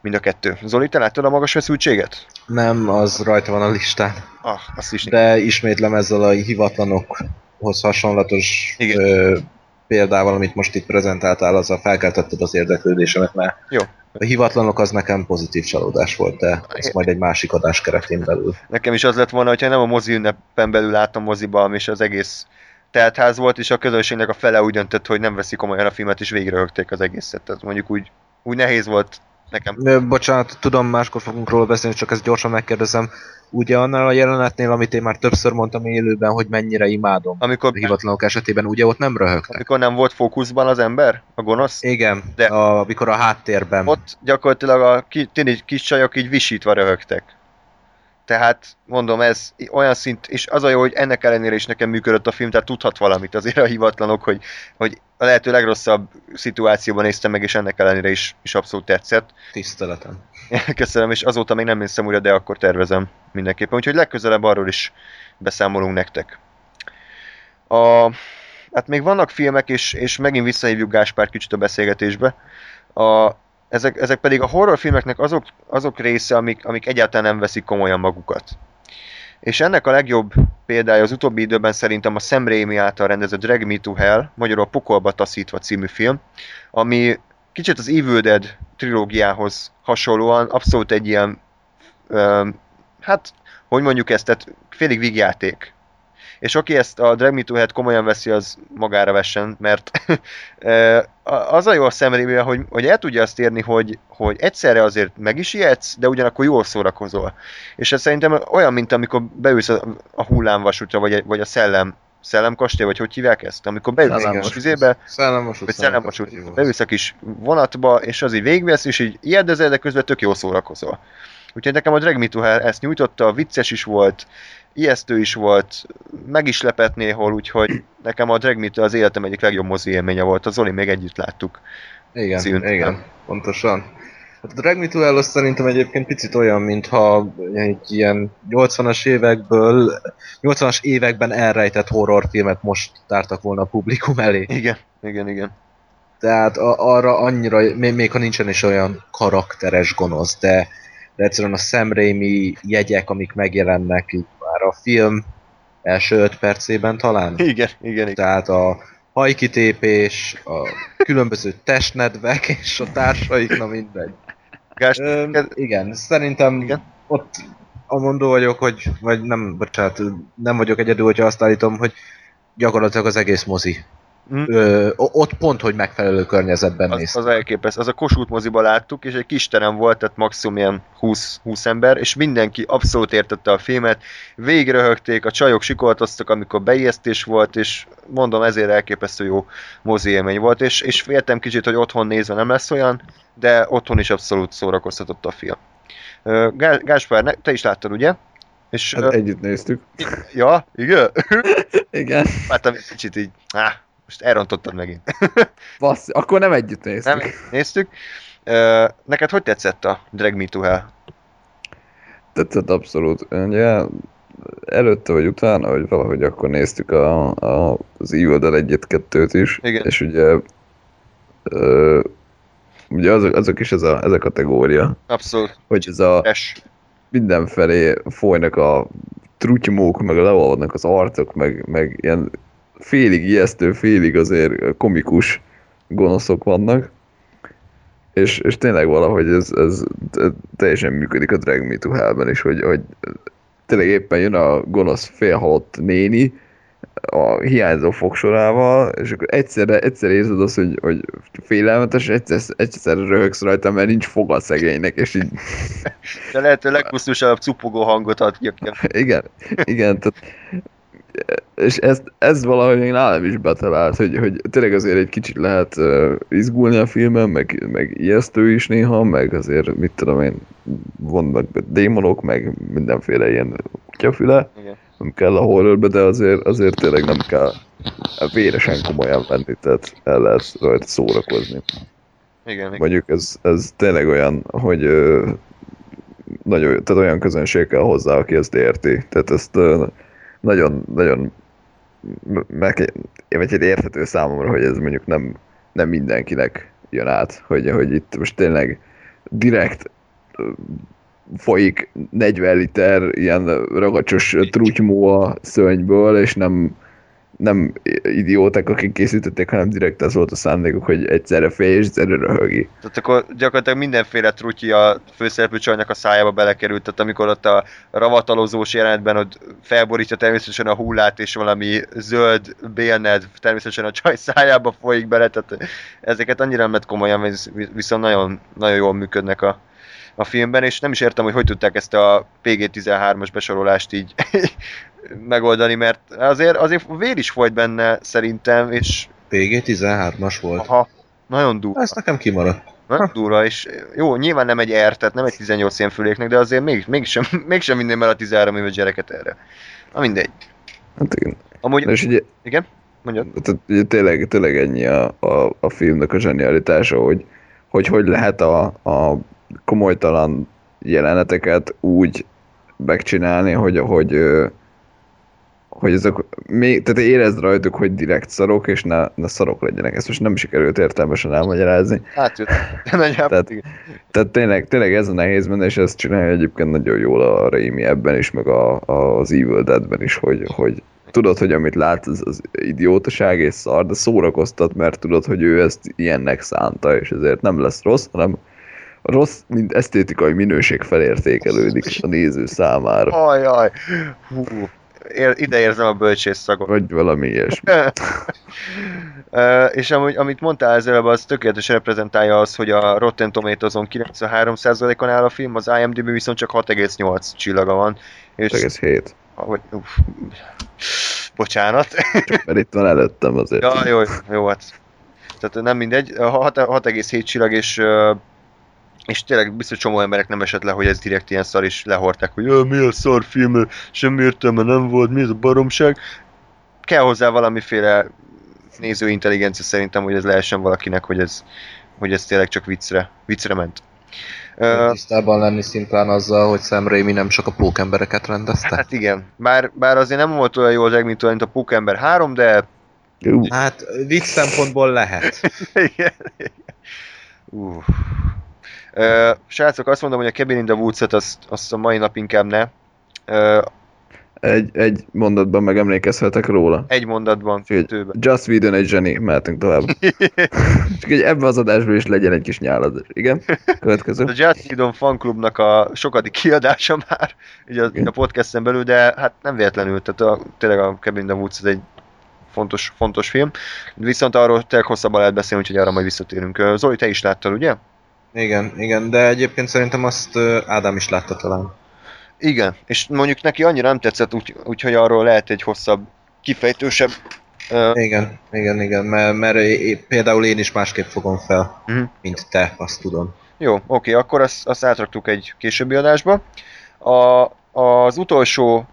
[0.00, 0.58] Mind a kettő.
[0.64, 2.26] Zoli, te láttad a magas feszültséget?
[2.46, 4.14] Nem, az rajta van a listán.
[4.42, 5.04] Ah, azt is.
[5.04, 9.00] De ismétlem ezzel a hivatlanokhoz hasonlatos Igen.
[9.00, 9.38] ö,
[9.86, 13.80] példával, amit most itt prezentáltál, azzal felkeltetted az érdeklődésemet, mert Jó.
[14.12, 18.54] a hivatlanok az nekem pozitív csalódás volt, de ez majd egy másik adás keretén belül.
[18.68, 22.00] Nekem is az lett volna, hogyha nem a mozi ünnepen belül láttam moziba, és az
[22.00, 22.46] egész
[22.90, 26.20] teltház volt, és a közönségnek a fele úgy döntött, hogy nem veszik komolyan a filmet,
[26.20, 27.42] és végrehögték az egészet.
[27.42, 28.10] Tehát mondjuk úgy,
[28.42, 29.20] úgy nehéz volt
[29.50, 30.08] nekem.
[30.08, 33.10] Bocsánat, tudom, máskor fogunk róla beszélni, csak ezt gyorsan megkérdezem.
[33.50, 37.78] Ugye annál a jelenetnél, amit én már többször mondtam élőben, hogy mennyire imádom Amikor, a
[37.78, 39.54] hivatlanok esetében, ugye ott nem röhögtek.
[39.54, 43.88] amikor nem volt fókuszban az ember, a gonosz, Igen, de a, amikor a háttérben.
[43.88, 47.22] ott gyakorlatilag a ki, tini kis csajok így visítva röhögtek.
[48.28, 52.26] Tehát mondom, ez olyan szint, és az a jó, hogy ennek ellenére is nekem működött
[52.26, 54.42] a film, tehát tudhat valamit azért a hivatlanok, hogy,
[54.76, 59.30] hogy a lehető legrosszabb szituációban néztem meg, és ennek ellenére is, is abszolút tetszett.
[59.52, 60.18] Tiszteletem.
[60.74, 63.74] Köszönöm, és azóta még nem néztem újra, de akkor tervezem mindenképpen.
[63.74, 64.92] Úgyhogy legközelebb arról is
[65.38, 66.38] beszámolunk nektek.
[67.68, 68.10] A,
[68.72, 72.34] hát még vannak filmek, és, és megint visszahívjuk Gáspár kicsit a beszélgetésbe.
[72.94, 73.30] A,
[73.68, 78.58] ezek, ezek pedig a horrorfilmeknek azok, azok része, amik, amik egyáltalán nem veszik komolyan magukat.
[79.40, 80.32] És ennek a legjobb
[80.66, 84.64] példája az utóbbi időben szerintem a Sam Raimi által rendezett Drag Me to Hell, magyarul
[84.64, 86.20] a Pokolba taszítva című film,
[86.70, 87.18] ami
[87.52, 91.40] kicsit az Evil Dead trilógiához hasonlóan abszolút egy ilyen,
[92.08, 92.54] öm,
[93.00, 93.32] hát,
[93.68, 95.72] hogy mondjuk ezt, tehát félig vígjáték.
[96.38, 99.90] És aki ezt a Drag Me to Hell komolyan veszi, az magára vessen, mert
[101.50, 105.10] az a jó a szemrébe, hogy, hogy el tudja azt érni, hogy, hogy egyszerre azért
[105.16, 107.34] meg is ijedsz, de ugyanakkor jól szórakozol.
[107.76, 109.82] És ez szerintem olyan, mint amikor beülsz a,
[110.14, 113.66] a hullámvasútra, vagy, vagy a szellem, szellemkastély, vagy hogy hívják ezt?
[113.66, 114.96] Amikor beülsz a kis vizébe,
[115.66, 120.04] vagy szellemvasút, beülsz a kis vonatba, és az így végvesz, és így ijeddezel, de közben
[120.04, 120.98] tök jól szórakozol.
[121.58, 124.26] Úgyhogy nekem a Drag Me to Hell ezt nyújtotta, vicces is volt,
[124.72, 125.86] ijesztő is volt,
[126.26, 129.90] meg is lepett néhol, úgyhogy nekem a Drag Me to az életem egyik legjobb mozi
[129.90, 130.46] élménye volt.
[130.46, 131.60] A Zoli még együtt láttuk.
[132.12, 133.84] Igen, Szűnt, igen, pontosan.
[134.42, 139.06] Hát a Drag Me to Hell az szerintem egyébként picit olyan, mintha egy ilyen 80-as
[139.06, 140.02] évekből,
[140.42, 144.46] 80-as években elrejtett horrorfilmet most tártak volna a publikum elé.
[144.48, 145.50] Igen, igen, igen.
[146.18, 150.68] Tehát a, arra annyira, még, még ha nincsen is olyan karakteres gonosz, de,
[151.18, 155.24] de egyszerűen a Sam Raimi jegyek, amik megjelennek így már a film
[155.82, 157.34] első öt percében talán.
[157.38, 158.14] Igen, igen, igen.
[158.14, 158.78] Tehát a
[159.12, 164.10] hajkitépés, a különböző testnedvek és a társaik, na mindegy.
[164.74, 166.82] Gás, Ö, igen, szerintem Igen.
[167.06, 167.34] ott
[167.86, 170.00] amondó vagyok, hogy, vagy nem, bocsánat,
[170.34, 171.92] nem vagyok egyedül, hogyha azt állítom, hogy
[172.54, 173.84] gyakorlatilag az egész mozi.
[174.28, 174.44] Hm.
[174.46, 177.16] Ö, ott pont, hogy megfelelő környezetben az, néz.
[177.16, 177.80] az elképesztő.
[177.80, 181.66] Az a Kossuth moziba láttuk, és egy kis terem volt, tehát maximum ilyen 20, 20
[181.66, 184.02] ember, és mindenki abszolút értette a filmet,
[184.34, 189.46] végigröhögték, a csajok sikoltoztak, amikor beijesztés volt, és mondom, ezért elképesztő jó
[189.82, 193.02] mozi élmény volt, és, és féltem kicsit, hogy otthon nézve nem lesz olyan,
[193.34, 195.56] de otthon is abszolút szórakoztatott a film.
[196.82, 198.14] Gáspár, ne- te is láttad, ugye?
[198.70, 199.82] És, Hát ö, együtt néztük.
[200.32, 201.10] ja, igen?
[201.90, 202.26] Igen.
[202.48, 203.72] Láttam egy kicsit így, áh,
[204.08, 205.00] most elrontottad megint.
[205.78, 207.14] Bassz, akkor nem együtt néztük.
[207.14, 207.88] Nem, néztük.
[209.04, 210.82] Neked hogy tetszett a Drag Me to Hell?
[212.32, 213.26] Tetszett abszolút.
[213.30, 213.80] Ugye
[214.66, 219.58] előtte vagy utána, vagy valahogy akkor néztük a, a, az Evil Dead 1-2-t is.
[219.62, 219.82] Igen.
[219.84, 220.36] És ugye
[221.42, 222.00] ö,
[222.88, 226.62] ugye azok, azok is ez a, ez a kategória, Abszolút hogy ez a es.
[227.08, 228.86] mindenfelé folynak a
[229.38, 232.30] trutymók, meg leolvadnak az arcok, meg, meg ilyen
[232.78, 235.40] félig ijesztő, félig azért komikus
[235.88, 236.90] gonoszok vannak.
[238.12, 239.82] És, és tényleg valahogy ez, ez
[240.56, 242.80] teljesen működik a Drag Me to Hell-ben is, hogy, hogy
[243.66, 246.32] tényleg éppen jön a gonosz félhalott néni,
[247.00, 251.04] a hiányzó fogsorával, és akkor egyszerre, egyszer érzed azt, hogy, hogy
[251.42, 255.28] félelmetes, és egyszer, egyszer röhögsz rajta, mert nincs foga a szegénynek, és így
[256.32, 258.70] De lehető legpusztusabb cupogó hangot adja ki.
[258.98, 259.22] igen,
[259.64, 260.14] igen, tehát,
[261.54, 265.76] és ez, ez valahogy még nálam is betalált, hogy, hogy tényleg azért egy kicsit lehet
[265.76, 270.34] uh, izgulni a filmen, meg, meg ijesztő is néha, meg azért, mit tudom én,
[270.96, 273.56] vannak démonok, meg mindenféle ilyen
[273.90, 274.74] kutyafüle, Igen.
[274.98, 277.50] nem kell a horrorbe, de azért, azért tényleg nem kell
[278.32, 281.62] véresen komolyan venni, tehát el lehet rajta szórakozni.
[282.46, 282.74] Igen.
[282.78, 285.30] Mondjuk ez, ez tényleg olyan, hogy ö,
[286.42, 289.04] nagyon, tehát olyan közönség kell hozzá, aki ezt érti.
[289.08, 289.86] Tehát ezt ö,
[290.40, 291.32] nagyon, nagyon
[292.46, 292.92] meg,
[293.28, 295.34] vagy egy érthető számomra, hogy ez mondjuk nem,
[295.72, 298.78] nem mindenkinek jön át, hogy, hogy itt most tényleg
[299.30, 299.90] direkt
[301.36, 306.76] folyik 40 liter ilyen ragacsos trutymó a szörnyből, és nem,
[307.38, 307.72] nem
[308.02, 312.68] idióták, akik készítették, hanem direkt az volt a szándékuk, hogy egyszerre félj és egyszerre röhögi.
[312.80, 317.64] Tehát akkor gyakorlatilag mindenféle trutyi a főszereplő csajnak a szájába belekerült, tehát amikor ott a
[317.90, 324.74] ravatalozós jelenetben ott felborítja természetesen a hullát, és valami zöld bélned természetesen a csaj szájába
[324.80, 325.68] folyik bele, tehát
[326.00, 329.58] ezeket annyira nem komolyan, visz- viszont nagyon, nagyon jól működnek a,
[330.18, 334.14] a filmben, és nem is értem, hogy hogy tudták ezt a PG-13-as besorolást így
[335.28, 340.66] megoldani, mert azért, azért vér is folyt benne szerintem, és PG-13-as volt.
[340.66, 340.88] aha,
[341.26, 341.80] nagyon durva.
[341.80, 342.62] Ez nekem kimaradt.
[342.88, 346.38] Nagyon durva, és jó, nyilván nem egy R, tehát nem egy 18 ilyen füléknek, de
[346.38, 349.36] azért még, mégsem, mégsem minden el a 13 éves gyereket erre.
[349.94, 350.30] Na mindegy.
[350.98, 351.36] Hát igen.
[351.60, 352.66] Amúgy, És ugye, igen?
[353.02, 353.26] Mondjad.
[353.42, 357.24] tehát ugye tényleg, tényleg ennyi a, a, a filmnek a zsenialitása, hogy
[357.68, 359.18] hogy, hogy lehet a, a
[359.64, 362.24] komolytalan jeleneteket úgy
[362.76, 364.18] megcsinálni, hogy, hogy,
[365.68, 366.14] hogy ezek
[366.46, 369.94] még, tehát érezd rajtuk, hogy direkt szarok, és ne, ne szarok legyenek.
[369.94, 372.00] Ezt most nem sikerült értelmesen elmagyarázni.
[372.14, 372.48] Hát jött.
[373.28, 373.52] Tehát-.
[374.10, 377.82] Tehát tényleg, tényleg ez a nehéz benne, és ezt csinálja egyébként nagyon jól a Raimi
[377.82, 382.06] ebben is, meg a, a, az Evil Deadben is, hogy, hogy tudod, hogy amit látsz,
[382.06, 387.10] az, az idiótaság és szar, de szórakoztat, mert tudod, hogy ő ezt ilyennek szánta, és
[387.10, 388.36] ezért nem lesz rossz, hanem
[389.08, 393.70] rossz, mint esztétikai minőség felértékelődik a néző számára, Ajaj.
[394.28, 394.68] Hú.
[395.14, 396.68] Ér, ide érzem a bölcsész szagot.
[396.68, 397.72] vagy valami ilyesmi.
[399.72, 405.08] És amúgy, amit mondtál az előbb, az tökéletesen reprezentálja az, hogy a Rotten Tomatoes-on 93%-on
[405.08, 407.96] áll a film, az IMDb viszont csak 6,8 csillaga van.
[408.36, 409.14] És, Egész hét.
[409.34, 409.98] Vagy, uff,
[411.36, 411.88] bocsánat.
[412.44, 413.62] Mert itt van előttem azért.
[413.62, 414.62] Ja, jó, jó, hát.
[415.40, 416.12] Tehát nem mindegy.
[416.16, 417.82] Hat- 6,7 csillag, és,
[419.08, 422.32] és tényleg biztos csomó emberek nem esett le, hogy ez direkt ilyen szar, és lehorták,
[422.34, 425.96] hogy "Ö, mi a szar film, semmi értelme nem volt, mi ez a baromság.
[426.82, 428.06] Kell hozzá valamiféle
[428.78, 431.44] néző intelligencia szerintem, hogy ez lehessen valakinek, hogy ez,
[431.98, 433.82] hogy ez tényleg csak viccre, viccre ment.
[434.56, 438.76] Ö, Tisztában lenni szimplán azzal, hogy Sam Raimi nem csak a pókembereket rendezte.
[438.76, 442.34] hát igen, bár, bár azért nem volt olyan jó az mint mint a Pókember 3,
[442.34, 442.64] de
[443.26, 445.40] Ú, Hát vicc szempontból lehet.
[445.94, 446.12] Igen.
[447.44, 447.84] Uh.
[448.98, 452.16] Ö, srácok, azt mondom, hogy a Cabin in the Woods-et azt, azt a mai nap
[452.16, 452.66] inkább ne.
[453.24, 453.60] Ö,
[454.40, 456.84] Egy, egy mondatban megemlékezhetek róla.
[456.88, 458.16] Egy mondatban, kettőben.
[458.20, 459.82] Just Whedon egy zseni, mehetünk tovább.
[461.00, 463.04] Csak egy ebben az adásban is legyen egy kis nyálad.
[463.08, 463.42] Igen?
[463.80, 464.24] Következő.
[464.24, 467.34] A Just Whedon fanklubnak a sokadik kiadása már,
[467.68, 471.26] ugye a, a podcasten belül, de hát nem véletlenül, tehát a, tényleg a Cabin in
[471.26, 471.80] the Woods egy
[472.52, 473.50] fontos, fontos film.
[473.94, 476.62] Viszont arról tényleg hosszabban lehet beszélni, úgyhogy arra majd visszatérünk.
[476.76, 477.74] Zoli, te is láttad, ugye?
[478.32, 480.36] Igen, igen, de egyébként szerintem azt
[480.66, 481.72] Ádám is látta talán.
[482.38, 486.06] Igen, és mondjuk neki annyira nem tetszett, úgy, úgyhogy arról lehet egy hosszabb,
[486.42, 487.10] kifejtősebb.
[487.70, 492.02] Uh, Igen, igen, igen, mert, mert é- például én is másképp fogom fel, Mhm.
[492.22, 493.34] mint te, azt tudom.
[493.58, 496.40] jó, oké, akkor azt, azt átraktuk egy későbbi adásba.
[496.98, 497.44] A,
[497.80, 498.86] az utolsó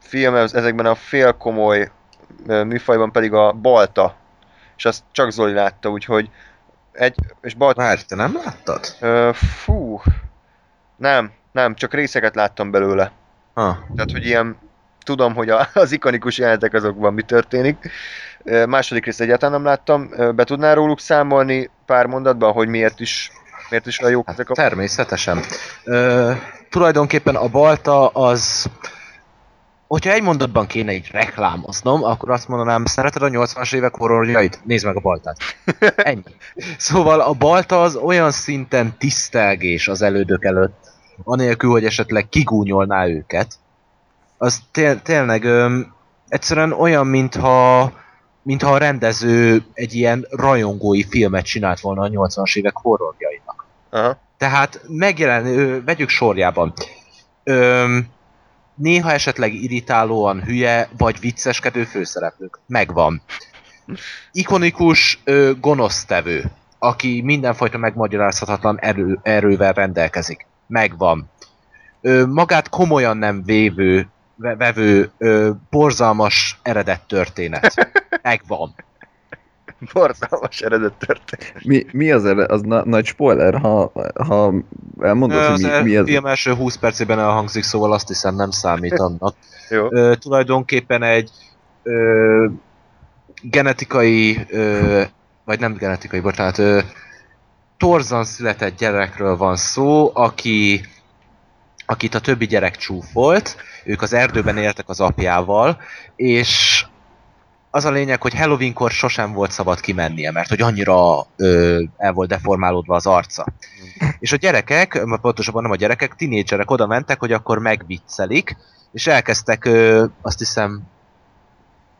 [0.00, 1.90] film ez- ezekben a félkomoly
[2.46, 4.16] műfajban pedig a Balta,
[4.76, 6.30] és azt csak Zoli látta, úgyhogy
[6.94, 8.96] egy, és Balta, Várj, te nem láttad?
[9.00, 10.00] ö, fú,
[10.96, 13.12] nem, nem, csak részeket láttam belőle.
[13.54, 14.56] Ha, Tehát, hogy ilyen,
[15.04, 17.90] tudom, hogy a, az ikonikus jelenetek azokban mi történik.
[18.44, 20.08] Ö, Második részt egyáltalán nem láttam.
[20.12, 23.30] Ö, Be tudnál róluk számolni pár mondatban, hogy miért is,
[23.70, 24.54] miért is a jók hát ezek a...
[24.54, 25.40] természetesen.
[25.84, 26.32] Ö,
[26.70, 28.66] tulajdonképpen a balta az...
[29.86, 34.60] Hogyha egy mondatban kéne így reklámoznom, akkor azt mondanám, szereted a 80-as évek horrorjait?
[34.64, 35.36] Nézd meg a baltát.
[35.96, 36.22] Ennyi.
[36.78, 40.92] Szóval a balta az olyan szinten tisztelgés az elődök előtt,
[41.24, 43.54] anélkül, hogy esetleg kigúnyolná őket.
[44.38, 45.94] Az té- tényleg öm,
[46.28, 47.92] egyszerűen olyan, mintha
[48.42, 53.66] mintha a rendező egy ilyen rajongói filmet csinált volna a 80-as évek horrorjainak.
[53.90, 54.16] Aha.
[54.36, 56.72] Tehát megjelen, ö, vegyük sorjában.
[57.44, 58.06] Öm,
[58.74, 62.58] néha esetleg irritálóan hülye vagy vicceskedő főszereplők.
[62.66, 63.22] Megvan.
[64.32, 66.44] Ikonikus ö, gonosztevő,
[66.78, 70.46] aki mindenfajta megmagyarázhatatlan erő, erővel rendelkezik.
[70.66, 71.30] Megvan.
[72.00, 77.74] Ö, magát komolyan nem vévő, ve- vevő, ö, borzalmas eredet történet.
[78.22, 78.74] Megvan.
[79.92, 81.64] Borzalmas eredet történet.
[81.64, 82.46] Mi, mi az erre?
[82.46, 83.92] Az na, nagy spoiler, ha,
[84.26, 84.52] ha
[85.00, 86.04] elmondod, hogy Az mi, mi ez?
[86.04, 89.34] film első 20 percében elhangzik, szóval azt hiszem nem számít annak.
[89.70, 89.86] Jó.
[89.90, 91.30] Ö, tulajdonképpen egy
[91.82, 92.46] ö,
[93.42, 95.02] genetikai, ö,
[95.44, 96.80] vagy nem genetikai, bocsánat, ö,
[97.76, 100.80] torzan született gyerekről van szó, aki
[101.86, 105.80] akit a többi gyerek csúfolt, ők az erdőben éltek az apjával,
[106.16, 106.84] és
[107.74, 112.28] az a lényeg, hogy Halloweenkor sosem volt szabad kimennie, mert hogy annyira ö, el volt
[112.28, 113.46] deformálódva az arca.
[114.18, 118.56] És a gyerekek, pontosabban nem a gyerekek, tinédzserek oda mentek, hogy akkor megviccelik,
[118.92, 120.82] és elkezdtek, ö, azt hiszem,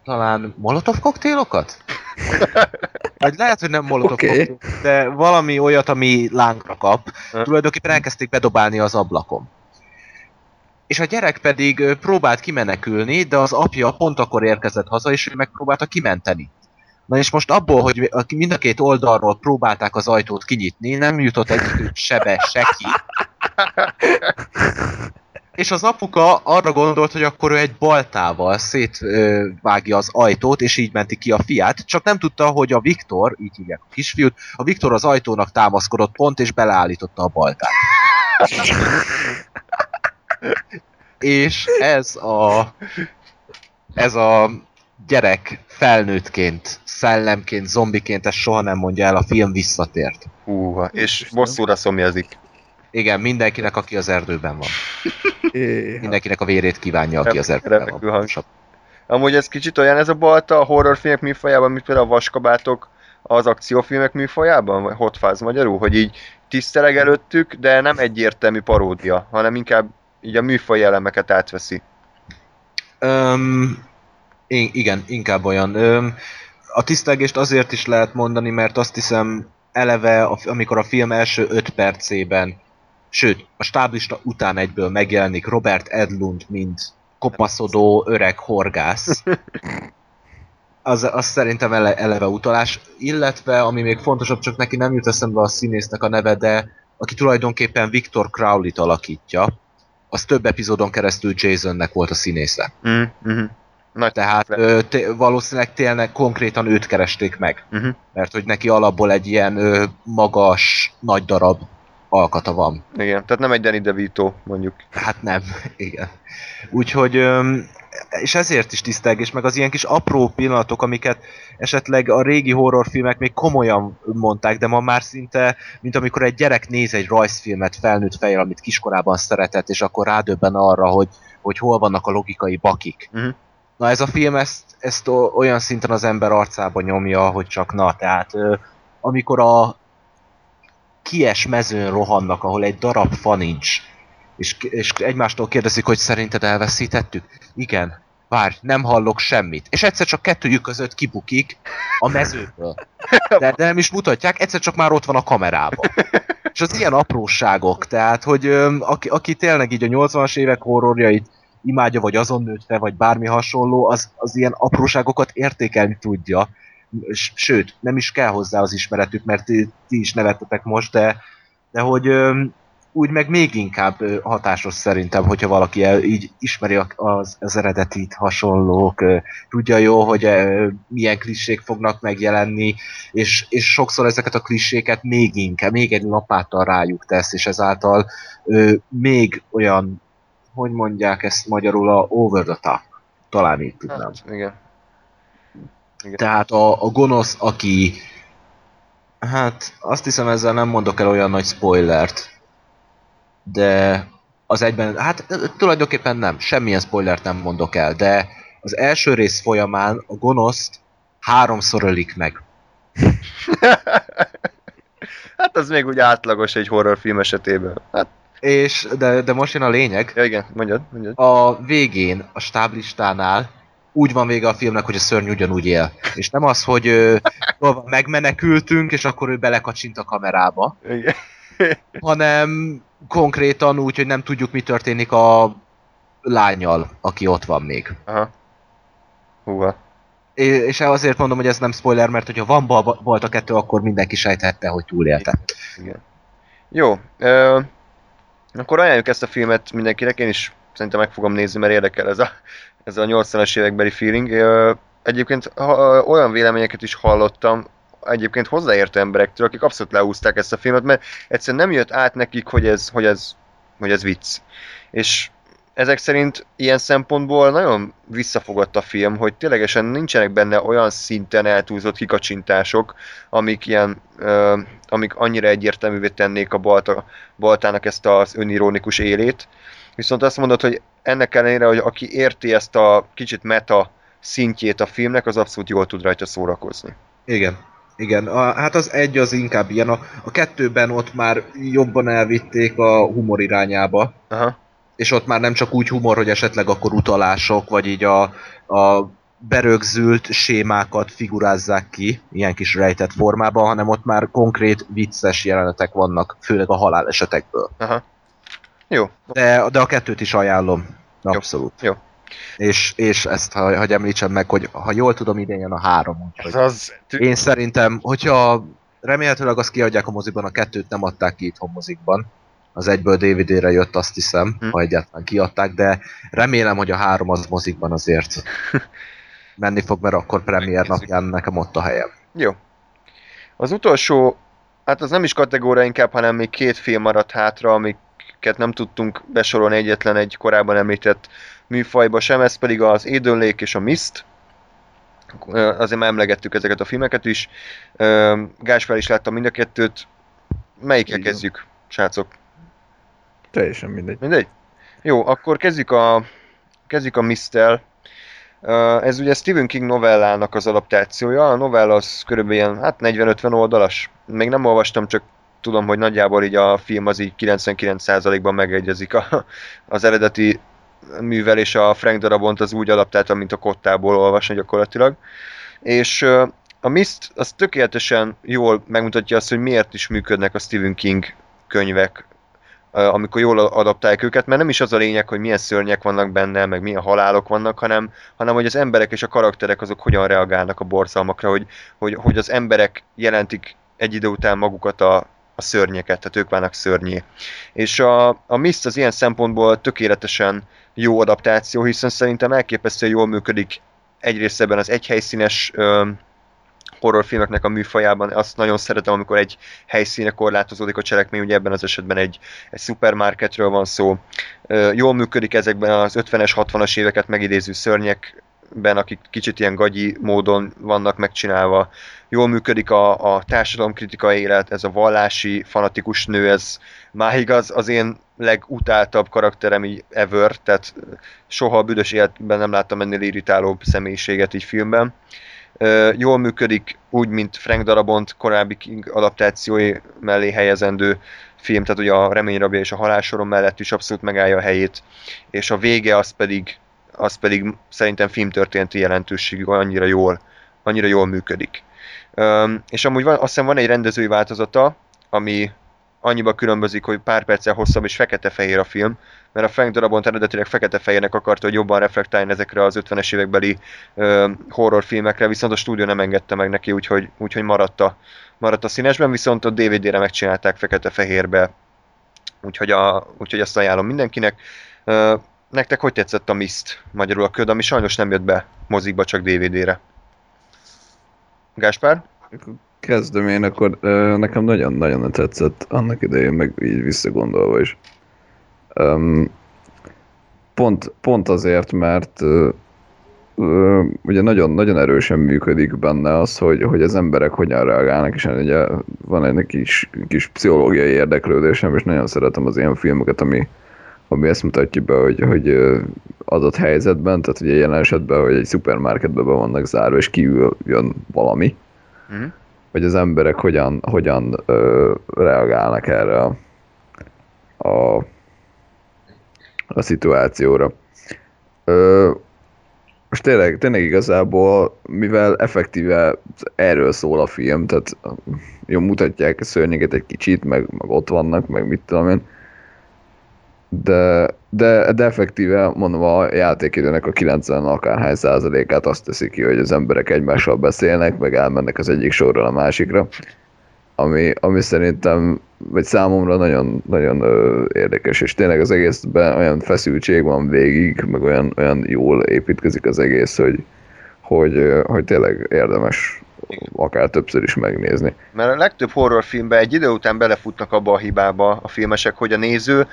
[0.05, 1.83] talán molotov koktélokat?
[3.19, 4.57] Vagy lehet, hogy nem molotov okay.
[4.83, 7.11] de valami olyat, ami lángra kap.
[7.43, 9.49] Tulajdonképpen elkezdték bedobálni az ablakon.
[10.87, 15.33] És a gyerek pedig próbált kimenekülni, de az apja pont akkor érkezett haza, és ő
[15.35, 16.51] megpróbálta kimenteni.
[17.07, 21.51] Na és most abból, hogy mind a két oldalról próbálták az ajtót kinyitni, nem jutott
[21.51, 21.63] egy
[21.93, 22.77] sebe se.
[25.55, 30.93] És az apuka arra gondolt, hogy akkor ő egy baltával szétvágja az ajtót, és így
[30.93, 34.63] menti ki a fiát, csak nem tudta, hogy a Viktor, így hívják a kisfiút, a
[34.63, 37.71] Viktor az ajtónak támaszkodott pont, és beleállította a baltát.
[41.19, 42.75] És ez a
[43.95, 44.51] ez a
[45.07, 50.27] gyerek felnőttként, szellemként, zombiként, ezt soha nem mondja el, a film visszatért.
[50.45, 52.39] Húha, és bosszúra szomjazik.
[52.91, 54.69] Igen, mindenkinek, aki az erdőben van.
[56.01, 58.29] Mindenkinek a vérét kívánja, aki az erdőben van.
[59.07, 62.89] Amúgy ez kicsit olyan ez a balta a horrorfilmek műfajában, mint például a vaskabátok
[63.23, 66.17] az akciófilmek műfajában, vagy Hot Fuzz magyarul, hogy így
[66.49, 69.89] tiszteleg előttük, de nem egyértelmű paródia, hanem inkább
[70.25, 71.83] így a műfaj elemeket átveszi.
[74.47, 75.75] I- igen, inkább olyan.
[75.75, 76.15] Öm,
[76.75, 81.69] a tisztelgést azért is lehet mondani, mert azt hiszem eleve, amikor a film első 5
[81.69, 82.61] percében,
[83.09, 86.81] sőt, a stáblista után egyből megjelenik Robert Edlund, mint
[87.19, 89.23] kopaszodó öreg horgász.
[90.87, 95.41] Az, az szerintem ele, eleve utalás, illetve ami még fontosabb, csak neki nem jut eszembe
[95.41, 99.64] a színésznek a neve, de aki tulajdonképpen Victor Crowley-t alakítja,
[100.15, 102.73] az több epizódon keresztül Jasonnek volt a színésze.
[102.89, 103.45] Mm, mm
[103.93, 107.65] Nagy Tehát ö, té- valószínűleg tényleg konkrétan őt keresték meg.
[107.71, 107.89] Mhm.
[108.13, 111.61] Mert hogy neki alapból egy ilyen ö, magas, nagy darab
[112.09, 112.85] alkata van.
[112.97, 114.75] Igen, tehát nem egy Danny DeVito, mondjuk.
[114.91, 115.43] Hát nem,
[115.77, 116.09] igen.
[116.71, 117.17] Úgyhogy,
[118.21, 121.19] és ezért is tisztelgés, meg az ilyen kis apró pillanatok, amiket
[121.59, 126.69] esetleg a régi horrorfilmek még komolyan mondták, de ma már szinte, mint amikor egy gyerek
[126.69, 131.09] néz egy rajzfilmet felnőtt fejjel, amit kiskorában szeretett, és akkor rádöbben arra, hogy,
[131.43, 133.09] hogy hol vannak a logikai bakik.
[133.13, 133.29] Mhm.
[133.77, 137.97] Na ez a film ezt, ezt olyan szinten az ember arcába nyomja, hogy csak na,
[137.97, 138.31] tehát
[139.01, 139.77] amikor a
[141.03, 143.81] kies mezőn rohannak, ahol egy darab fa nincs,
[144.37, 147.25] és, és egymástól kérdezik, hogy szerinted elveszítettük?
[147.55, 148.03] Igen.
[148.29, 149.67] Várj, nem hallok semmit.
[149.71, 151.57] És egyszer csak kettőjük között kibukik
[151.99, 152.75] a mezőből.
[153.39, 155.91] De, de nem is mutatják, egyszer csak már ott van a kamerában.
[156.53, 161.31] És az ilyen apróságok, tehát, hogy öm, aki, aki tényleg így a 80-as évek horrorjait
[161.65, 166.49] imádja, vagy azon nőtt fel, vagy bármi hasonló, az, az ilyen apróságokat értékelni tudja.
[167.35, 171.17] Sőt, nem is kell hozzá az ismeretük, mert ti, ti is nevettetek most, de,
[171.71, 172.55] de hogy öm,
[172.97, 179.05] úgy meg még inkább hatásos szerintem, hogyha valaki el, így ismeri az, az eredetit, hasonlók,
[179.49, 180.29] tudja jó, hogy
[180.89, 182.75] milyen klisék fognak megjelenni,
[183.13, 188.07] és, és sokszor ezeket a kliséket még inkább, még egy lapáttal rájuk tesz, és ezáltal
[188.89, 190.03] még olyan,
[190.55, 192.81] hogy mondják ezt magyarul, a over the top.
[193.29, 194.01] Talán így tudnám.
[194.01, 194.55] Hát, igen.
[196.17, 197.93] Tehát a, a gonosz, aki...
[199.19, 202.34] Hát azt hiszem ezzel nem mondok el olyan nagy spoilert,
[203.45, 204.07] de
[204.47, 205.27] az egyben, hát
[205.59, 208.29] tulajdonképpen nem, semmilyen spoilert nem mondok el, de
[208.61, 210.75] az első rész folyamán a gonoszt
[211.21, 212.43] háromszor ölik meg.
[215.37, 217.81] hát az még úgy átlagos egy horrorfilm esetében.
[217.93, 218.07] Hát,
[218.41, 221.19] És, de, de most jön a lényeg, ja igen, mondjad, mondjad.
[221.19, 223.51] a végén, a stáblistánál
[223.93, 225.93] úgy van vége a filmnek, hogy a szörny ugyanúgy él.
[226.15, 227.17] És nem az, hogy ö,
[227.85, 231.15] megmenekültünk, és akkor ő belekacsint a kamerába, Igen.
[232.01, 235.57] hanem konkrétan úgy, hogy nem tudjuk, mi történik a
[236.23, 237.97] lányjal, aki ott van még.
[238.05, 238.31] Aha.
[239.45, 239.75] Húha.
[240.35, 243.83] És azért mondom, hogy ez nem spoiler, mert hogyha van bal- volt a kettő, akkor
[243.83, 245.39] mindenki sejthette, hogy túlélte.
[245.77, 246.03] Igen.
[246.69, 246.99] Jó.
[247.19, 247.61] Ö,
[248.53, 252.19] akkor ajánljuk ezt a filmet mindenkinek, én is szerintem meg fogom nézni, mert érdekel ez
[252.19, 252.29] a,
[252.85, 254.31] ez a 80-as évekbeli feeling.
[254.31, 254.73] Ö,
[255.03, 257.67] egyébként ha, olyan véleményeket is hallottam,
[258.05, 262.47] egyébként hozzáértő emberektől, akik abszolút leúzták ezt a filmet, mert egyszerűen nem jött át nekik,
[262.47, 263.37] hogy ez, hogy ez,
[263.79, 264.39] hogy ez vicc.
[264.91, 265.31] És
[265.75, 271.97] ezek szerint ilyen szempontból nagyon visszafogott a film, hogy ténylegesen nincsenek benne olyan szinten eltúlzott
[271.97, 272.95] kikacsintások,
[273.31, 277.05] amik ilyen, ö, amik annyira egyértelművé tennék a Balta,
[277.37, 279.49] Baltának ezt az önironikus élét.
[279.95, 283.91] Viszont azt mondod, hogy ennek ellenére, hogy aki érti ezt a kicsit meta
[284.21, 286.95] szintjét a filmnek, az abszolút jól tud rajta szórakozni.
[287.25, 287.59] Igen.
[287.97, 292.79] Igen, a, hát az egy az inkább ilyen, a, a kettőben ott már jobban elvitték
[292.79, 294.57] a humor irányába, Aha.
[294.97, 298.23] és ott már nem csak úgy humor, hogy esetleg akkor utalások, vagy így a,
[298.67, 305.93] a berögzült sémákat figurázzák ki, ilyen kis rejtett formában, hanem ott már konkrét vicces jelenetek
[305.93, 307.71] vannak, főleg a halálesetekből.
[307.79, 308.03] Aha.
[308.89, 309.11] Jó.
[309.27, 310.87] De, de a kettőt is ajánlom.
[311.23, 311.73] Abszolút.
[311.81, 311.93] Jó.
[312.57, 316.33] És, és ezt, ha, hogy említsem meg, hogy ha jól tudom, idén jön a három,
[316.37, 316.93] úgyhogy az...
[317.19, 318.65] én szerintem, hogyha
[319.01, 322.27] remélhetőleg azt kiadják a moziban, a kettőt nem adták ki itthon mozikban.
[322.73, 324.71] Az egyből DVD-re jött, azt hiszem, Hm.
[324.71, 328.43] ha egyáltalán kiadták, de remélem, hogy a három az mozikban azért
[329.57, 332.11] menni fog, mert akkor premier napján nekem ott a helyem.
[332.33, 332.55] Jó.
[333.57, 334.37] Az utolsó,
[334.85, 339.23] hát az nem is kategória inkább, hanem még két film maradt hátra, amiket nem tudtunk
[339.33, 341.29] besorolni egyetlen egy korábban említett
[341.67, 344.25] műfajba sem, ez pedig az Eden Lake és a Mist.
[345.53, 347.49] Azért már emlegettük ezeket a filmeket is.
[348.59, 350.07] Gáspár is látta mind a kettőt.
[350.81, 352.27] Melyikkel kezdjük, srácok?
[353.51, 354.17] Teljesen mindegy.
[354.21, 354.47] Mindegy?
[355.03, 356.25] Jó, akkor kezdjük a,
[356.87, 357.83] kezdjük a Mist-tel.
[358.61, 361.51] Uh, ez ugye Stephen King novellának az adaptációja.
[361.51, 364.11] A novella az körülbelül ilyen, hát 40-50 oldalas.
[364.27, 365.23] Még nem olvastam, csak
[365.61, 369.45] tudom, hogy nagyjából így a film az így 99%-ban megegyezik a,
[369.89, 370.61] az eredeti
[371.21, 375.15] művel, és a Frank Darabont az úgy adaptálta, mint a kottából olvasni gyakorlatilag.
[375.83, 376.23] És
[376.81, 381.25] a Mist az tökéletesen jól megmutatja azt, hogy miért is működnek a Stephen King
[381.67, 382.27] könyvek,
[382.91, 386.67] amikor jól adaptálják őket, mert nem is az a lényeg, hogy milyen szörnyek vannak benne,
[386.67, 390.81] meg milyen halálok vannak, hanem, hanem hogy az emberek és a karakterek azok hogyan reagálnak
[390.81, 391.67] a borzalmakra, hogy,
[391.99, 395.17] hogy, hogy az emberek jelentik egy idő után magukat a,
[395.55, 397.23] a szörnyeket, tehát ők válnak szörnyé.
[397.73, 400.63] És a, a Mist az ilyen szempontból tökéletesen
[400.95, 403.81] jó adaptáció, hiszen szerintem elképesztően jól működik
[404.21, 405.73] egyrészt ebben az egyhelyszínes
[407.01, 408.33] horrorfilmeknek a műfajában.
[408.33, 412.39] Azt nagyon szeretem, amikor egy helyszíne korlátozódik a cselekmény, ugye ebben az esetben egy,
[412.71, 414.19] egy szupermarketről van szó.
[414.93, 417.73] Jól működik ezekben az 50-es, 60-as éveket megidéző
[418.65, 421.89] szörnyekben, akik kicsit ilyen gagyi módon vannak megcsinálva.
[422.29, 426.79] Jól működik a, a társadalomkritikai élet, ez a vallási, fanatikus nő, ez
[427.13, 430.95] máig az, az én legutáltabb karakterem így ever, tehát
[431.47, 435.13] soha a büdös életben nem láttam ennél irritálóbb személyiséget így filmben.
[436.17, 441.19] Jól működik úgy, mint Frank Darabont korábbi King adaptációi mellé helyezendő
[441.57, 445.03] film, tehát ugye a Reményrabja és a Halálsoron mellett is abszolút megállja a helyét,
[445.51, 446.79] és a vége az pedig,
[447.17, 450.41] az pedig szerintem filmtörténeti jelentőségű, annyira jól,
[450.83, 451.83] annyira jól működik.
[452.89, 454.97] És amúgy van, azt hiszem van egy rendezői változata,
[455.31, 455.71] ami
[456.21, 459.19] annyiba különbözik, hogy pár perccel hosszabb és fekete-fehér a film,
[459.53, 463.79] mert a Frank Darabont eredetileg fekete-fehérnek akarta, hogy jobban reflektáljon ezekre az 50-es évekbeli
[464.69, 468.17] horrorfilmekre, viszont a stúdió nem engedte meg neki, úgyhogy, úgyhogy maradt, a,
[468.59, 471.71] maradt a színesben, viszont a DVD-re megcsinálták fekete-fehérbe,
[472.63, 474.61] úgyhogy, a, úgyhogy azt ajánlom mindenkinek.
[475.05, 475.41] Uh,
[475.75, 479.43] nektek hogy tetszett a Mist, magyarul a köd, ami sajnos nem jött be mozikba, csak
[479.43, 480.01] DVD-re?
[481.75, 482.25] Gáspár?
[483.05, 483.99] kezdem én, akkor
[484.39, 487.99] nekem nagyon-nagyon tetszett annak idején, meg így visszagondolva is.
[489.01, 489.51] Um,
[490.75, 492.75] pont, pont azért, mert uh,
[494.23, 498.87] ugye nagyon, nagyon erősen működik benne az, hogy, hogy az emberek hogyan reagálnak, és ugye
[499.27, 503.69] van egy kis, kis pszichológiai érdeklődésem, és nagyon szeretem az ilyen filmeket, ami,
[504.29, 505.77] ami ezt mutatja be, hogy, hogy
[506.45, 511.15] adott helyzetben, tehát ugye jelen esetben, hogy egy szupermarketben be vannak zárva, és kívül jön
[511.33, 511.77] valami,
[512.35, 512.45] mm
[512.95, 516.57] hogy az emberek hogyan, hogyan ö, reagálnak erre a,
[517.77, 518.17] a,
[519.87, 520.93] a szituációra.
[521.85, 522.31] Ö,
[523.29, 526.39] most tényleg, tényleg igazából, mivel effektíve
[526.75, 528.17] erről szól a film, tehát
[528.87, 532.43] jó mutatják a szörnyeket egy kicsit, meg, meg ott vannak, meg mit tudom én,
[534.03, 539.79] de, de, de effektíve mondom a játékidőnek a 90 akárhány százalékát azt teszi ki, hogy
[539.79, 543.29] az emberek egymással beszélnek, meg elmennek az egyik sorról a másikra,
[544.15, 550.43] ami, ami szerintem, vagy számomra nagyon, nagyon ö, érdekes, és tényleg az egészben olyan feszültség
[550.43, 553.85] van végig, meg olyan, olyan jól építkezik az egész, hogy,
[554.41, 556.43] hogy, hogy tényleg érdemes
[556.93, 558.35] akár többször is megnézni.
[558.53, 562.57] Mert a legtöbb horrorfilmben egy idő után belefutnak abba a hibába a filmesek, hogy a
[562.57, 563.07] néző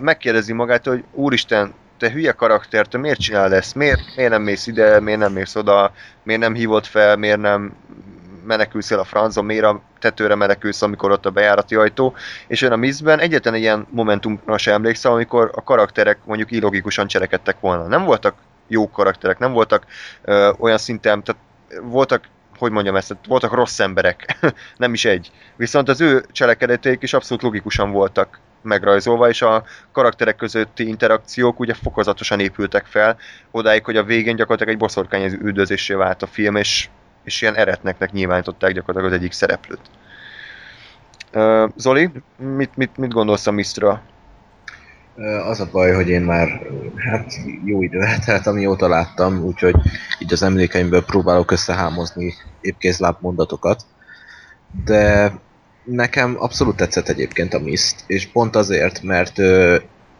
[0.00, 3.74] megkérdezi magát, hogy úristen, te hülye karakter, te miért csinálod ezt?
[3.74, 7.72] Miért, miért nem mész ide, miért nem mész oda, miért nem hívod fel, miért nem
[8.46, 12.14] menekülsz el a francon, miért a tetőre menekülsz, amikor ott a bejárati ajtó,
[12.46, 17.60] és ön a Mizben egyetlen ilyen momentumra sem emlékszem, amikor a karakterek mondjuk illogikusan cselekedtek
[17.60, 17.86] volna.
[17.86, 18.34] Nem voltak
[18.66, 19.86] jó karakterek, nem voltak
[20.22, 21.42] ö, olyan szinten, tehát
[21.82, 22.24] voltak
[22.58, 24.38] hogy mondjam ezt, voltak rossz emberek,
[24.76, 25.30] nem is egy.
[25.56, 31.74] Viszont az ő cselekedeteik is abszolút logikusan voltak megrajzolva, és a karakterek közötti interakciók ugye
[31.74, 33.16] fokozatosan épültek fel,
[33.50, 36.88] odáig, hogy a végén gyakorlatilag egy boszorkány üldözésé vált a film, és,
[37.24, 39.80] és ilyen eretneknek nyilvánították gyakorlatilag az egyik szereplőt.
[41.76, 44.00] Zoli, mit, mit, mit gondolsz a Mistről?
[45.44, 46.48] Az a baj, hogy én már
[46.96, 47.32] hát
[47.64, 49.74] jó idő eltelt, amióta láttam, úgyhogy
[50.18, 53.82] így az emlékeimből próbálok összehámozni épkézláb mondatokat.
[54.84, 55.32] De
[55.86, 59.76] nekem abszolút tetszett egyébként a Mist, és pont azért, mert ö,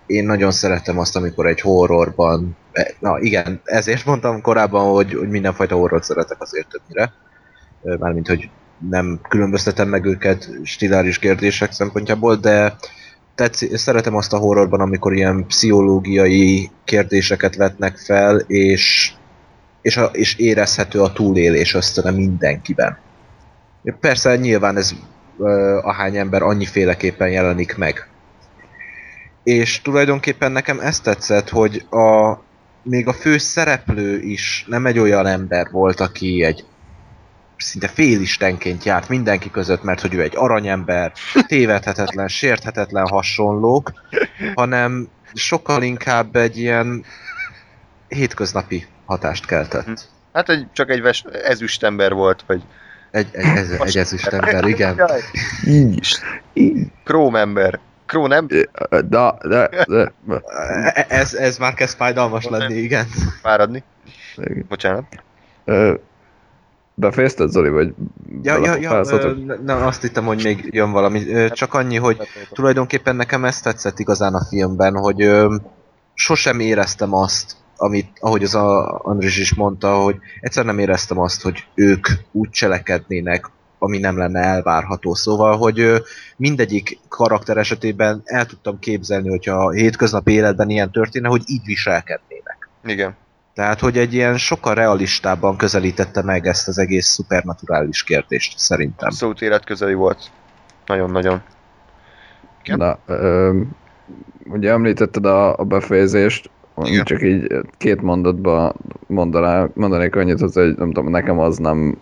[0.07, 5.29] én nagyon szeretem azt, amikor egy horrorban, e, na igen, ezért mondtam korábban, hogy, hogy
[5.29, 7.13] mindenfajta horrort szeretek azért többnyire,
[7.99, 8.51] mármint, hogy
[8.91, 12.77] nem különböztetem meg őket stiláris kérdések szempontjából, de
[13.35, 19.13] tetszik, szeretem azt a horrorban, amikor ilyen pszichológiai kérdéseket vetnek fel, és,
[19.83, 22.99] és, a, és érezhető a túlélés ösztöne mindenkiben.
[24.01, 24.95] Persze nyilván ez
[25.83, 28.09] ahány ember annyiféleképpen jelenik meg.
[29.43, 32.39] És tulajdonképpen nekem ezt tetszett, hogy a,
[32.83, 36.65] még a fő szereplő is nem egy olyan ember volt, aki egy
[37.57, 41.13] szinte félistenként járt mindenki között, mert hogy ő egy aranyember,
[41.47, 43.93] tévedhetetlen, sérthetetlen hasonlók,
[44.55, 47.05] hanem sokkal inkább egy ilyen
[48.09, 50.09] hétköznapi hatást keltett.
[50.33, 52.63] Hát egy, csak egy ves, ezüstember volt, vagy
[53.17, 55.01] egy, egy, ez, egy ezüstember, igen.
[57.05, 57.81] Króm ember.
[58.07, 58.47] Kró nem?
[59.09, 60.13] Da, de, de.
[61.09, 63.07] Ez, ez már kezd fájdalmas lenni, igen.
[63.43, 63.83] Fáradni.
[64.69, 65.05] Bocsánat.
[66.95, 67.95] Befejezted, Zoli, vagy
[68.43, 69.35] Ja, ja, ja, ö,
[69.65, 71.49] na, azt hittem, hogy még jön valami.
[71.51, 72.19] Csak annyi, hogy
[72.53, 75.57] tulajdonképpen nekem ezt tetszett igazán a filmben, hogy ö,
[76.15, 81.43] sosem éreztem azt, amit, ahogy az a Andris is mondta, hogy egyszer nem éreztem azt,
[81.43, 85.15] hogy ők úgy cselekednének, ami nem lenne elvárható.
[85.15, 86.03] Szóval, hogy
[86.37, 92.69] mindegyik karakter esetében el tudtam képzelni, hogyha a hétköznapi életben ilyen történne, hogy így viselkednének.
[92.85, 93.17] Igen.
[93.55, 99.09] Tehát, hogy egy ilyen sokkal realistában közelítette meg ezt az egész szupernaturális kérdést, szerintem.
[99.09, 100.31] Abszolút életközeli volt.
[100.87, 101.43] Nagyon-nagyon.
[102.65, 103.61] Na, ö,
[104.45, 106.51] ugye említetted a, a befejezést,
[106.85, 107.05] Igen.
[107.05, 108.75] csak így két mondatba
[109.07, 111.99] mondaná, mondanék annyit, hogy nem tudom, nekem az nem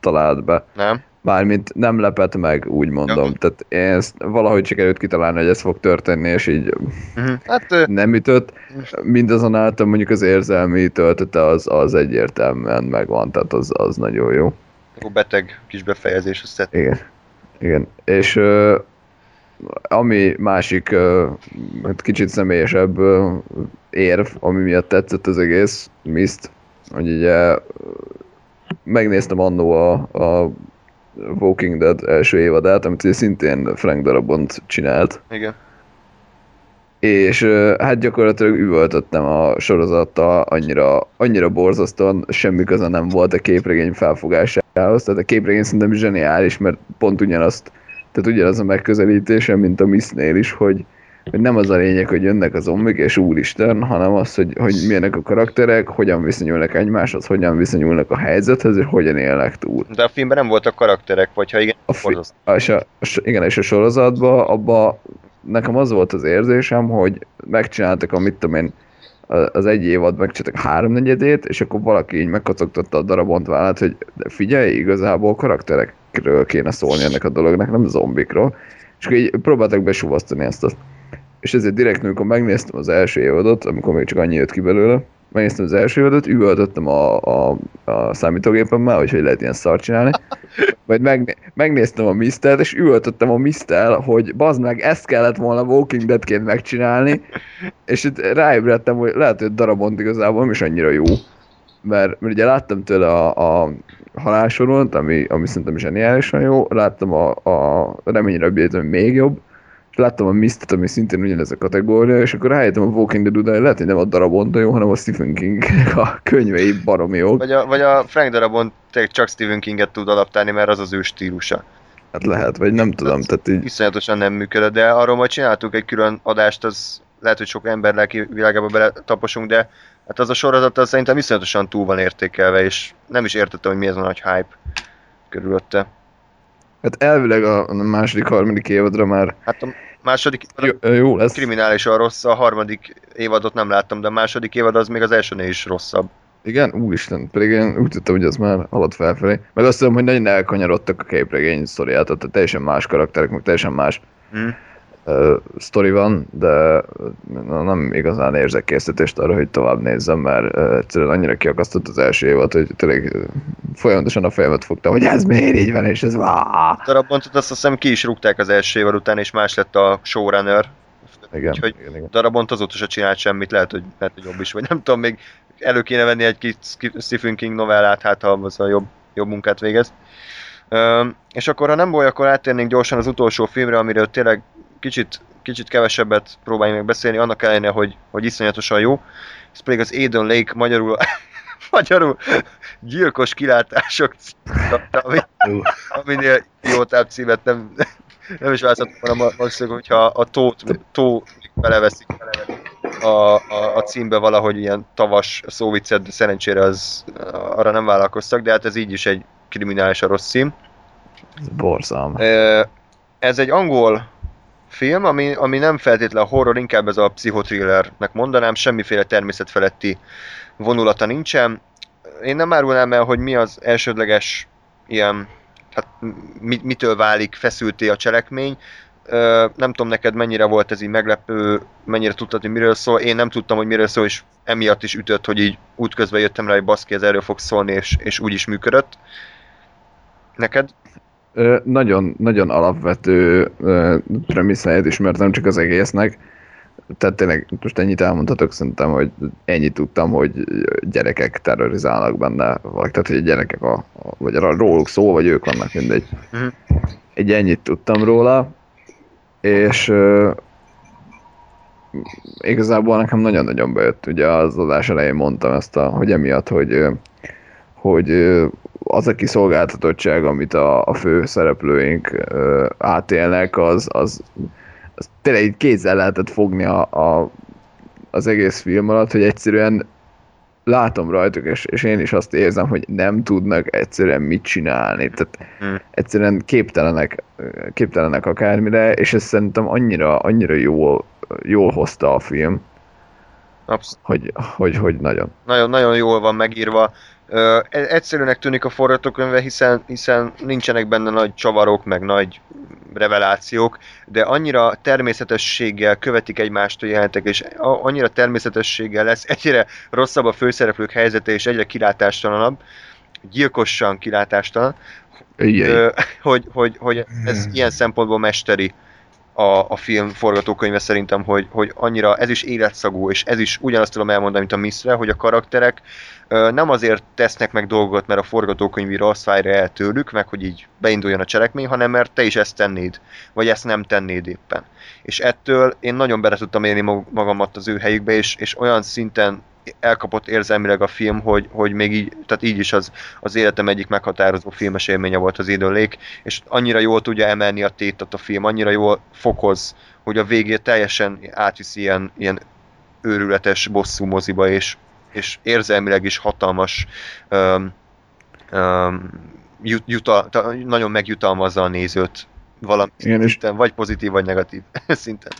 [0.00, 0.64] talált be.
[0.74, 1.02] Nem?
[1.20, 3.24] Mármint nem lepett meg, úgy mondom.
[3.24, 3.32] Ja.
[3.38, 6.74] Tehát én ezt valahogy sikerült kitalálni, hogy ez fog történni, és így
[7.16, 7.38] Uh-huh.
[7.44, 8.52] Hát nem ütött.
[9.02, 14.52] Mindazonáltal mondjuk az érzelmi töltete az, az egyértelműen megvan, tehát az, az nagyon jó.
[15.00, 16.74] jó beteg kis befejezés, azt tett.
[16.74, 16.98] Igen.
[17.58, 17.86] Igen.
[18.04, 18.40] És
[19.82, 20.94] ami másik
[21.84, 22.98] hát kicsit személyesebb
[23.92, 26.50] érv, ami miatt tetszett az egész Mist,
[26.90, 27.56] hogy ugye
[28.84, 30.50] megnéztem annó a, a
[31.38, 35.54] Walking Dead első évadát, amit ugye szintén Frank Darabont csinált, Igen.
[36.98, 37.44] és
[37.78, 45.02] hát gyakorlatilag üvöltöttem a sorozattal, annyira, annyira borzasztóan semmi köze nem volt a képregény felfogásához,
[45.02, 47.72] tehát a képregény szerintem zseniális, mert pont ugyanazt,
[48.12, 50.84] tehát ugyanaz a megközelítése, mint a Mistnél is, hogy,
[51.30, 54.74] hogy nem az a lényeg, hogy jönnek a zombik, és úristen, hanem az, hogy, hogy
[54.86, 59.86] milyenek a karakterek, hogyan viszonyulnak egymáshoz, hogyan viszonyulnak a helyzethez, és hogyan élnek túl.
[59.94, 63.58] De a filmben nem voltak karakterek, vagy ha igen, A fi- és a, igen, és
[63.58, 65.00] a sorozatban abba
[65.40, 68.72] nekem az volt az érzésem, hogy megcsináltak a mit tudom én,
[69.52, 73.96] az egy évad megcsináltak háromnegyedét, és akkor valaki így megkacogtatta a darabont vállát, hogy
[74.28, 78.56] figyelj, igazából karakterekről kéne szólni ennek a dolognak, nem zombikról.
[78.98, 80.68] És akkor így próbáltak besuvasztani ezt a...
[81.42, 85.02] És ezért direkt, amikor megnéztem az első évadot, amikor még csak annyi jött ki belőle,
[85.32, 90.10] megnéztem az első évadot, üvöltöttem a, a, a számítógépemmel, hogy hogy lehet ilyen szart csinálni.
[90.86, 95.62] Majd megné- megnéztem a Misztert, és üvöltöttem a Misztel, hogy bazd meg, ezt kellett volna
[95.62, 97.20] Walking Deadként megcsinálni,
[97.86, 101.04] és itt ráébredtem, hogy lehet, hogy darabont igazából nem is annyira jó.
[101.82, 103.72] Mert, mert ugye láttam tőle a, a
[104.14, 109.40] halálsoront, ami, ami szerintem zseniálisan jó, láttam a, a reményre ami még jobb,
[109.94, 113.52] láttam a Mistet, ami szintén ugyanez a kategória, és akkor rájöttem a Walking Dead után,
[113.52, 115.64] hogy lehet, hogy nem a darabont jó, hanem a Stephen King
[115.94, 117.38] a könyvei baromi jók.
[117.38, 118.72] Vagy a, vagy a Frank darabon
[119.10, 121.64] csak Stephen Kinget tud adaptálni, mert az az ő stílusa.
[122.12, 125.84] Hát lehet, vagy nem tudom, tehát így Iszonyatosan nem működött, de arról majd csináltuk egy
[125.84, 129.68] külön adást, az lehet, hogy sok ember lelki világába bele taposunk, de
[130.06, 133.80] hát az a sorozat az szerintem iszonyatosan túl van értékelve, és nem is értettem, hogy
[133.80, 134.58] mi ez a nagy hype
[135.28, 135.86] körülötte.
[136.82, 139.68] Hát elvileg a a második, harmadik évadra már Hát a
[140.02, 141.32] második jó, jó lesz.
[141.32, 145.48] kriminálisan rossz, a harmadik évadot nem láttam, de a második évad az még az elsőnél
[145.48, 146.08] is rosszabb.
[146.44, 149.40] Igen, úristen, pedig én úgy tudtam, hogy az már halad felfelé.
[149.54, 153.72] Meg azt tudom, hogy nagyon elkanyarodtak a képregény sztoriát, tehát teljesen más karakterek, meg teljesen
[153.72, 154.00] más
[154.32, 154.48] Hm.
[155.04, 156.82] Uh, sztori van, de
[157.46, 161.98] na, nem igazán érzek készítést arra, hogy tovább nézzem, mert uh, egyszerűen annyira kiakasztott az
[161.98, 163.22] első évad, hogy tényleg uh,
[163.74, 166.78] folyamatosan a fejemet fogta, hogy ez miért így van, és ez vá.
[166.84, 170.68] Darabontot azt hiszem ki is rúgták az első évad után, és más lett a showrunner.
[171.32, 172.08] Igen, Úgyhogy igen, igen.
[172.10, 175.18] Darabont azóta se csinált semmit, lehet, hogy, lehet, hogy jobb is, vagy nem tudom, még
[175.58, 176.54] elő kéne venni egy kis
[176.98, 178.84] Stephen King novellát, hát ha az a jobb,
[179.14, 179.92] jobb munkát végez.
[180.70, 184.42] Üm, és akkor, ha nem baj, akkor áttérnénk gyorsan az utolsó filmre, amiről tényleg
[184.82, 189.00] kicsit, kicsit kevesebbet próbáljunk meg beszélni, annak ellenére, hogy, hogy iszonyatosan jó.
[189.52, 190.96] Ez pedig az Eden Lake, magyarul,
[191.70, 192.16] magyarul
[192.80, 194.14] gyilkos kilátások,
[194.90, 195.18] ami,
[195.88, 197.74] aminél jó címet nem,
[198.38, 201.22] nem is választottam volna valószínűleg, hogyha a tót, tó
[201.54, 202.06] beleveszik
[203.00, 208.50] a, a, a címbe valahogy ilyen tavas szóviccet, de szerencsére az arra nem vállalkoztak, de
[208.50, 210.54] hát ez így is egy kriminális a rossz cím.
[211.40, 212.20] Ez borzalma.
[212.20, 212.62] Ö,
[213.18, 214.11] Ez egy angol
[214.72, 219.98] film, ami, ami nem feltétlenül horror, inkább ez a pszichothrillernek mondanám, semmiféle természetfeletti
[220.56, 221.60] vonulata nincsen.
[222.22, 224.48] Én nem árulnám el, hogy mi az elsődleges
[224.86, 225.28] ilyen,
[225.74, 225.86] hát
[226.40, 228.56] mi, mitől válik feszülté a cselekmény.
[229.56, 233.00] Nem tudom neked mennyire volt ez így meglepő, mennyire tudtad, hogy miről szól.
[233.00, 236.52] Én nem tudtam, hogy miről szól, és emiatt is ütött, hogy így útközben jöttem rá,
[236.52, 238.98] hogy baszki, ez erről fog szólni, és, és úgy is működött.
[240.36, 240.68] Neked?
[241.34, 243.50] Ö, nagyon, nagyon alapvető
[244.26, 246.18] premisszáját ismertem csak az egésznek.
[246.98, 249.10] Tehát tényleg most ennyit elmondhatok, szerintem, hogy
[249.44, 250.32] ennyit tudtam, hogy
[250.80, 255.26] gyerekek terrorizálnak benne, vagy tehát, hogy a gyerekek, a, a, vagy a, róluk szó, vagy
[255.26, 256.04] ők vannak, mindegy.
[256.32, 256.46] Mhm.
[257.14, 258.48] Egy ennyit tudtam róla,
[259.40, 260.30] és ö,
[262.40, 264.06] igazából nekem nagyon-nagyon bejött.
[264.06, 266.86] Ugye az adás elején mondtam ezt, a, hogy emiatt, hogy,
[267.74, 268.10] hogy
[268.84, 274.22] az a kiszolgáltatottság, amit a, a fő szereplőink ö, átélnek, az, az,
[274.94, 277.30] az tényleg így kézzel lehetett fogni a, a,
[278.10, 279.86] az egész film alatt, hogy egyszerűen
[280.64, 285.10] látom rajtuk, és, és én is azt érzem, hogy nem tudnak egyszerűen mit csinálni.
[285.10, 285.80] Tehát Hmm.
[285.90, 287.22] egyszerűen képtelenek,
[287.74, 291.04] képtelenek akármire, és ez szerintem annyira, annyira jól,
[291.42, 292.60] jól hozta a film,
[293.64, 295.30] Absz- hogy, hogy, hogy nagyon.
[295.46, 296.92] nagyon, nagyon jól van megírva.
[297.32, 302.40] E- egyszerűnek tűnik a forgatókönyve, hiszen, hiszen nincsenek benne nagy csavarok, meg nagy
[302.94, 310.32] revelációk, de annyira természetességgel követik egymást a jelentek, és annyira természetességgel lesz egyre rosszabb a
[310.32, 312.60] főszereplők helyzete, és egyre kilátástalanabb,
[313.30, 314.74] gyilkosan kilátástalan,
[316.22, 318.74] hogy, hogy, hogy ez ilyen szempontból mesteri
[319.32, 323.92] a, a film forgatókönyve szerintem, hogy, hogy annyira ez is életszagú, és ez is ugyanazt
[323.92, 325.82] tudom elmondani, mint a Miszre, hogy a karakterek
[326.28, 330.42] ö, nem azért tesznek meg dolgot, mert a forgatókönyvíró azt várja el tőlük, meg hogy
[330.44, 333.00] így beinduljon a cselekmény, hanem mert te is ezt tennéd,
[333.32, 334.64] vagy ezt nem tennéd éppen.
[335.02, 338.82] És ettől én nagyon bele tudtam élni mag- magamat az ő helyükbe, és, és olyan
[338.82, 339.42] szinten
[339.80, 343.88] elkapott érzelmileg a film, hogy, hogy még így, tehát így is az, az életem egyik
[343.88, 348.44] meghatározó filmes élménye volt az Idollék, és annyira jól tudja emelni a tétet a film,
[348.44, 352.40] annyira jól fokoz, hogy a végén teljesen átviszi ilyen, ilyen
[353.00, 354.76] őrületes bosszú moziba, és,
[355.12, 356.86] és érzelmileg is hatalmas
[357.30, 357.72] um,
[358.52, 359.10] um,
[359.62, 362.26] jut, juta, ta- nagyon megjutalmazza a nézőt
[362.58, 365.32] valami Igen, és szinten, vagy pozitív, vagy negatív szinten.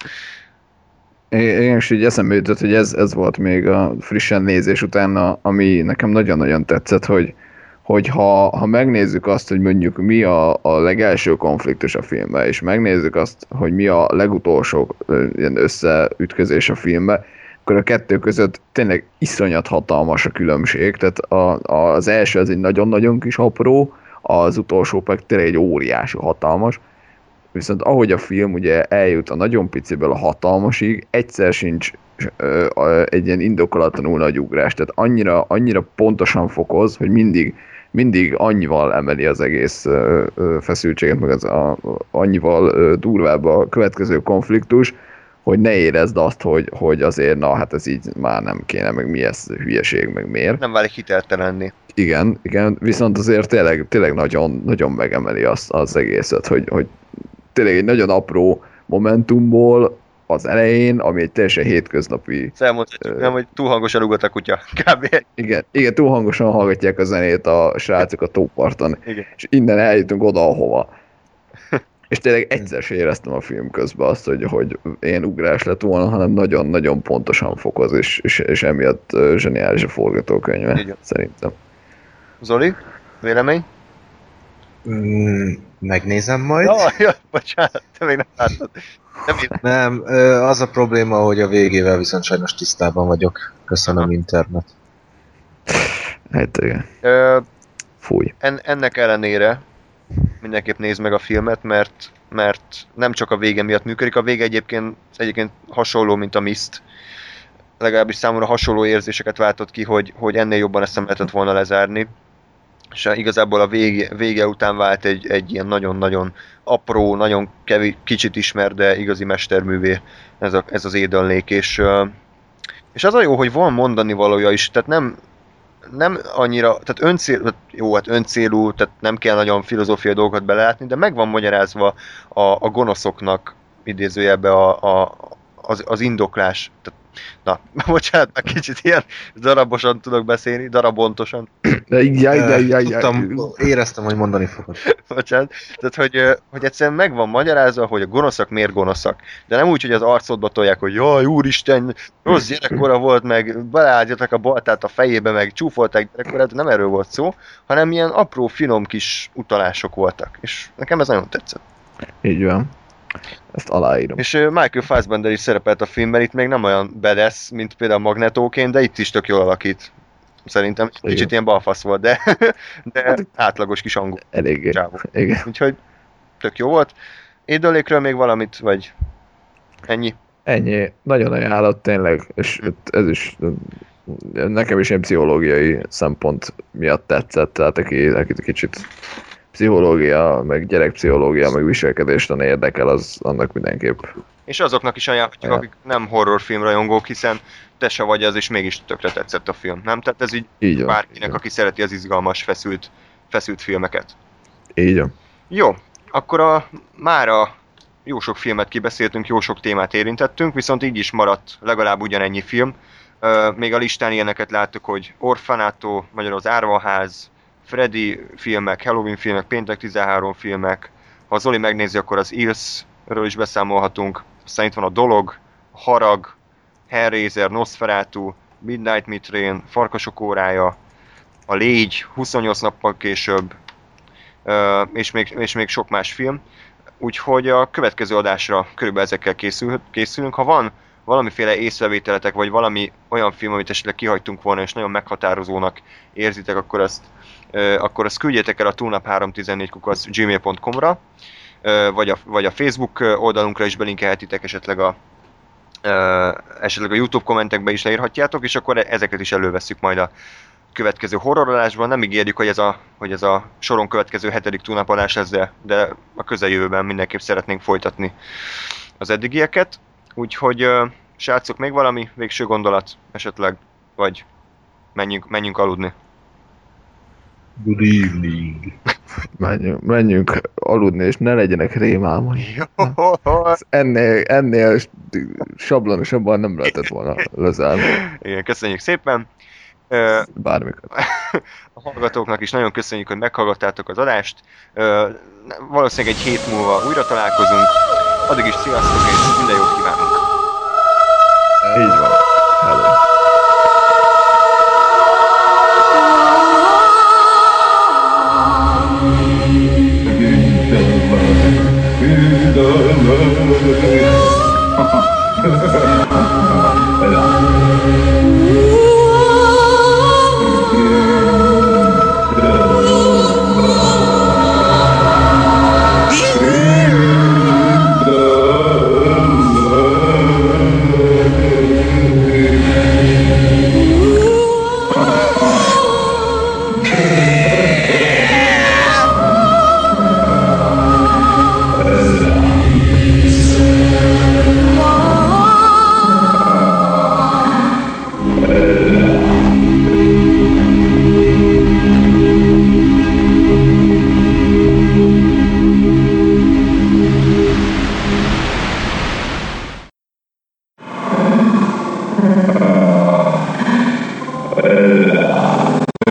[1.41, 5.83] Én is így eszembe jutott, hogy ez, ez volt még a frissen nézés után, ami
[5.83, 7.35] nekem nagyon-nagyon tetszett, hogy,
[7.83, 12.61] hogy ha, ha megnézzük azt, hogy mondjuk mi a, a legelső konfliktus a filmben, és
[12.61, 14.97] megnézzük azt, hogy mi a legutolsó
[15.35, 17.25] ilyen összeütközés a filmben,
[17.61, 22.51] akkor a kettő között tényleg iszonyat hatalmas a különbség, tehát a, a, az első az
[22.51, 26.81] egy nagyon-nagyon kis apró, az utolsó pedig tényleg egy óriási hatalmas,
[27.53, 31.91] viszont ahogy a film ugye eljut a nagyon piciből a hatalmasig, egyszer sincs
[32.37, 37.55] ö, ö, egy ilyen indokolatlanul nagy ugrás, tehát annyira, annyira pontosan fokoz, hogy mindig,
[37.91, 41.77] mindig annyival emeli az egész ö, ö, feszültséget, meg az a,
[42.11, 44.95] annyival ö, durvább a következő konfliktus,
[45.43, 49.11] hogy ne érezd azt, hogy, hogy azért, na hát ez így már nem kéne, meg
[49.11, 50.59] mi ez hülyeség, meg miért.
[50.59, 51.73] Nem válik hiteltelenni.
[51.95, 56.87] Igen, igen, viszont azért tényleg, tényleg nagyon, nagyon megemeli azt, az egészet, hogy, hogy
[57.53, 63.21] tényleg egy nagyon apró momentumból az elején, ami egy teljesen hétköznapi, elmondhatjuk, Ö.
[63.21, 64.59] nem, hogy túl hangosan ugrott a kutya.
[64.85, 65.09] Kb.
[65.35, 69.25] igen, igen, túl hangosan hallgatják a zenét a srácok a tóparton, Igen.
[69.37, 70.89] és innen eljutunk oda, ahova.
[72.09, 76.09] És tényleg egyszer se éreztem a film közben azt, hogy, hogy én ugrás lett volna,
[76.09, 80.97] hanem nagyon-nagyon pontosan fokoz, és, és, és emiatt zseniális a forgatókönyve, Igen.
[81.01, 81.51] szerintem.
[82.41, 82.75] Zoli,
[83.21, 83.65] vélemény?
[84.89, 86.67] Mm, megnézem majd.
[86.67, 88.71] Ja, ja, bocsánat, te még nem láttad.
[89.27, 90.03] Nem Nem,
[90.43, 93.53] az a probléma, hogy a végével viszont sajnos tisztában vagyok.
[93.65, 94.65] Köszönöm internet.
[96.33, 97.39] Hát igen, Ö,
[97.99, 98.35] fúj.
[98.39, 99.61] en, ennek ellenére
[100.41, 102.63] mindenképp nézd meg a filmet, mert, mert
[102.95, 106.83] nem csak a vége miatt működik, a vége egyébként, egyébként hasonló, mint a Mist.
[107.79, 112.07] Legalábbis számomra hasonló érzéseket váltott ki, hogy, hogy ennél jobban ezt nem lehetett volna lezárni.
[112.93, 116.33] És igazából a vége, vége után vált egy, egy ilyen nagyon-nagyon
[116.65, 120.01] apró, nagyon kevés, kicsit ismer, de igazi mesterművé
[120.39, 121.83] ez, a, ez az édonlék, és,
[122.93, 125.17] és az a jó, hogy van mondani valója is, tehát nem,
[125.91, 130.87] nem annyira, tehát öncél, tehát jó, hát öncélú, tehát nem kell nagyon filozófiai dolgokat belelátni,
[130.87, 131.95] de meg van magyarázva
[132.29, 133.55] a, a gonoszoknak
[133.85, 135.17] idézőjelbe a, a,
[135.55, 136.71] az, az indoklás.
[136.83, 137.01] Tehát,
[137.45, 139.05] na, bocsánat, már kicsit ilyen
[139.37, 141.49] darabosan tudok beszélni, darabontosan,
[141.87, 143.69] Jaj, jaj, jaj, jaj, Tudtam, jaj.
[143.69, 144.77] éreztem, hogy mondani fogod.
[145.09, 145.53] bocsánat.
[145.75, 149.21] Tehát, hogy, hogy egyszerűen meg van magyarázva, hogy a gonoszak miért gonoszak.
[149.47, 154.33] De nem úgy, hogy az arcodba tolják, hogy jaj, úristen, rossz gyerekkora volt, meg beleállítottak
[154.33, 157.35] a baltát a fejébe, meg csúfolták gyerekkorát, nem erről volt szó,
[157.67, 160.39] hanem ilyen apró, finom kis utalások voltak.
[160.41, 161.63] És nekem ez nagyon tetszett.
[162.23, 162.71] Így van.
[163.53, 164.19] Ezt aláírom.
[164.19, 168.73] És Michael Fassbender is szerepelt a filmben, itt még nem olyan bedesz, mint például Magnetóként,
[168.73, 169.93] de itt is tök jól alakít.
[170.45, 171.29] Szerintem kicsit Igen.
[171.29, 172.21] ilyen balfasz volt, de,
[172.93, 174.71] de átlagos kis angol Eléggé.
[174.71, 175.01] csávó.
[175.13, 175.43] Igen.
[175.47, 175.75] Úgyhogy
[176.41, 176.95] tök jó volt.
[177.45, 178.93] Édölékről még valamit, vagy
[179.87, 180.15] ennyi?
[180.43, 180.93] Ennyi.
[181.03, 183.37] Nagyon ajánlott tényleg, és ez is
[184.33, 188.87] nekem is egy pszichológiai szempont miatt tetszett, tehát aki, akit kicsit
[189.53, 193.99] pszichológia, meg gyerekpszichológia, meg viselkedéstan érdekel, az annak mindenképp.
[194.45, 195.57] És azoknak is ajánlhatjuk, Ja.
[195.59, 197.39] akik nem horrorfilm rajongók, hiszen
[197.79, 200.01] te se vagy az, és mégis tökre tetszett a film, nem?
[200.01, 200.87] Tehát ez így Így van.
[200.87, 202.91] bárkinek, így aki szereti az izgalmas, feszült,
[203.31, 204.17] feszült filmeket.
[204.75, 205.15] Így van.
[205.49, 205.75] Jó,
[206.11, 207.55] akkor a, mára
[208.05, 212.75] jó sok filmet kibeszéltünk, jó sok témát érintettünk, viszont így is maradt legalább ugyanennyi film.
[213.21, 217.31] Ö, még a listán ilyeneket láttuk, hogy Orfanato, magyarul az Árvaház,
[217.73, 220.91] Freddy filmek, Halloween filmek, Péntek 13 filmek.
[221.29, 224.23] Ha Zoli megnézi, akkor az Ills-ről is beszámolhatunk.
[224.45, 225.37] Aztán itt van a Dolog,
[225.73, 226.35] Harag,
[226.89, 230.77] Hellraiser, Nosferatu, Midnight Mitrain, Farkasok órája,
[231.47, 233.55] a Légy, 28 nappal később,
[234.93, 236.41] és még, és még sok más film.
[236.99, 240.35] Úgyhogy a következő adásra körülbelül ezekkel készül, készülünk.
[240.35, 240.73] Ha van
[241.05, 246.81] valamiféle észrevételetek, vagy valami olyan film, amit esetleg kihagytunk volna, és nagyon meghatározónak érzitek, akkor
[246.81, 247.05] azt,
[247.79, 250.99] akkor azt küldjétek el a túlnap314 kukac gmail.com-ra,
[251.95, 254.97] vagy a, vagy a Facebook oldalunkra is belinkelhetitek esetleg a,
[256.61, 260.11] esetleg a YouTube kommentekbe is leírhatjátok, és akkor ezeket is elővesszük majd a
[260.73, 261.89] következő horrorolásban.
[261.89, 265.89] Nem ígérjük, hogy ez a, hogy ez a soron következő hetedik túlnapolás lesz, de, de
[266.15, 268.13] a közeljövőben mindenképp szeretnénk folytatni
[268.99, 269.81] az eddigieket.
[270.15, 270.69] Úgyhogy
[271.17, 273.57] srácok, még valami végső gondolat esetleg,
[273.97, 274.25] vagy
[274.93, 275.93] menjünk, menjünk aludni.
[277.65, 278.73] Good evening.
[279.39, 282.45] Menjünk, menjünk aludni, és ne legyenek rémálmai.
[282.57, 282.85] Jó,
[283.69, 284.79] Ennél, ennél
[285.57, 287.83] sablonosabban nem lehetett volna lezárni
[288.19, 289.27] Igen, köszönjük szépen.
[290.35, 290.89] Bármikor.
[291.75, 294.41] a hallgatóknak is nagyon köszönjük, hogy meghallgattátok az adást.
[295.69, 297.69] Valószínűleg egy hét múlva újra találkozunk.
[298.29, 300.19] Addig is sziasztok, és minden jót kívánunk!
[301.79, 302.11] Így van.
[302.61, 303.11] Hello.
[315.43, 316.09] Good